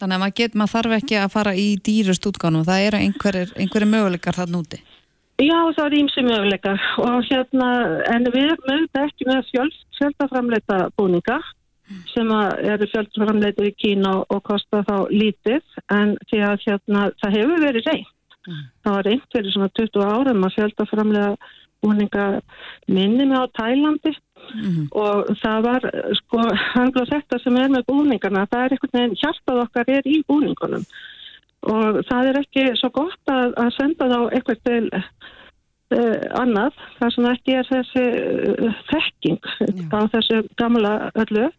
Þannig 0.00 0.16
að 0.16 0.22
maður, 0.22 0.36
get, 0.38 0.54
maður 0.56 0.72
þarf 0.72 0.94
ekki 0.96 1.16
að 1.20 1.32
fara 1.34 1.52
í 1.52 1.66
dýrust 1.76 2.24
útgánum, 2.24 2.64
það 2.64 2.84
eru 2.86 3.00
einhverjir, 3.04 3.84
möguleikar 3.90 4.38
þarna 4.38 4.62
úti. 4.62 4.78
Já, 5.40 5.58
það 5.76 5.86
er 5.86 5.96
ímsi 6.00 6.26
möguleikar 6.26 6.84
og 7.00 7.24
hérna, 7.30 7.70
en 8.12 8.28
við 8.28 8.50
erum 8.50 8.70
auðvitað 8.74 9.06
ekki 9.08 9.28
með 9.28 9.48
fjöld, 9.48 9.80
fjöldaframleita 9.98 10.78
búninga 11.00 11.40
sem 12.12 12.28
eru 12.30 12.86
fjöldaframleita 12.92 13.66
í 13.66 13.74
Kína 13.80 14.18
og 14.22 14.42
kosta 14.46 14.84
þá 14.86 14.96
lítið 15.10 15.78
en 15.96 16.14
því 16.30 16.42
að 16.46 16.66
hérna, 16.66 17.06
það 17.22 17.36
hefur 17.38 17.64
verið 17.64 17.88
reynd 17.88 18.16
Það 18.48 18.94
var 18.94 19.06
reynt 19.06 19.34
fyrir 19.34 19.54
svona 19.54 19.70
20 19.76 20.04
árum 20.06 20.46
að 20.46 20.54
fjölda 20.56 20.86
framlega 20.88 21.50
búninga 21.84 22.26
minni 22.88 23.26
með 23.28 23.44
á 23.44 23.52
Tælandi. 23.58 24.12
Og 24.96 25.30
það 25.42 25.66
var 25.66 25.86
sko 26.16 26.44
hangla 26.74 27.06
þetta 27.10 27.38
sem 27.42 27.58
er 27.60 27.72
með 27.72 27.86
búningarna 27.90 28.46
það 28.50 28.64
er 28.64 28.74
einhvern 28.76 28.96
veginn 28.96 29.18
hjartað 29.20 29.60
okkar 29.66 29.92
er 29.98 30.08
í 30.08 30.22
búningunum 30.28 30.86
og 31.68 32.00
það 32.08 32.30
er 32.30 32.40
ekki 32.40 32.64
svo 32.80 32.90
gott 32.94 33.32
að, 33.32 33.52
að 33.60 33.70
senda 33.76 34.08
þá 34.08 34.18
eitthvað 34.30 34.60
til 34.68 34.84
uh, 34.96 36.24
annað 36.40 36.80
þar 36.98 37.14
sem 37.16 37.28
ekki 37.34 37.56
er 37.58 37.68
þessi 37.68 38.04
uh, 38.64 38.82
þekking 38.92 39.50
á 39.92 40.00
þessu 40.14 40.42
gamla 40.60 40.94
öllu 41.20 41.50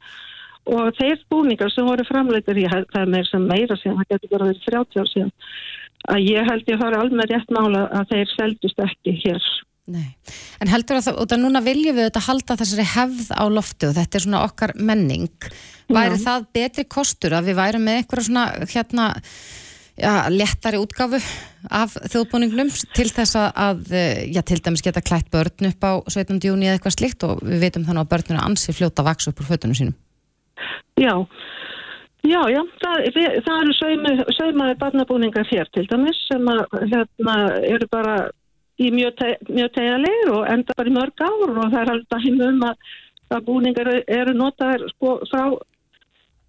og 0.72 0.94
þeir 0.98 1.22
búningar 1.30 1.74
sem 1.74 1.86
voru 1.86 2.06
framleitir 2.06 2.60
í 2.62 2.68
það 2.70 3.14
meir 3.14 3.30
sem 3.30 3.46
meira 3.46 3.78
síðan, 3.82 4.02
það 4.02 4.12
getur 4.14 4.34
bara 4.36 4.50
verið 4.52 4.66
30 4.70 5.02
ár 5.02 5.12
síðan 5.14 5.34
að 6.12 6.24
ég 6.26 6.48
held 6.50 6.70
ég 6.70 6.82
fara 6.82 7.02
alveg 7.02 7.30
rétt 7.30 7.54
mála 7.54 7.88
að 7.94 8.14
þeir 8.14 8.34
seldust 8.36 8.82
ekki 8.86 9.18
hér 9.24 9.52
En 10.62 10.70
heldur 10.70 11.00
að 11.00 11.08
það, 11.08 11.18
og 11.20 11.30
það 11.32 11.42
núna 11.42 11.62
viljum 11.66 11.98
við 11.98 12.08
þetta 12.08 12.24
halda 12.28 12.58
þessari 12.60 12.86
hefð 12.92 13.32
á 13.34 13.44
loftu 13.52 13.90
og 13.90 13.96
þetta 13.98 14.18
er 14.18 14.24
svona 14.26 14.44
okkar 14.46 14.74
menning. 14.78 15.48
Væri 15.92 16.20
Já. 16.20 16.24
það 16.28 16.46
betri 16.56 16.86
kostur 16.86 17.36
að 17.36 17.50
við 17.50 17.58
værum 17.60 17.86
með 17.88 18.00
einhverja 18.00 18.28
svona 18.28 18.46
hérna 18.72 19.08
já, 20.02 20.14
léttari 20.34 20.80
útgáfu 20.82 21.20
af 21.70 21.94
þjóðbúningnum 22.10 22.70
til 22.98 23.08
þess 23.14 23.36
að- 23.38 23.92
eh, 23.94 24.26
já, 24.34 24.42
til 24.42 24.58
dæmis 24.60 24.82
geta 24.84 25.02
klætt 25.02 25.30
börn 25.32 25.70
upp 25.70 25.82
á 25.86 25.92
17. 26.10 26.40
júni 26.50 26.66
eða 26.68 26.80
eitthvað 26.80 26.98
slikt 26.98 27.24
og 27.24 27.40
við 27.46 27.62
veitum 27.64 27.86
þannig 27.86 28.04
að 28.06 28.12
börnuna 28.14 28.46
ansi 28.48 28.74
fljóta 28.74 29.04
að 29.04 29.10
vaksa 29.12 29.30
upp 29.32 29.40
úr 29.42 29.50
fötunum 29.52 29.78
sínum. 29.78 29.96
Já, 30.98 31.14
já, 32.24 32.42
já, 32.50 32.62
það, 32.82 32.98
við, 33.16 33.30
það 33.46 33.62
eru 33.62 34.34
saumaði 34.38 34.78
barnabúningar 34.82 35.48
hér 35.50 35.70
til 35.74 35.88
dæmis 35.88 36.20
sem 36.28 36.46
að, 36.46 36.66
hérna, 36.92 37.36
eru 37.66 37.88
bara 37.92 38.30
í 38.82 38.90
mjög, 38.92 39.16
te, 39.18 39.38
mjög 39.50 39.72
tegjalegir 39.78 40.34
og 40.34 40.48
enda 40.50 40.74
bara 40.78 40.90
í 40.90 40.94
mörg 40.94 41.22
ár 41.22 41.50
og 41.50 41.72
það 41.72 41.82
er 41.82 41.92
alveg 41.94 42.08
dæmi 42.14 42.48
um 42.50 42.62
að, 42.70 42.76
að 43.32 43.46
búningar 43.46 43.92
eru 44.08 44.34
notaðir 44.34 44.88
sko 44.96 45.20
frá 45.32 45.44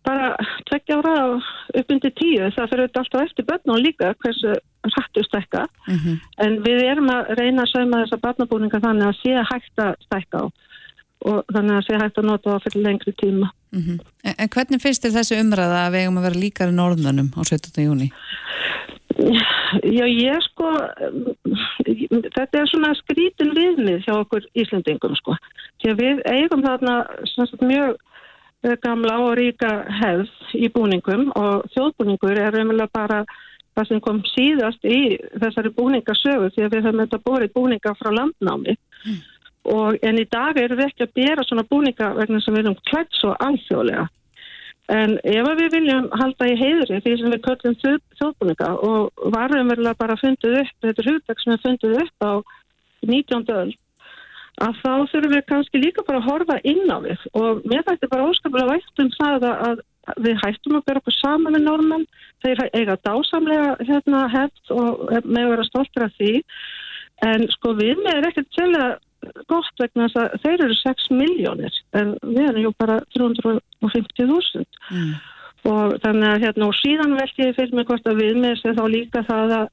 bara 0.07 0.33
tveggja 0.69 0.99
ára 0.99 1.15
upp 1.79 1.95
undir 1.95 2.13
tíu. 2.19 2.51
Það 2.57 2.71
fyrir 2.73 2.91
alltaf 2.91 3.23
eftir 3.23 3.49
börnum 3.49 3.81
líka 3.83 4.13
hversu 4.25 4.57
hrættu 4.83 5.23
stekka 5.27 5.67
en 6.43 6.59
við 6.65 6.83
erum 6.91 7.11
að 7.13 7.35
reyna 7.39 7.63
að 7.63 7.73
sauma 7.73 8.03
þessa 8.03 8.21
barnabúningar 8.25 8.83
þannig 8.83 9.09
að 9.09 9.21
sé 9.21 9.47
hægt 9.53 9.85
að 9.85 9.95
stekka 10.09 10.43
á 10.43 10.45
og 11.23 11.45
þannig 11.55 11.77
að 11.77 11.85
sé 11.87 11.99
hægt 12.01 12.19
að 12.19 12.29
nota 12.29 12.51
það 12.51 12.65
fyrir 12.67 12.85
lengri 12.87 13.13
tíma. 13.21 13.51
En, 13.73 14.01
en 14.35 14.49
hvernig 14.51 14.83
finnst 14.83 15.05
þér 15.05 15.17
þessi 15.21 15.39
umræða 15.39 15.85
að 15.87 15.93
við 15.95 16.05
eigum 16.05 16.19
að 16.19 16.27
vera 16.27 16.43
líkar 16.43 16.73
í 16.73 16.77
norðunum 16.77 17.31
á 17.39 17.41
17. 17.47 17.85
júni? 17.87 18.09
Já, 19.87 20.05
ég 20.09 20.41
sko, 20.49 20.71
þetta 21.85 22.59
er 22.59 22.71
svona 22.71 22.93
skrítin 22.99 23.53
viðmið 23.57 24.03
hjá 24.07 24.15
okkur 24.19 24.47
Íslandingum 24.59 25.15
sko. 25.21 25.37
Því 25.83 25.93
að 25.93 26.03
við 26.03 26.23
eigum 26.33 26.65
þarna 26.65 26.97
sagt, 27.35 27.63
mjög 27.63 28.01
gamla 28.83 29.19
og 29.25 29.33
ríka 29.39 29.71
hefð 30.01 30.55
í 30.55 30.69
búningum 30.71 31.31
og 31.39 31.67
þjóðbúningur 31.75 32.39
er 32.39 32.61
umlega 32.61 32.89
bara 32.95 33.25
það 33.77 33.89
sem 33.89 34.01
kom 34.05 34.23
síðast 34.33 34.85
í 34.85 35.19
þessari 35.41 35.73
búningasögu 35.77 36.51
því 36.53 36.65
að 36.65 36.75
við 36.75 36.87
höfum 36.87 37.05
þetta 37.05 37.21
borið 37.27 37.55
búninga 37.57 37.95
frá 37.99 38.11
landnámi. 38.13 38.77
Og, 39.63 39.99
en 40.03 40.19
í 40.19 40.27
dag 40.27 40.59
erum 40.59 40.81
við 40.81 40.89
ekki 40.91 41.07
að 41.07 41.15
bera 41.19 41.45
svona 41.47 41.65
búninga 41.71 42.11
vegna 42.19 42.41
sem 42.43 42.55
við 42.55 42.65
erum 42.65 42.81
klætt 42.91 43.15
svo 43.19 43.35
alþjóðlega. 43.47 44.09
En 44.93 45.15
ef 45.23 45.51
við 45.59 45.77
viljum 45.77 46.09
halda 46.19 46.49
í 46.51 46.57
heiðri 46.59 46.99
því 47.05 47.13
sem 47.21 47.31
við 47.33 47.45
köllum 47.47 47.77
þjóð, 47.81 48.01
þjóðbúninga 48.19 48.71
og 48.89 49.29
varum 49.35 49.71
verðilega 49.71 50.01
bara 50.01 50.19
fundið 50.21 50.59
upp, 50.65 50.75
þetta 50.83 51.03
er 51.05 51.11
hugdag 51.13 51.43
sem 51.43 51.55
er 51.55 51.63
fundið 51.63 52.01
upp 52.03 52.27
á 52.27 52.33
19. 53.07 53.47
öll, 53.55 53.73
að 54.63 54.81
þá 54.83 54.93
þurfum 55.13 55.35
við 55.35 55.47
kannski 55.49 55.83
líka 55.83 56.05
bara 56.07 56.21
að 56.23 56.29
horfa 56.31 56.59
inn 56.69 56.85
á 56.91 56.99
við. 57.05 57.25
Og 57.39 57.63
mér 57.69 57.87
þætti 57.89 58.11
bara 58.13 58.29
óskaplega 58.31 58.71
vægt 58.71 59.03
um 59.03 59.11
það 59.17 59.47
að, 59.49 59.63
að 59.71 60.19
við 60.27 60.37
hættum 60.43 60.79
að 60.79 60.85
bera 60.89 61.03
okkur 61.03 61.17
saman 61.19 61.57
með 61.57 61.67
normann, 61.67 62.09
þeir 62.45 62.65
eiga 62.75 62.99
dásamlega 63.07 63.71
hérna 63.89 64.27
hefð 64.33 64.75
og 64.77 65.03
með 65.25 65.49
vera 65.55 65.69
stoltur 65.69 66.07
af 66.09 66.19
því. 66.19 66.35
En 67.23 67.47
sko 67.55 67.75
við 67.79 68.01
með 68.03 68.19
er 68.19 68.29
ekkert 68.31 68.55
sérlega 68.57 68.93
gott 69.51 69.79
vegna 69.79 70.09
þess 70.09 70.19
að 70.19 70.33
þeir 70.43 70.65
eru 70.67 70.79
6 70.81 71.11
miljónir 71.15 71.77
en 71.99 72.17
við 72.25 72.49
erum 72.49 72.65
jú 72.65 72.73
bara 72.79 72.97
350.000 73.15 74.65
og 75.71 75.95
þannig 76.03 76.29
að 76.29 76.43
hérna 76.43 76.69
og 76.69 76.75
síðan 76.81 77.15
velti 77.19 77.47
ég 77.47 77.55
fyrir 77.59 77.77
mig 77.79 77.87
hvort 77.87 78.09
að 78.11 78.23
við 78.23 78.41
með 78.43 78.57
sér 78.61 78.75
þá 78.79 78.85
líka 78.91 79.23
það 79.29 79.55
að, 79.61 79.69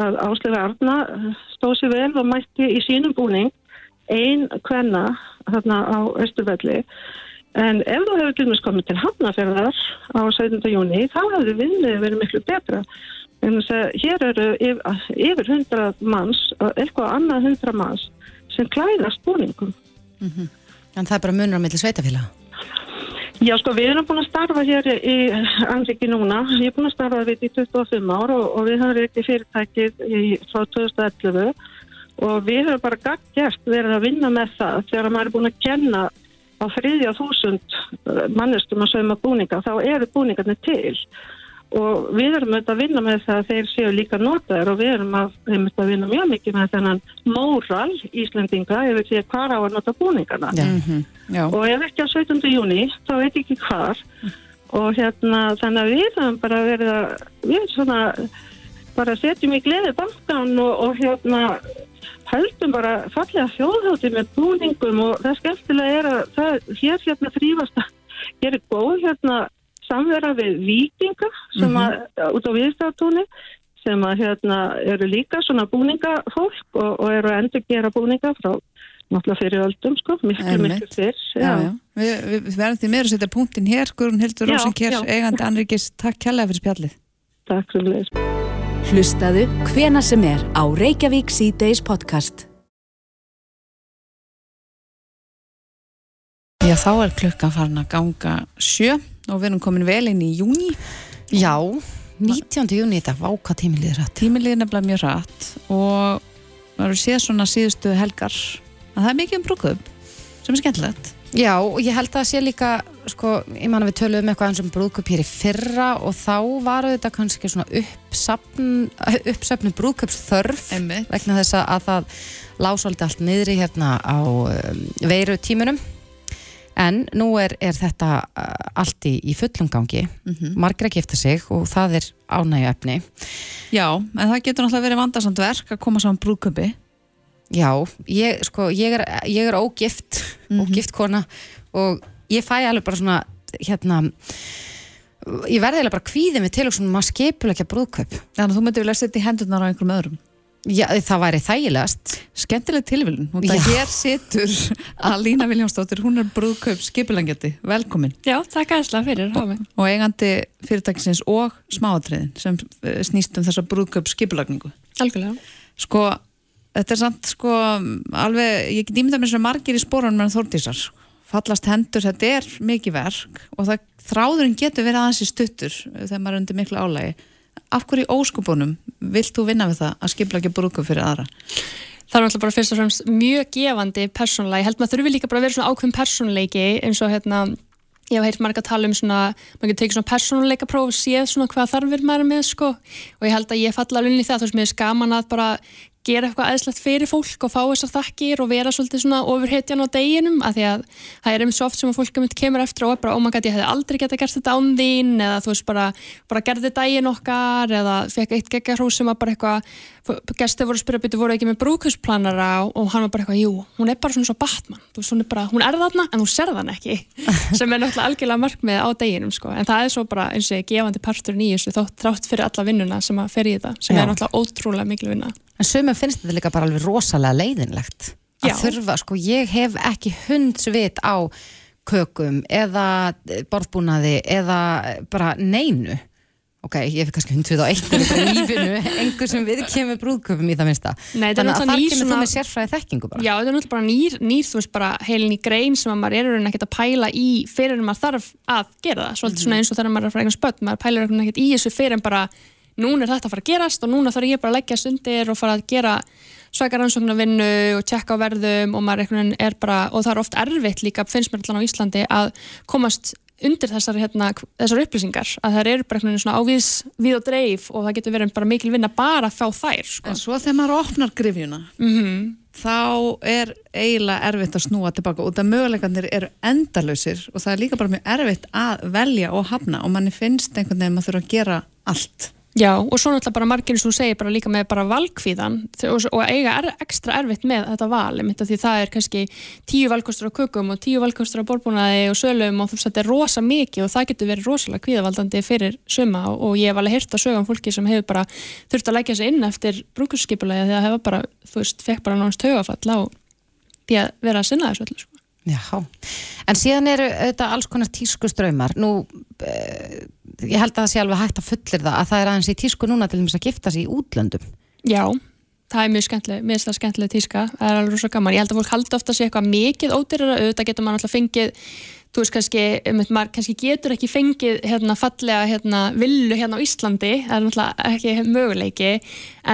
að 0.00 0.18
Áslega 0.24 0.64
Arna 0.64 0.96
stóð 1.54 1.76
sér 1.78 1.94
vel 1.94 2.10
og 2.10 2.30
mætti 2.32 2.66
í 2.66 2.82
sínum 2.86 3.14
búning 3.14 3.52
ein 4.10 4.46
kvenna 4.66 5.06
þarna 5.48 5.80
á 5.86 5.98
Östurvelli 6.24 6.82
en 7.58 7.82
ef 7.82 8.04
þú 8.06 8.18
hefur 8.18 8.36
til 8.36 8.46
dæmis 8.46 8.64
komið 8.66 8.90
til 8.90 9.00
Hafnarferðar 9.00 9.80
á 10.14 10.20
17. 10.28 10.60
júni 10.70 11.06
þá 11.10 11.20
hefur 11.22 11.56
vinnið 11.62 11.98
verið 12.04 12.22
miklu 12.22 12.44
betra 12.46 12.84
en 13.40 13.56
þess 13.56 13.72
að 13.72 13.98
hér 14.02 14.24
eru 14.30 14.48
yfir, 14.60 15.04
yfir 15.16 15.52
100 15.56 15.92
manns 16.04 16.42
og 16.60 16.74
eitthvað 16.76 17.14
annað 17.16 17.52
100 17.54 17.78
manns 17.82 18.08
sem 18.54 18.68
klæðast 18.74 19.22
búningum 19.24 19.74
En 20.98 21.06
það 21.06 21.16
er 21.16 21.24
bara 21.24 21.36
munur 21.36 21.60
á 21.60 21.62
milli 21.62 21.78
sveitafélaga. 21.80 22.28
Já, 23.40 23.54
sko, 23.56 23.72
við 23.72 23.94
erum 23.94 24.04
búin 24.04 24.20
að 24.20 24.26
starfa 24.28 24.62
hér 24.68 24.88
í 24.98 25.14
Andriki 25.72 26.08
núna. 26.10 26.42
Ég 26.58 26.68
er 26.68 26.74
búin 26.76 26.90
að 26.90 26.96
starfa 26.96 27.22
við 27.24 27.46
í 27.46 27.50
25 27.56 28.10
ár 28.12 28.32
og, 28.34 28.42
og 28.58 28.66
við 28.66 28.82
höfum 28.82 28.96
reykti 28.98 29.24
fyrirtækið 29.24 30.02
í, 30.04 30.20
frá 30.50 30.66
2011 30.76 31.54
og 32.20 32.44
við 32.44 32.68
höfum 32.68 32.84
bara 32.84 33.00
gaggjert 33.00 33.68
verið 33.68 33.96
að 33.96 34.06
vinna 34.06 34.30
með 34.32 34.56
það. 34.58 34.86
Þegar 34.90 35.10
maður 35.14 35.30
er 35.30 35.34
búin 35.36 35.50
að 35.50 35.60
kenna 35.64 36.06
á 36.60 36.64
þriðja 36.76 37.12
þúsund 37.16 37.76
mannestum 38.36 38.84
að 38.84 38.90
sauma 38.92 39.16
búninga, 39.20 39.62
þá 39.64 39.72
eru 39.80 40.08
búningarnir 40.12 40.58
til. 40.66 40.96
Og 41.70 42.08
við 42.18 42.34
erum 42.34 42.50
auðvitað 42.50 42.72
að 42.74 42.80
vinna 42.82 43.02
með 43.06 43.20
það 43.24 43.40
að 43.40 43.50
þeir 43.52 43.68
séu 43.70 43.90
líka 43.94 44.18
notaður 44.18 44.72
og 44.72 44.78
við 44.80 44.92
erum 44.96 45.12
að, 45.14 45.36
að 45.46 45.90
vinna 45.92 46.08
mjög 46.10 46.24
mikið 46.32 46.56
með 46.56 46.72
þennan 46.72 47.02
móral 47.30 47.92
Íslendinga 48.10 48.80
yfir 48.90 49.06
því 49.06 49.20
að 49.20 49.28
hvað 49.30 49.54
á 49.54 49.58
að 49.60 49.76
nota 49.76 49.94
búningarna 50.00 50.50
Já. 51.30 51.44
og 51.46 51.62
ef 51.70 51.84
ekki 51.86 52.02
á 52.02 52.08
17. 52.10 52.42
júni 52.50 52.88
þá 53.06 53.14
veit 53.22 53.38
ekki 53.38 53.58
hvar. 53.62 54.02
Og 54.70 54.98
hérna 54.98 55.44
þannig 55.62 55.80
að 55.82 55.94
við 55.94 56.18
höfum 56.18 56.40
bara 56.42 56.58
verið 56.66 56.90
að 56.96 57.06
við 57.52 57.70
svona 57.70 58.00
bara 58.98 59.14
setjum 59.18 59.54
í 59.54 59.62
gleði 59.62 59.94
bankan 59.96 60.58
og, 60.58 60.74
og 60.88 60.98
hérna 60.98 61.44
höldum 62.30 62.74
bara 62.74 62.92
fallega 63.14 63.46
þjóðhátti 63.56 64.12
með 64.14 64.34
búningum 64.36 65.00
og 65.06 65.22
það 65.24 65.38
skemmtilega 65.40 66.00
er 66.00 66.10
að 66.10 66.20
það, 66.36 66.58
hér 66.82 67.06
hérna 67.06 67.32
þrýfast 67.36 67.80
að 67.80 67.96
er 68.46 68.60
góð 68.70 69.06
hérna 69.06 69.38
samvera 69.88 70.34
við 70.38 70.60
vikinga 70.66 71.30
sem 71.58 71.76
að, 71.80 71.96
út 72.36 72.46
á 72.46 72.52
viðstátúni 72.56 73.24
sem 73.80 74.02
að 74.04 74.24
hérna 74.24 74.58
eru 74.84 75.08
líka 75.08 75.40
svona 75.44 75.66
búningafólk 75.70 76.76
og, 76.76 76.90
og 77.00 77.06
eru 77.10 77.32
að 77.32 77.44
endur 77.44 77.64
gera 77.68 77.92
búninga 77.94 78.34
frá 78.38 78.58
náttúrulega 79.10 79.40
fyrir 79.40 79.64
öldum 79.64 79.96
sko, 79.98 80.18
miklu, 80.22 80.56
miklu 80.62 80.90
fyrr 80.94 81.22
Já, 81.34 81.54
já. 81.64 81.70
Við, 81.98 82.12
við, 82.28 82.44
við 82.46 82.60
verðum 82.60 82.82
því 82.82 82.92
meira 82.92 83.08
að 83.08 83.14
setja 83.14 83.32
punktin 83.36 83.70
hér, 83.70 83.94
Guðrún 83.96 84.22
Hildur 84.22 84.52
Já, 84.52 84.56
Rósinkjær, 84.58 85.00
já. 85.00 85.16
eigandi 85.16 85.46
Anrikis, 85.48 85.90
takk 85.98 86.20
kærlega 86.22 86.52
fyrir 86.52 86.62
spjallið. 86.62 87.00
Takk 87.50 87.74
fyrir. 87.74 88.38
Hlustaðu 88.88 89.42
hvena 89.68 90.00
sem 90.00 90.22
er 90.24 90.40
á 90.56 90.64
Reykjavík 90.64 91.28
C-Days 91.28 91.82
podcast. 91.84 92.46
Já, 96.64 96.72
þá 96.80 97.04
er 97.04 97.12
klukkan 97.20 97.52
farin 97.52 97.82
að 97.82 97.90
ganga 97.92 98.34
sjö 98.56 98.96
og 99.28 99.42
við 99.42 99.50
erum 99.50 99.60
komin 99.60 99.84
vel 99.84 100.08
inn 100.08 100.24
í 100.24 100.32
júni. 100.38 100.72
Já, 101.28 101.60
19. 102.24 102.72
júni 102.80 103.02
þetta, 103.02 103.18
váka 103.20 103.56
tímilið 103.60 104.00
rætt. 104.00 104.16
Tímilið 104.16 104.56
er 104.56 104.60
nefnilega 104.64 104.88
mjög 104.88 105.04
rætt 105.04 105.48
og 105.68 106.26
við 106.78 106.84
erum 106.88 107.00
séð 107.04 107.22
svona 107.26 107.48
síðustu 107.52 107.94
helgar 108.00 108.32
að 108.32 109.02
það 109.02 109.12
er 109.12 109.20
mikið 109.20 109.40
um 109.42 109.48
brúkup 109.50 109.90
sem 110.40 110.56
er 110.56 110.62
skemmtilegt. 110.64 111.14
Já, 111.36 111.60
og 111.62 111.78
ég 111.78 111.94
held 111.94 112.08
að 112.10 112.16
það 112.16 112.26
sé 112.26 112.40
líka, 112.42 112.68
sko, 113.06 113.36
ég 113.54 113.70
man 113.70 113.84
að 113.84 113.92
við 113.92 113.98
töluðum 114.00 114.30
eitthvað 114.32 114.48
eins 114.50 114.62
um 114.64 114.70
brúðköp 114.74 115.10
hér 115.12 115.20
í 115.22 115.26
fyrra 115.28 115.90
og 116.02 116.16
þá 116.18 116.34
var 116.66 116.88
þetta 116.90 117.10
kannski 117.14 117.50
svona 117.52 117.66
uppsapnu 119.30 119.70
brúðköpsþörf 119.78 120.72
vegna 121.12 121.36
þess 121.38 121.54
að 121.60 121.86
það 121.86 122.18
lásóldi 122.60 123.06
allt 123.06 123.22
niðri 123.24 123.54
hérna 123.60 123.92
á 124.02 124.18
um, 124.26 124.82
veiru 125.06 125.38
tímunum 125.38 125.78
en 126.80 127.02
nú 127.14 127.30
er, 127.40 127.54
er 127.60 127.74
þetta 127.78 128.10
uh, 128.24 128.52
allt 128.82 129.06
í, 129.08 129.14
í 129.30 129.34
fullum 129.38 129.70
gangi 129.70 130.06
Mhm. 130.26 130.54
margir 130.60 130.86
að 130.90 130.98
gifta 130.98 131.16
sig 131.16 131.42
og 131.50 131.66
það 131.70 131.96
er 132.00 132.10
ánægju 132.30 132.68
efni 132.74 132.98
Já, 133.74 133.86
en 133.96 134.26
það 134.34 134.42
getur 134.42 134.64
náttúrulega 134.66 134.86
verið 134.88 135.00
vandarsamt 135.04 135.38
verk 135.38 135.70
að 135.70 135.78
koma 135.78 136.00
saman 136.02 136.18
brúðköpi. 136.18 136.72
Já, 137.50 137.70
ég, 138.06 138.44
sko, 138.46 138.68
ég 138.70 138.94
er, 138.94 139.04
ég 139.26 139.50
er 139.50 139.58
ógift, 139.58 140.22
ógift 140.54 140.92
kona 140.94 141.24
og 141.74 142.02
ég 142.30 142.46
fæ 142.46 142.60
alveg 142.62 142.86
bara 142.86 142.98
svona, 143.00 143.16
hérna, 143.58 144.02
ég 145.50 145.58
verði 145.58 145.80
eiginlega 145.80 145.96
bara 145.96 146.06
kvíðið 146.06 146.44
mig 146.44 146.54
til 146.54 146.68
og 146.70 146.76
svona 146.76 146.94
maður 146.94 147.10
skipulegja 147.10 147.66
brúðkaup. 147.70 148.18
Þannig 148.38 148.52
að 148.52 148.58
þú 148.58 148.66
myndir 148.66 148.86
vilja 148.86 148.98
setja 149.00 149.22
í 149.22 149.24
hendurnar 149.26 149.66
á 149.66 149.68
einhverjum 149.68 149.96
öðrum. 149.96 150.18
Já, 150.68 150.84
það 151.00 151.20
væri 151.22 151.38
þægilegast. 151.40 152.14
Skemmtileg 152.36 152.84
tilvílun 152.84 153.28
og 153.32 153.44
það 153.48 153.68
hér 153.70 153.86
situr 153.88 154.56
að 155.08 155.22
Lína 155.24 155.46
Viljánsdóttir, 155.48 156.02
hún 156.04 156.20
er 156.20 156.28
brúðkaup 156.34 156.82
skipulangjandi, 156.84 157.54
velkomin. 157.64 158.12
Já, 158.28 158.36
takk 158.44 158.76
aðeinslega 158.76 159.06
fyrir 159.08 159.30
hafa 159.32 159.46
mig. 159.54 159.62
og 159.74 159.88
eigandi 159.88 160.32
fyrirtækisins 160.68 161.22
og 161.24 161.56
smáatriðin 161.72 162.34
sem 162.38 162.60
eh, 162.84 163.00
snýst 163.08 163.40
um 163.40 163.46
þessa 163.48 163.64
brúðkaup 163.64 164.12
skipulagningu. 164.12 164.68
Algjörlega. 165.00 165.32
Sko, 165.80 166.10
þetta 166.76 166.96
er 166.96 167.00
samt 167.00 167.30
sko 167.32 167.52
alveg, 167.54 168.70
ég 168.76 168.88
get 168.88 169.02
ímyndað 169.02 169.24
mér 169.24 169.32
sem 169.34 169.44
margir 169.44 169.78
í 169.78 169.82
spórunum 169.82 170.20
meðan 170.20 170.34
Þórdísar 170.36 170.84
fallast 171.30 171.68
hendur, 171.70 172.02
þetta 172.02 172.30
er 172.38 172.46
mikið 172.66 172.96
verk 172.96 173.42
og 173.56 173.68
það 173.68 173.84
þráðurinn 174.10 174.56
getur 174.58 174.86
verið 174.86 175.02
aðeins 175.04 175.22
í 175.22 175.28
stuttur 175.28 175.76
þegar 175.92 176.22
maður 176.22 176.32
er 176.32 176.40
undir 176.40 176.58
miklu 176.58 176.80
álægi 176.80 177.12
af 177.70 177.86
hverju 177.86 178.08
óskupunum 178.10 178.74
vilt 179.14 179.32
þú 179.36 179.46
vinna 179.50 179.68
við 179.70 179.84
það 179.84 179.94
að 180.02 180.12
skipulagja 180.14 180.52
brúðkaup 180.54 180.88
fyrir 180.88 181.06
aðra? 181.06 181.26
Það 182.10 182.18
er 182.18 182.24
náttúrulega 182.24 182.42
bara 182.42 182.54
fyrst 182.56 182.74
og 182.74 182.78
fremst 182.80 183.02
mjög 183.06 183.50
gefandi 183.54 184.06
persónulega. 184.10 184.58
Ég 184.58 184.66
held 184.66 184.80
maður 184.80 184.92
þurfi 184.96 185.12
líka 185.14 185.28
bara 185.30 185.38
að 185.38 185.44
vera 185.46 185.54
svona 185.54 185.68
ákveðin 185.70 185.94
persónuleiki 185.94 186.64
eins 186.82 187.02
og 187.06 187.12
hérna, 187.12 187.42
ég 188.10 188.18
hef 188.18 188.26
heyrt 188.26 188.42
marga 188.42 188.64
tala 188.66 188.90
um 188.90 188.96
svona, 188.98 189.20
maður 189.60 189.70
getur 189.70 189.80
tekið 189.84 189.96
svona 190.00 190.10
persónuleika 190.10 190.66
próf 190.66 190.90
og 190.90 190.96
séð 190.98 191.28
svona 191.30 191.46
hvað 191.52 191.70
þarfir 191.76 192.02
maður 192.10 192.26
með 192.32 192.42
sko 192.48 192.72
og 192.74 193.28
ég 193.28 193.36
held 193.36 193.54
að 193.54 193.62
ég 193.62 193.76
falla 193.76 194.02
alveg 194.02 194.16
inn 194.16 194.24
í 194.24 194.26
það, 194.26 194.42
þú 194.42 194.48
veist, 194.48 194.58
mér 194.58 194.66
er 194.66 194.72
skaman 194.72 195.16
að 195.20 195.30
bara 195.30 195.48
gera 196.06 196.30
eitthvað 196.30 196.48
aðeinslegt 196.48 196.80
fyrir 196.80 197.08
fólk 197.10 197.44
og 197.44 197.52
fá 197.52 197.60
þessar 197.60 197.90
þakkir 197.92 198.40
og 198.40 198.48
vera 198.48 198.72
svolítið 198.72 199.02
svona 199.02 199.20
ofurhetjan 199.28 199.84
á 199.84 199.86
deginum 199.92 200.38
af 200.46 200.54
því 200.56 200.64
að 200.70 200.84
það 200.96 201.34
er 201.34 201.44
um 201.44 201.52
svo 201.52 201.66
oft 201.68 201.80
sem 201.80 201.90
að 201.90 201.98
fólk 201.98 202.20
kemur 202.40 202.64
eftir 202.64 202.86
og 202.86 202.94
er 202.94 203.02
bara, 203.02 203.16
oh 203.18 203.20
my 203.20 203.32
god, 203.34 203.44
ég 203.44 203.56
hefði 203.58 203.68
aldrei 203.68 204.00
geta 204.00 204.18
gert 204.20 204.36
þetta 204.38 204.54
án 204.56 204.70
þín 204.78 205.12
eða 205.20 205.42
þú 205.44 205.52
veist 205.52 205.66
bara, 205.68 205.86
bara 206.32 206.44
gerði 206.46 206.72
daginn 206.80 207.10
okkar 207.10 207.74
eða 207.80 207.96
fekk 208.14 208.36
eitt 208.38 208.52
geggarhús 208.54 209.00
sem 209.00 209.12
að 209.12 209.20
bara 209.20 209.36
eitthvað 209.36 209.74
gestur 210.38 210.68
voru 210.68 210.78
að 210.78 210.82
spyrja 210.82 211.02
byrju 211.02 211.20
voru 211.20 211.34
ekki 211.34 211.48
með 211.48 211.58
brúkusplanara 211.60 212.48
og, 212.66 212.86
hann 212.92 213.04
var 213.04 213.12
bara 213.12 213.24
eitthvað, 213.24 213.40
jú, 213.40 213.64
hún 213.78 213.92
er 213.92 213.98
bara 214.00 214.16
svona 214.16 214.28
svo 214.30 214.36
Batman. 214.40 214.80
Þú 214.94 215.02
veist, 215.02 215.12
hún 215.14 215.24
er 215.24 215.28
bara, 215.30 215.44
hún 215.50 215.64
er 215.64 215.78
þarna 215.80 216.06
en 216.08 216.22
þú 216.22 216.28
serð 216.32 216.60
hann 216.60 216.72
ekki 216.72 216.96
sem 217.58 217.74
er 217.76 217.82
náttúrulega 217.82 218.06
algjörlega 218.08 218.42
markmið 218.44 218.80
á 218.80 218.88
deginum 219.02 219.34
sko, 219.34 219.52
en 219.52 219.68
það 219.68 219.84
er 219.84 219.94
svo 219.94 220.06
bara 220.10 220.28
eins 220.34 220.50
og 220.50 220.58
ég 220.60 220.68
gefandi 220.72 221.04
parturinn 221.04 221.44
í 221.44 221.52
þessu 221.54 221.74
þótt 221.76 221.96
þrátt 222.04 222.30
fyrir 222.30 222.46
alla 222.48 222.66
vinnuna 222.70 223.00
sem 223.04 223.22
að 223.22 223.32
fer 223.36 223.50
í 223.50 223.54
þetta 223.58 223.74
sem 223.78 223.96
Já. 223.96 224.02
er 224.02 224.10
náttúrulega 224.10 224.40
ótrúlega 224.40 224.88
mikil 224.88 225.12
vinna. 225.12 225.32
En 225.60 225.68
sömum 225.68 225.98
finnst 225.98 226.24
þetta 226.24 226.38
líka 226.38 226.54
bara 226.54 226.68
alveg 226.68 226.86
rosalega 226.86 227.36
leiðinlegt 227.36 228.12
að 228.40 228.52
Já. 228.52 228.58
þurfa, 228.64 229.00
sko, 229.04 229.18
ég 229.20 229.50
hef 229.52 229.76
ekki 229.90 230.14
hundsvit 230.26 231.02
á 231.04 231.28
kökum 231.90 232.40
eða 232.50 233.14
borðbúnaði 233.50 234.20
eða 234.28 234.60
bara 235.10 235.34
neinu 235.38 235.96
ok, 236.66 236.76
ég 236.84 237.06
hef 237.06 237.12
kannski 237.14 237.36
á 237.56 237.64
einhverju 237.64 238.06
bara 238.10 238.24
í 238.24 238.34
lífinu, 238.36 238.80
einhver 239.00 239.30
sem 239.30 239.46
við 239.46 239.62
kemur 239.72 239.98
brúðköpum 240.02 240.50
í 240.52 240.56
það 240.58 240.68
minnsta, 240.68 240.92
Nei, 241.16 241.30
þannig 241.36 241.56
að 241.56 241.70
ný 241.70 241.86
kemur 241.88 242.10
þú 242.10 242.18
með 242.20 242.30
sérfræði 242.34 242.72
þekkingu 242.74 243.10
bara. 243.12 243.24
Já, 243.24 243.32
þetta 243.38 243.52
er 243.52 243.56
náttúrulega 243.56 243.74
bara 243.74 243.86
nýr, 243.86 244.16
nýr 244.20 244.48
þú 244.50 244.60
veist, 244.60 244.72
bara 244.74 244.90
heilin 245.06 245.32
í 245.32 245.40
grein 245.40 245.78
sem 245.80 245.92
að 245.94 246.02
maður 246.02 246.18
er 246.18 246.28
rauninni 246.28 246.52
ekkert 246.52 246.66
að 246.66 246.72
pæla 246.76 247.10
í 247.16 247.28
fyrir 247.48 247.76
en 247.78 247.86
maður 247.88 248.02
þarf 248.04 248.28
að 248.56 248.74
gera 248.84 249.06
það, 249.08 249.20
svolítið 249.22 249.46
svona 249.46 249.60
eins 249.60 249.72
og 249.72 249.80
þegar 249.80 249.94
maður 249.94 250.04
er 250.04 250.10
að 250.10 250.16
fara 250.16 250.26
eitthvað 250.26 250.36
spött, 250.36 250.60
maður 250.68 250.82
pælar 250.84 251.16
ekkert 251.24 251.40
í 251.40 251.46
þessu 251.54 251.72
fyrir 251.72 251.96
en 251.96 252.04
bara, 252.04 252.26
núna 252.80 253.06
er 253.06 253.14
þetta 253.14 253.30
að 253.30 253.34
fara 253.34 253.44
að 253.46 253.50
gerast 253.54 253.88
og 253.88 253.92
núna 253.94 254.12
þarf 254.12 254.28
ég 254.28 254.42
bara 254.44 254.52
að 254.52 254.60
leggja 254.60 254.80
stundir 254.80 255.32
og 255.32 255.40
fara 255.40 255.56
að 255.56 255.64
gera 255.72 255.96
svakar 256.50 256.82
rannsóknarvinnu 256.82 257.50
og 257.78 257.84
tjekka 257.86 258.16
á 258.18 258.22
verðum 258.24 258.74
og 258.74 258.88
er 259.38 259.56
bara, 259.60 259.80
og 259.94 260.02
það 260.02 260.12
er 260.12 260.22
oft 260.24 260.38
erfitt 260.40 260.82
líka, 260.82 261.04
finnst 261.06 261.30
mér 261.30 261.44
allan 261.44 261.62
á 261.62 261.66
Íslandi, 261.66 262.02
að 262.10 262.32
komast 262.66 263.14
undir 263.46 263.70
þessar, 263.72 263.98
hérna, 264.00 264.32
þessar 264.60 264.82
upplýsingar 264.84 265.36
að 265.42 265.56
það 265.56 265.70
eru 265.74 265.86
bara 265.90 266.02
svona 266.04 266.36
ávíðs 266.40 266.70
við 267.00 267.16
og 267.18 267.24
dreif 267.26 267.70
og 267.70 267.86
það 267.86 267.96
getur 267.98 268.16
verið 268.16 268.34
bara 268.36 268.50
mikil 268.50 268.72
vinna 268.74 268.90
bara 268.92 269.30
fá 269.32 269.46
þær 269.48 269.86
sko. 269.86 270.10
En 270.10 270.20
svo 270.20 270.38
þegar 270.38 270.58
maður 270.58 270.76
opnar 270.80 271.14
grifjuna 271.16 271.62
þá 272.60 273.18
er 273.22 273.54
eiginlega 273.72 274.26
erfitt 274.30 274.56
að 274.58 274.64
snúa 274.66 274.90
tilbaka 274.92 275.22
og 275.22 275.36
það 275.36 275.52
möguleikarnir 275.52 276.08
eru 276.10 276.28
endalausir 276.42 277.22
og 277.32 277.40
það 277.44 277.52
er 277.52 277.62
líka 277.62 277.78
bara 277.78 277.94
mjög 277.94 278.10
erfitt 278.16 278.50
að 278.52 278.84
velja 278.96 279.32
og 279.32 279.46
hafna 279.52 279.84
og 279.86 279.94
manni 279.94 280.10
finnst 280.10 280.56
einhvern 280.58 280.80
veginn 280.80 280.90
að 280.90 280.96
maður 280.98 281.08
þurfa 281.10 281.24
að 281.24 281.32
gera 281.36 281.62
allt 281.86 282.32
Já, 282.58 282.72
og 282.82 282.98
svo 282.98 283.12
náttúrulega 283.14 283.36
bara 283.36 283.46
margir 283.46 283.76
sem 283.78 283.86
þú 283.86 283.92
segir 283.94 284.16
bara 284.18 284.30
líka 284.34 284.50
með 284.50 284.64
bara 284.72 284.82
valkvíðan 284.90 285.58
og, 285.86 286.06
og 286.10 286.22
eiga 286.24 286.56
er, 286.58 286.66
ekstra 286.82 287.20
erfitt 287.20 287.44
með 287.46 287.68
þetta 287.68 287.86
val 287.92 288.18
einmitt 288.18 288.42
því 288.42 288.58
það 288.58 288.78
er 288.82 288.90
kannski 288.90 289.22
tíu 289.70 289.90
valkostur 289.92 290.32
á 290.34 290.38
kökum 290.40 290.72
og 290.74 290.80
tíu 290.82 290.98
valkostur 290.98 291.44
á 291.44 291.48
borðbúnaði 291.48 292.08
og 292.10 292.18
sölum 292.18 292.58
og 292.64 292.72
þú 292.72 292.78
veist 292.78 292.88
þetta 292.88 293.02
er 293.04 293.10
rosa 293.12 293.44
mikið 293.46 293.86
og 293.86 293.92
það 293.94 294.08
getur 294.10 294.30
verið 294.32 294.50
rosalega 294.50 294.84
kvíðavaldandi 294.88 295.44
fyrir 295.46 295.78
suma 295.86 296.24
og, 296.32 296.42
og 296.48 296.58
ég 296.58 296.74
hef 296.74 296.82
alveg 296.82 296.96
heyrt 296.98 297.14
að 297.14 297.24
sögum 297.28 297.46
fólki 297.46 297.76
sem 297.76 297.86
hefur 297.92 298.08
bara 298.10 298.26
þurft 298.34 298.90
að 298.90 298.98
leggja 298.98 299.18
sig 299.20 299.30
inn 299.30 299.46
eftir 299.46 299.82
brúkurskipulagi 299.94 300.66
því 300.66 300.78
að 300.80 300.86
hefa 300.88 301.02
bara, 301.06 301.22
þú 301.46 301.62
veist, 301.62 301.86
fekk 301.86 302.02
bara 302.02 302.18
náttúrulega 302.18 302.42
taugafall 302.48 302.98
á 302.98 303.00
því 303.86 304.02
að 304.02 304.12
vera 304.26 304.42
að 304.42 304.50
sinna 304.50 304.74
þessu 304.74 304.88
öllu 304.88 305.04
sko. 305.04 305.10
Já, 305.48 305.80
en 306.50 306.58
síðan 306.58 306.88
eru 306.92 307.06
auðvitað 307.08 307.54
alls 307.54 307.68
konar 307.70 307.88
tísku 307.88 308.28
ströymar. 308.28 308.74
Nú, 308.76 308.90
uh, 309.06 310.00
ég 310.46 310.60
held 310.60 310.72
að 310.74 310.82
það 310.82 310.92
sé 310.92 311.02
alveg 311.02 311.20
hægt 311.20 311.40
að 311.40 311.48
fullir 311.50 311.84
það 311.84 311.96
að 311.96 312.08
það 312.10 312.22
er 312.22 312.30
aðeins 312.32 312.50
í 312.50 312.56
tísku 312.62 312.88
núna 312.90 313.08
til 313.10 313.20
þess 313.22 313.38
að 313.38 313.46
gifta 313.48 313.72
sig 313.74 313.84
í 313.84 313.90
útlöndum. 313.98 314.46
Já, 314.88 315.04
það 315.70 315.84
er 315.84 315.94
mjög 315.94 316.06
skemmtileg, 316.06 316.42
mér 316.44 316.58
finnst 316.58 316.70
það 316.70 316.78
skemmtileg 316.78 317.12
tíska, 317.14 317.46
það 317.56 317.70
er 317.70 317.80
alveg 317.80 317.94
rosa 317.96 318.12
gaman. 318.14 318.34
Ég 318.34 318.44
held 318.44 318.54
að 318.54 318.60
fólk 318.60 318.74
haldi 318.74 318.96
ofta 318.98 319.12
að 319.12 319.18
sé 319.18 319.26
eitthvað 319.28 319.50
mikið 319.50 319.96
ódýrara, 319.96 320.38
auðvitað 320.40 320.70
getur 320.70 320.86
maður 320.86 321.00
alltaf 321.00 321.14
fengið, 321.14 321.64
þú 322.10 322.24
veist 322.24 322.34
kannski, 322.34 322.62
maður 323.10 323.30
kannski 323.36 323.54
getur 323.58 323.94
ekki 323.94 324.08
fengið 324.10 324.56
hérna 324.66 324.96
fallega 324.98 325.44
hérna 325.46 325.82
villu 325.94 326.38
hérna 326.38 326.58
á 326.58 326.64
Íslandi, 326.64 327.12
það 327.26 327.36
er 327.36 327.44
náttúrulega 327.44 327.90
ekki 327.90 328.14
möguleiki, 328.26 328.90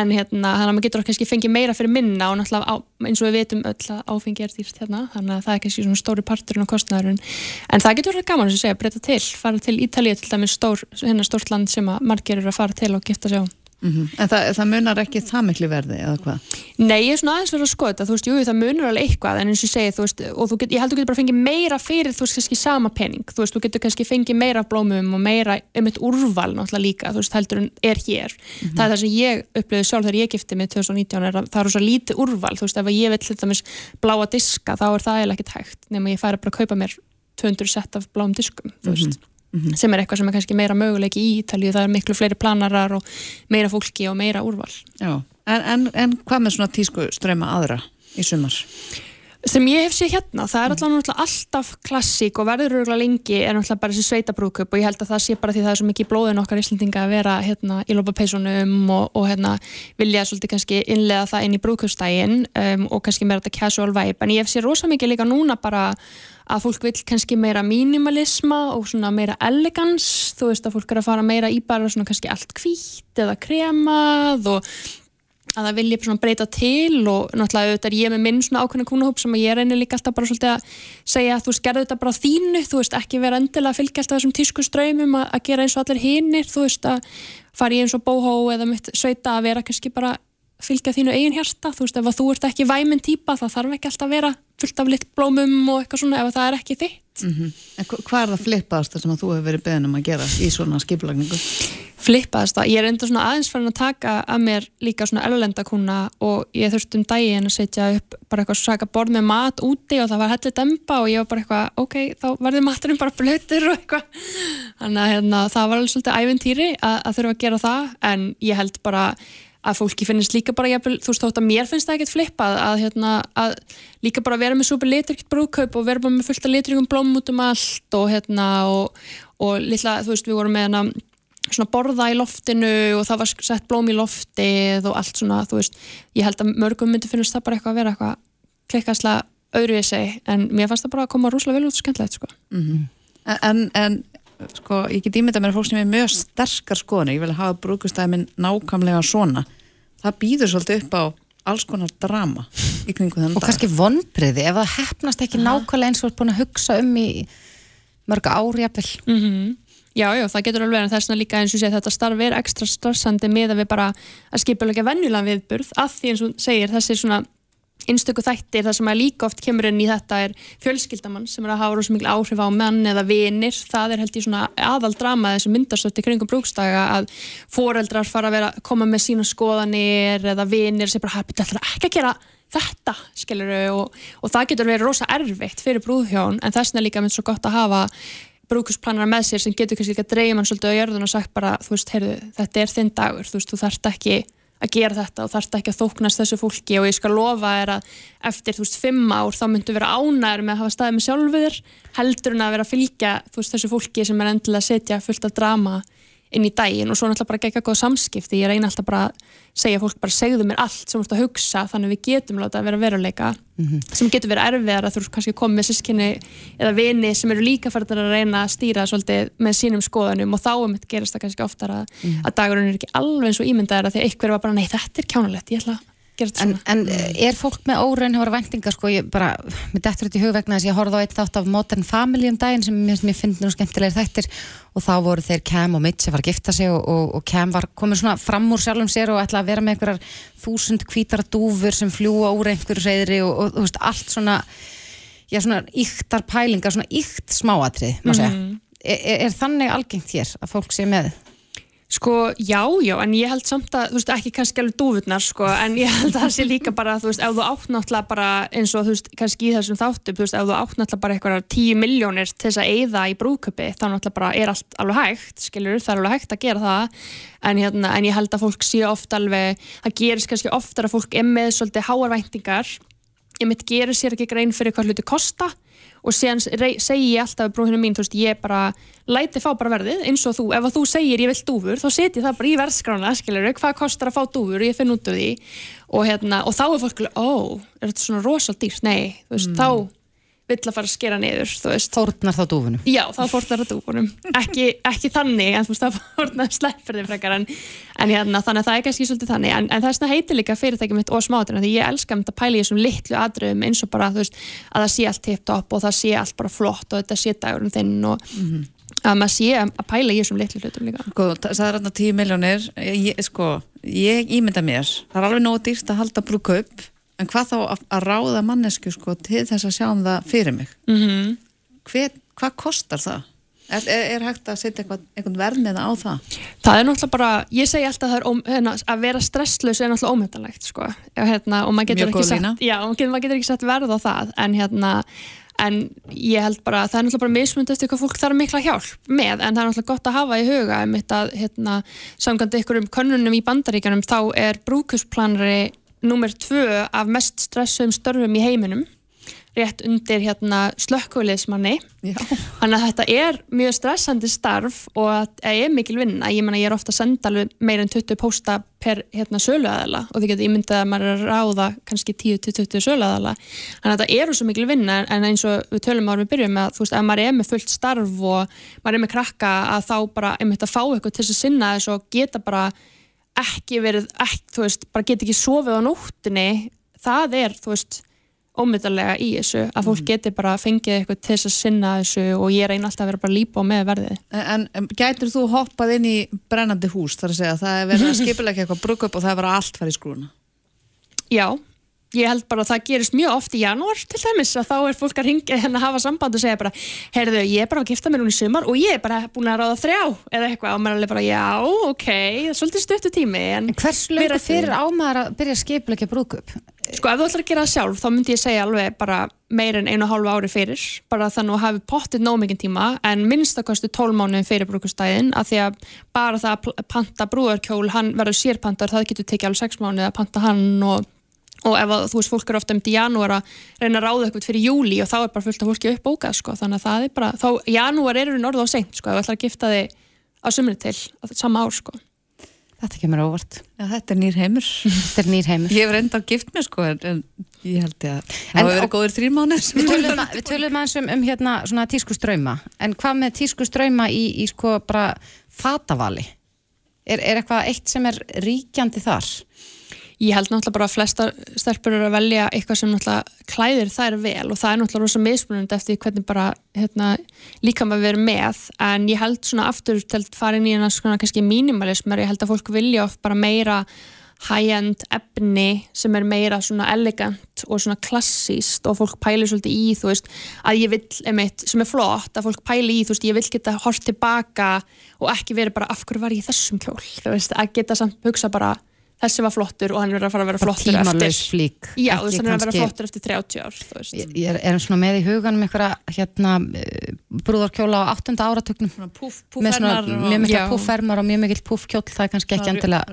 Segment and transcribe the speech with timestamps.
[0.01, 2.75] en hérna þannig að maður getur kannski fengið meira fyrir minna og náttúrulega á,
[3.11, 5.87] eins og við vitum öll að áfengi er dýrt hérna, þannig að það er kannski
[5.87, 7.21] svona stóri parturinn og kostnæðurinn,
[7.69, 10.89] en það getur verið gaman sem segja, breyta til, fara til Ítalíu til dæmis stór,
[11.03, 13.33] hérna stórt land sem að margir eru að fara til og gifta
[13.83, 14.23] sig á.
[14.23, 16.55] En það, það munar ekki það miklu verði eða hvað?
[16.79, 19.41] Nei, ég er svona aðeins verið að skoða þú veist, jú, það munur alveg eitthvað,
[19.41, 21.11] en eins og ég segi, þú veist, og þú get, ég held að þú getur
[21.11, 24.39] bara fengið meira fyrir, þú veist, kannski sama pening, þú veist, þú getur kannski fengið
[24.41, 28.37] meira blómum og meira um eitt úrval náttúrulega líka, þú veist, heldur en er hér.
[28.63, 31.63] Það er það sem ég upplöði sjálf þegar ég gifti mig 2019, er að það
[31.63, 33.65] eru svo lítið úrval, þú veist, ef ég vil til dæmis
[34.05, 36.99] bláa diska, þá er það eiginlega ekkert hægt, nema ég færi bara að kaupa mér
[37.37, 39.19] 200 sett af bláum diskum, þú veist
[39.79, 42.97] sem er eitthvað sem er kannski meira möguleiki í Ítalíu, það er miklu fleiri planarar
[42.99, 43.17] og
[43.53, 44.71] meira fólki og meira úrval.
[45.01, 47.81] En, en, en hvað með svona tísku ströma aðra
[48.17, 48.55] í sumar?
[49.47, 53.55] Sem ég hef séð hérna, það er alltaf alltaf klassík og verður örgulega lengi er
[53.55, 55.87] náttúrulega bara þessi sveitabrúkup og ég held að það sé bara því það er svo
[55.91, 59.55] mikið í blóðin okkar íslendinga að vera hérna í lópapeisunum og, og hérna
[60.01, 64.19] vilja svolítið kannski innlega það inn í brúkupstægin um, og kannski meira þetta casual vibe.
[64.27, 65.93] En ég hef séð rosa mikið líka núna bara
[66.47, 71.03] að fólk vil kannski meira minimalisma og svona meira elegance þú veist að fólk er
[71.03, 74.77] að fara meira í bara svona kannski allt hvítt eða kremað og
[75.57, 78.87] að það vilja svona breyta til og náttúrulega auðvitað er ég með minn svona ákveðna
[78.91, 80.67] kúnahóp sem ég reynir líka alltaf bara svolítið að
[81.09, 84.03] segja að þú veist gerðu þetta bara þínu, þú veist ekki vera endilega að fylgja
[84.05, 87.11] alltaf þessum tísku ströymum að, gera eins og allir hinnir, þú veist að
[87.57, 90.13] fara í eins og bóhó eða mitt sveita að vera kannski bara
[90.67, 93.75] fylgja þínu eigin hjarta, þú veist ef að þú ert ekki væminn típa það þarf
[93.77, 94.31] ekki alltaf að vera
[94.61, 97.33] fullt af lit blómum og eitthvað svona ef að það er ekki þitt Mm
[97.89, 100.49] hva- hvað er það flippaðasta sem að þú hefur verið beðin um að gera í
[100.53, 101.39] svona skipulagningu?
[101.97, 105.97] Flippaðast það, ég er enda svona aðeins farin að taka að mér líka svona erlendakúna
[106.25, 110.01] og ég þurfti um daginn að setja upp bara eitthvað svaka borð með mat úti
[110.03, 113.17] og það var hellið demba og ég var bara eitthvað ok, þá verður maturinn bara
[113.17, 114.23] blöytur og eitthvað.
[114.83, 118.31] Þannig að hérna, það var alveg svolítið æventýri að, að þurfa að gera það en
[118.45, 119.09] ég held bara
[119.67, 122.59] að fólki finnst líka bara jafnvel, þú veist þótt að mér finnst það ekkert flippað
[122.63, 123.57] að, hérna, að
[124.07, 127.11] líka bara vera með súper liturkitt brúðkaup og vera bara með fullt af liturkum blóm
[127.19, 129.01] út um allt og hérna og,
[129.43, 130.85] og litla, þú veist, við vorum með hérna
[131.51, 135.61] svona borða í loftinu og það var sett blóm í loftið og allt svona, þú
[135.61, 135.79] veist,
[136.19, 138.17] ég held að mörgum myndi finnst það bara eitthvað að vera eitthvað
[138.73, 139.25] klikkastlega
[139.57, 142.19] öðru ég segi, en mér fannst það bara að koma rúslega vel út og skemmtilegt,
[142.19, 142.31] sko.
[142.51, 142.89] Mhm.
[143.43, 144.05] en, en
[144.53, 147.61] sko, ég get ímynda mér að fólk sem er mjög sterkar skoðanir, ég vil hafa
[147.63, 149.47] brúkustæði minn nákvæmlega svona
[150.03, 151.05] það býður svolítið upp á
[151.47, 152.47] alls konar drama
[152.87, 156.33] í kringu þennan og kannski vonbriði ef það hefnast ekki nákvæmlega eins og er búin
[156.35, 157.09] að hugsa um í
[158.11, 158.27] mörg
[159.07, 159.57] mm -hmm.
[159.97, 162.21] Já, já, það getur alveg en það er svona líka eins og sé þetta starf
[162.21, 163.87] er ekstra stressandi með að við bara
[164.29, 165.73] að skipa ekki venjulega viðburð.
[165.81, 167.23] Að því eins og segir þessi svona
[167.87, 171.55] einstöku þættir þar sem að líka oft kemur inn í þetta er fjölskyldamann sem er
[171.55, 173.57] að hafa rosa mikil áhrif á menn eða vinir.
[173.73, 177.11] Það er held ég svona aðal drama þessi myndastötti kringum brúkstæga að
[177.57, 181.89] foreldrar fara að vera koma með sína skoðanir eða vinir sem bara hafa byrjað ekki
[181.89, 182.17] að gera
[182.53, 182.95] þetta?
[183.17, 187.15] Skiluru og, og það getur verið rosa erfitt fyrir brúðhjón en þess vegna líka mynd
[187.15, 187.83] svo gott að hafa
[188.51, 191.33] brúkusplanar með sér sem getur kannski ekki að dreyja mann svolítið á jörðun og sagt
[191.37, 194.17] bara, þú veist, heyrðu, þetta er þinn dagur, þú veist, þú þarft ekki
[194.57, 197.73] að gera þetta og þarft ekki að þóknast þessu fólki og ég skal lofa þér
[197.75, 197.91] að
[198.31, 201.59] eftir, þú veist, fimm ár þá myndu vera ánæður með að hafa staðið með sjálfuður
[201.99, 205.01] heldur en að vera að fylgja, þú veist, þessu fólki sem er endilega að setja
[205.05, 205.75] fullt af drama
[206.37, 209.25] inn í daginn og svo náttúrulega bara gegja góða samskipti ég reyna alltaf bara að
[209.57, 212.61] segja fólk bara segðu mér allt sem þú ert að hugsa þannig við getum láta
[212.61, 213.81] að vera veruleika Mhm.
[213.97, 216.09] sem getur verið erfiðar að þú kannski komið sískinni
[216.61, 220.41] eða vini sem eru líka færðar að reyna að stýra svolítið með sínum skoðanum og
[220.45, 222.21] þá um þetta gerist það kannski oftar að, Mhm.
[222.29, 224.67] að dagurinn er ekki alveg eins og ímyndaðar að því að ykkur var bara nei
[224.69, 225.81] þetta er kjánulegt, ég ætla að
[226.19, 228.75] þetta En, en er fólk með óraunhjóra væntingar?
[228.75, 229.33] Sko, ég bara,
[229.73, 232.31] mér dettur þetta í hugvegna þess að ég horfði á eitt þátt af Modern Family
[232.31, 234.31] um daginn sem mér, finnst nú skemmtilegir þættir
[234.77, 237.27] og þá voru þeir Cam og Mitch að fara að gifta sig og, og, og
[237.29, 240.87] Cam var komið svona fram úr sjálfum sér og ætla að vera með einhverjar þúsund
[240.89, 244.41] hvítar dúfur sem fljúa úr einhverju reyðri og, og þú veist, allt svona
[245.31, 248.33] já, svona yktar pælingar, svona ykt smáatrið, má segja.
[248.33, 248.59] Mhm.
[248.85, 251.11] er, er, er þannig algengt hér að fólk sé með
[251.97, 255.47] Sko, já, já, en ég held samt að, þú veist, ekki kannski alveg dúfurnar, sko,
[255.49, 258.27] en ég held að það sé líka bara, þú veist, ef þú átt náttúrulega bara
[258.51, 261.17] eins og, þú veist, kannski í þessum þáttum, þú veist, ef þú átt náttúrulega bara
[261.17, 265.01] eitthvað tíu miljónir til þess að eyða í brúðköpi, þá náttúrulega bara er allt alveg
[265.01, 267.03] hægt, skilur, það er alveg hægt að gera það,
[267.49, 270.99] en hérna, en ég held að fólk sé oft alveg, það gerist kannski oftar að
[270.99, 272.75] fólk er með svolítið háarvæntingar,
[273.41, 275.49] ég mitt gerir sér ekki grein fyrir hvað hluti kosta
[276.07, 278.61] og síðan rey- segi ég alltaf við brúðinu mín, þú veist, ég bara
[279.11, 281.89] læti fá bara verðið, eins og þú, ef að þú segir ég vil dúfur, þá
[281.97, 285.19] setjum það bara í verðskrána skilur, hvað kostar að fá dúfur, ég finn út úr
[285.19, 285.29] því
[285.91, 289.89] og hérna, og þá er fólk ó, er þetta svona rosal dýrt, nei veist, Mm.
[290.47, 291.53] Þá vill að fara að skera niður.
[291.97, 292.83] Fórnar þá dúfunum.
[292.87, 294.07] Já, þá fórnar það dúfunum.
[294.39, 297.47] Ekki, ekki þannig, en þú veist, þá fórnar sleppur þið frekar en,
[297.99, 300.39] en hérna, þannig að það er kannski svolítið þannig, en, en það er svona heitir
[300.39, 303.67] líka fyrirtækjum mitt og smátina, því ég elska mitt að pæla í þessum litlu atriðum
[303.67, 304.39] eins og bara, veist,
[304.71, 307.75] að það sé allt tipptopp og það sé allt bara flott og þetta sé dagurum
[307.75, 308.27] þinn og
[309.03, 311.07] að maður sé að pæla í þessum litlu hlutum líka.
[311.11, 315.27] Sko, það er þarna 10 miljónir ég, sko, ég ímynda mér það
[317.21, 320.57] en hvað þá að, að ráða mannesku sko, til þess að sjá um það fyrir
[320.57, 321.33] mig mm -hmm.
[321.87, 323.25] Hver, hvað kostar það?
[323.67, 326.35] Er, er, er hægt að setja eitthvað, eitthvað verð með það á það?
[326.63, 330.15] Það er náttúrulega bara, ég segi alltaf að, óm, hérna, að vera stresslaus er náttúrulega
[330.15, 330.91] ómyndanlegt sko.
[331.17, 334.93] hérna, og maður getur, maður getur, ekki sett verð á það en, hérna,
[335.67, 335.81] en
[336.13, 339.11] ég held bara að það er náttúrulega bara mismund eftir hvað fólk þarf mikla hjálp
[339.11, 341.81] með en það er náttúrulega gott að hafa í huga einmitt að hérna,
[342.23, 345.73] samkvæmt ykkur um könnunum í bandaríkanum þá er brúkusplanari
[346.09, 348.87] nummer tvö af mest stressum störfum í heiminum
[349.57, 351.79] rétt undir hérna slökkuliðsmanni
[352.61, 356.31] þannig að þetta er mjög stressandi starf og að það er mikil vinna.
[356.33, 360.03] Ég, mena, ég er ofta að senda alveg meir en 20 pósta per hérna, söluaðala
[360.11, 364.19] og þið getur ímyndað að maður er að ráða kannski 10-20 söluaðala þannig að þetta
[364.21, 366.85] eru svo mikil vinna en eins og við tölum ára við byrjum með að þú
[366.85, 370.35] veist að maður er með fullt starf og maður er með krakka að þá bara
[370.37, 372.67] einmitt að fá eitthvað til þess að sinna þess og geta bara
[373.43, 376.49] ekki verið, ekki, þú veist, bara geta ekki sofið á nóttinni
[377.03, 378.03] það er, þú veist
[378.57, 382.47] ómyndarlega í þessu, að fólk geti bara fengið eitthvað til þess að sinna þessu og
[382.55, 384.23] ég reyna alltaf að vera bara lípa á með verðið.
[384.33, 386.17] En, en gætur þú hoppað inn í
[386.49, 387.57] brennandi hús þar að segja?
[387.57, 389.99] Að það er verið að skipilega eitthvað brúkaup og það er bara allt farið í
[389.99, 390.31] skrúna?
[391.37, 391.47] Já,
[392.15, 394.99] ég held bara að það gerist mjög oft í janúar til dæmis að þá er
[395.01, 396.73] fólk að ringja hérna að hafa samband og segja bara,
[397.17, 399.51] heyrðu, ég er bara að gifta mér núna í sumar og ég er bara búin
[399.51, 400.01] að ráða þrjá
[400.31, 401.45] eða eitthvað og maður er alveg bara, já,
[401.91, 406.11] ok það er svolítið stuttu tími en Hversu löngu fyrir ámaður að byrja að skipleggja
[406.13, 406.57] brúðkaup?
[406.87, 409.79] Sko ef þú ætlar að gera það sjálf þá myndi ég segja alveg bara meir
[409.79, 413.25] en einu og hálfu ári fyrir bara þannig að hafi pottið nóg mikið tíma en
[413.31, 415.81] minnstakostu 12 mánuðin fyrir brúkustæðin að því að
[416.15, 420.17] bara það að panta brúðarkjól, hann verður sérpantar það getur tekið alveg 6 mánuði að
[420.19, 421.07] panta hann og,
[421.65, 424.27] og ef að, þú veist fólk er ofta um í janúar að reyna að ráða
[424.29, 427.07] eitthvað fyrir júli og þá er bara fullt af fólki uppbókað sko þannig að það
[427.07, 429.97] er bara, þá janúar er orðið á seint sko ef þú ætlar að gifta þig
[430.45, 431.97] á sumri til á sama ár sko
[432.77, 433.63] Þetta kemur óvart.
[433.81, 434.67] Já, þetta er nýr heimur.
[434.85, 435.73] Þetta er nýr heimur.
[435.73, 437.23] Ég hef reyndar gift mér sko, en, en
[437.65, 439.69] ég held ég að það hafa verið góður þrýr mánuð.
[439.79, 442.55] Við tölum, við tölum aðeins um, um hérna svona tískuströyma
[442.85, 445.07] en hvað með tískuströyma í, í sko bara
[450.21, 450.29] er, er er?
[450.29, 454.17] Ég held náttúrulega bara að flesta stelpur eru að velja eitthvað sem náttúrulega klæðir þær
[454.17, 457.17] vel og það er náttúrulega rosa mismunandi eftir hvernig bara hérna,
[457.63, 460.91] líka maður verið með en ég held svona aftur til að fara inn í hérna
[460.91, 463.87] svona kannski minimalism ég held að fólk vilja oft bara meira
[464.49, 469.95] high-end efni sem er meira svona elegant og svona klassíst og fólk pælir svolítið í
[469.97, 470.29] þú veist
[470.65, 473.51] að ég vill, einmitt, sem er flott að fólk pæli í, þú veist, ég vill
[473.51, 474.83] geta hort tilbaka
[475.21, 478.17] og ekki verið bara af hverju var ég þessum kjól, þú veist, að geta samt
[478.25, 478.77] hugsa bara
[479.23, 482.27] þessi var flottur og hann er að fara að vera flottur eftir flík, já, þú
[482.29, 483.79] veist, hann er að vera flottur eftir 30 ár.
[484.13, 487.15] Ég, ég er, er svona með í huganum einhverja hérna eh,
[487.47, 490.67] brúðarkjóla á áttunda áratugnum puff, með svona og- mjög mikil Já.
[490.69, 493.05] púffermar og mjög mikil púffkjóll það er kannski ekki endilega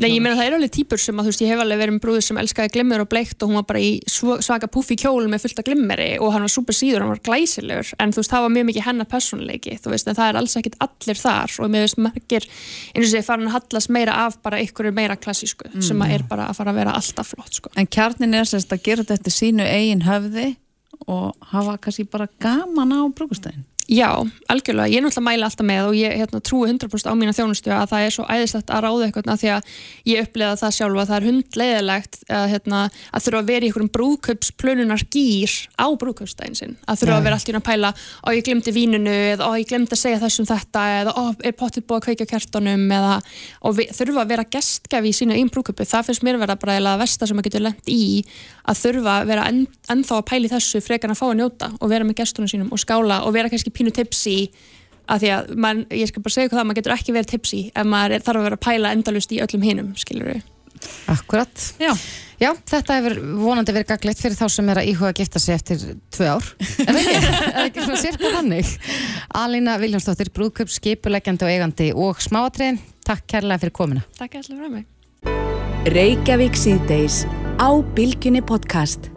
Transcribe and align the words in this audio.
Nei, 0.00 0.08
ég 0.16 0.22
meina 0.24 0.38
það 0.40 0.46
eru 0.48 0.56
alveg 0.56 0.72
típur 0.72 0.98
sem 1.04 1.20
að 1.20 1.28
þú 1.28 1.32
veist, 1.34 1.44
ég 1.44 1.52
hef 1.52 1.60
alveg 1.66 1.82
verið 1.82 1.94
með 1.98 2.02
brúður 2.06 2.24
sem 2.26 2.40
elskaði 2.42 2.72
glimmer 2.78 3.04
og 3.04 3.10
bleikt 3.12 3.42
og 3.44 3.52
hún 3.52 3.60
var 3.60 3.68
bara 3.68 3.84
í 3.84 3.92
svo- 4.08 4.40
svaka 4.40 4.70
puffi 4.72 4.96
kjól 5.04 5.28
með 5.28 5.44
fullt 5.44 5.60
af 5.60 5.68
glimmeri 5.68 6.08
og 6.18 6.32
hann 6.32 6.46
var 6.48 6.52
super 6.56 6.72
síður, 6.76 7.04
hann 7.04 7.12
var 7.12 7.20
glæsilegur 7.28 7.92
en 8.00 8.12
þú 8.16 8.22
veist, 8.22 8.32
það 8.32 8.46
var 8.48 8.54
mjög 8.56 8.66
mikið 8.72 8.86
hennar 8.88 9.10
personleiki 9.12 9.76
þú 9.84 9.92
veist, 9.92 10.08
en 10.08 10.16
það 10.16 10.32
er 10.32 10.40
alls 10.40 10.56
ekkit 10.56 10.80
allir 10.80 11.20
þar 11.22 11.56
og 11.60 11.72
mér 11.76 11.84
veist 11.86 12.00
margir, 12.00 12.48
eins 12.96 13.04
og 13.04 13.12
sé, 13.12 13.22
farin 13.26 13.48
að 13.52 13.56
hallast 13.58 13.92
meira 13.92 14.16
af 14.26 14.40
bara 14.42 14.60
ykkur 14.64 14.88
meira 14.96 15.16
klassísku 15.16 15.41
sem 15.82 15.98
að 15.98 16.08
Mm. 16.08 16.14
er 16.14 16.22
bara 16.28 16.46
að 16.48 16.56
fara 16.56 16.70
að 16.72 16.74
vera 16.74 16.92
alltaf 16.92 17.26
flott 17.34 17.54
sko. 17.54 17.70
En 17.76 17.86
kjarnin 17.86 18.34
er 18.34 18.44
sérst 18.44 18.72
að 18.72 18.82
gera 18.82 19.02
þetta 19.02 19.14
eftir 19.14 19.32
sínu 19.32 19.64
eigin 19.66 20.02
höfði 20.02 20.56
og 21.08 21.34
hafa 21.52 21.78
kannski 21.78 22.04
bara 22.10 22.28
gaman 22.40 22.92
á 22.92 23.00
brúkustæðin. 23.14 23.64
Já, 23.92 24.08
algjörlega, 24.48 24.88
ég 24.88 25.02
er 25.02 25.04
náttúrulega 25.04 25.26
mæla 25.26 25.48
alltaf 25.50 25.66
með 25.68 25.86
og 25.90 25.96
ég 25.98 26.14
hérna, 26.16 26.38
trúi 26.40 26.64
100% 26.70 27.12
á 27.12 27.14
mína 27.18 27.34
þjónustu 27.36 27.72
að 27.76 27.90
það 27.90 28.04
er 28.06 28.14
svo 28.14 28.24
æðislegt 28.24 28.70
að 28.72 28.80
ráða 28.86 29.08
eitthvað 29.08 29.40
því 29.42 29.50
að 29.52 29.62
ég 30.08 30.22
upplega 30.24 30.54
það 30.62 30.72
sjálfa 30.78 31.02
að 31.02 31.10
það 31.10 31.18
er 31.18 31.26
hundleiðilegt 31.28 32.16
að, 32.32 32.44
hérna, 32.54 32.78
að 33.12 33.24
þurfa 33.26 33.40
að 33.42 33.50
vera 33.50 33.60
í 33.60 33.68
einhverjum 33.68 33.92
brúðkaupsplununar 33.96 35.02
gýr 35.12 35.52
á 35.76 35.86
brúðkaupstæðin 36.00 36.56
sinn. 36.56 36.72
Að 36.88 37.02
þurfa 37.02 37.12
Já. 37.12 37.18
að 37.18 37.26
vera 37.26 37.36
allt 37.36 37.44
í 37.44 37.52
hún 37.52 37.60
að 37.60 37.68
pæla 37.68 37.90
ó 37.92 38.28
ég 38.32 38.46
glemdi 38.48 38.72
vínunu 38.72 39.16
eða 39.34 39.44
ó 39.44 39.52
ég 39.60 39.68
glemdi 39.68 39.92
að 39.92 40.02
segja 40.06 40.22
þessum 40.24 40.48
þetta 40.48 40.80
eða 41.02 41.12
ó 41.12 41.24
er 41.44 41.52
pottið 41.60 41.84
búið 41.84 42.00
að 42.00 42.04
kveikja 42.06 42.24
á 42.24 42.32
kertunum 42.32 42.88
eða 42.96 43.20
og 43.60 43.76
við, 43.76 43.92
þurfa 43.98 44.24
að 44.24 44.32
vera 44.32 44.48
gestgafi 44.56 45.12
í 45.12 45.16
sínu 45.20 45.36
einn 45.36 45.52
brúðkaupi, 45.52 45.84
það 45.84 46.08
finnst 46.08 46.24
mér 46.24 46.40
vera 46.40 46.56
bara 46.56 46.80
að 46.80 47.02
versta 47.04 47.28
sem 47.28 47.36
maður 47.36 47.50
getur 47.50 47.66
lent 47.68 47.86
í 47.92 48.24
að 48.62 48.78
þurfa 48.78 49.12
að 49.20 49.28
vera 49.32 49.46
enn, 49.50 49.64
ennþá 49.90 50.14
að 50.20 50.28
pæli 50.30 50.48
þessu 50.52 50.80
en 53.82 53.90
pínu 53.90 53.96
tipsi 53.96 54.36
að 55.10 55.24
því 55.24 55.34
að 55.34 55.52
man, 55.58 55.84
ég 55.90 56.08
skal 56.08 56.22
bara 56.22 56.36
segja 56.36 56.48
ykkur 56.48 56.60
það 56.60 56.68
maður 56.68 56.80
getur 56.80 56.96
ekki 56.96 57.14
verið 57.16 57.34
tipsi 57.34 57.62
ef 57.74 57.88
maður 57.88 58.16
er, 58.16 58.24
þarf 58.24 58.40
að 58.40 58.48
vera 58.48 58.58
að 58.58 58.66
pæla 58.68 58.92
endalust 58.96 59.34
í 59.34 59.40
öllum 59.42 59.66
hinum 59.66 59.94
skilur 59.98 60.30
við 60.30 60.42
Akkurat. 61.06 61.64
Já. 61.78 61.92
Já, 62.40 62.48
þetta 62.66 62.96
hefur 62.98 63.14
vonandi 63.38 63.74
verið 63.74 63.92
gaglegt 63.92 64.22
fyrir 64.22 64.34
þá 64.34 64.48
sem 64.50 64.70
er 64.72 64.80
að 64.80 64.88
íhuga 64.90 65.12
að 65.12 65.20
gifta 65.20 65.42
sig 65.42 65.54
eftir 65.54 65.84
tvö 66.10 66.30
ár. 66.32 66.48
Það 66.72 66.98
ekki? 66.98 67.14
er 67.52 67.60
ekki 67.68 67.84
svona 67.84 68.00
sirka 68.02 68.32
þannig? 68.34 68.72
Alína 69.42 69.76
Viljánsdóttir, 69.78 70.32
brúðkaup, 70.34 70.72
skipuleggjandi 70.74 71.46
og 71.46 71.54
eigandi 71.54 71.88
og 71.94 72.18
smáatriðin. 72.24 72.82
Takk 73.06 73.28
kærlega 73.30 73.62
fyrir 73.62 73.76
komina. 73.78 74.04
Takk 74.18 74.40
allir 74.40 74.58
fyrir 74.58 74.74
mig 74.74 74.90
Reykjavík 75.92 76.58
síðdeis 76.58 77.22
á 77.62 77.70
Bylgjunni 77.94 78.42
podcast 78.46 79.11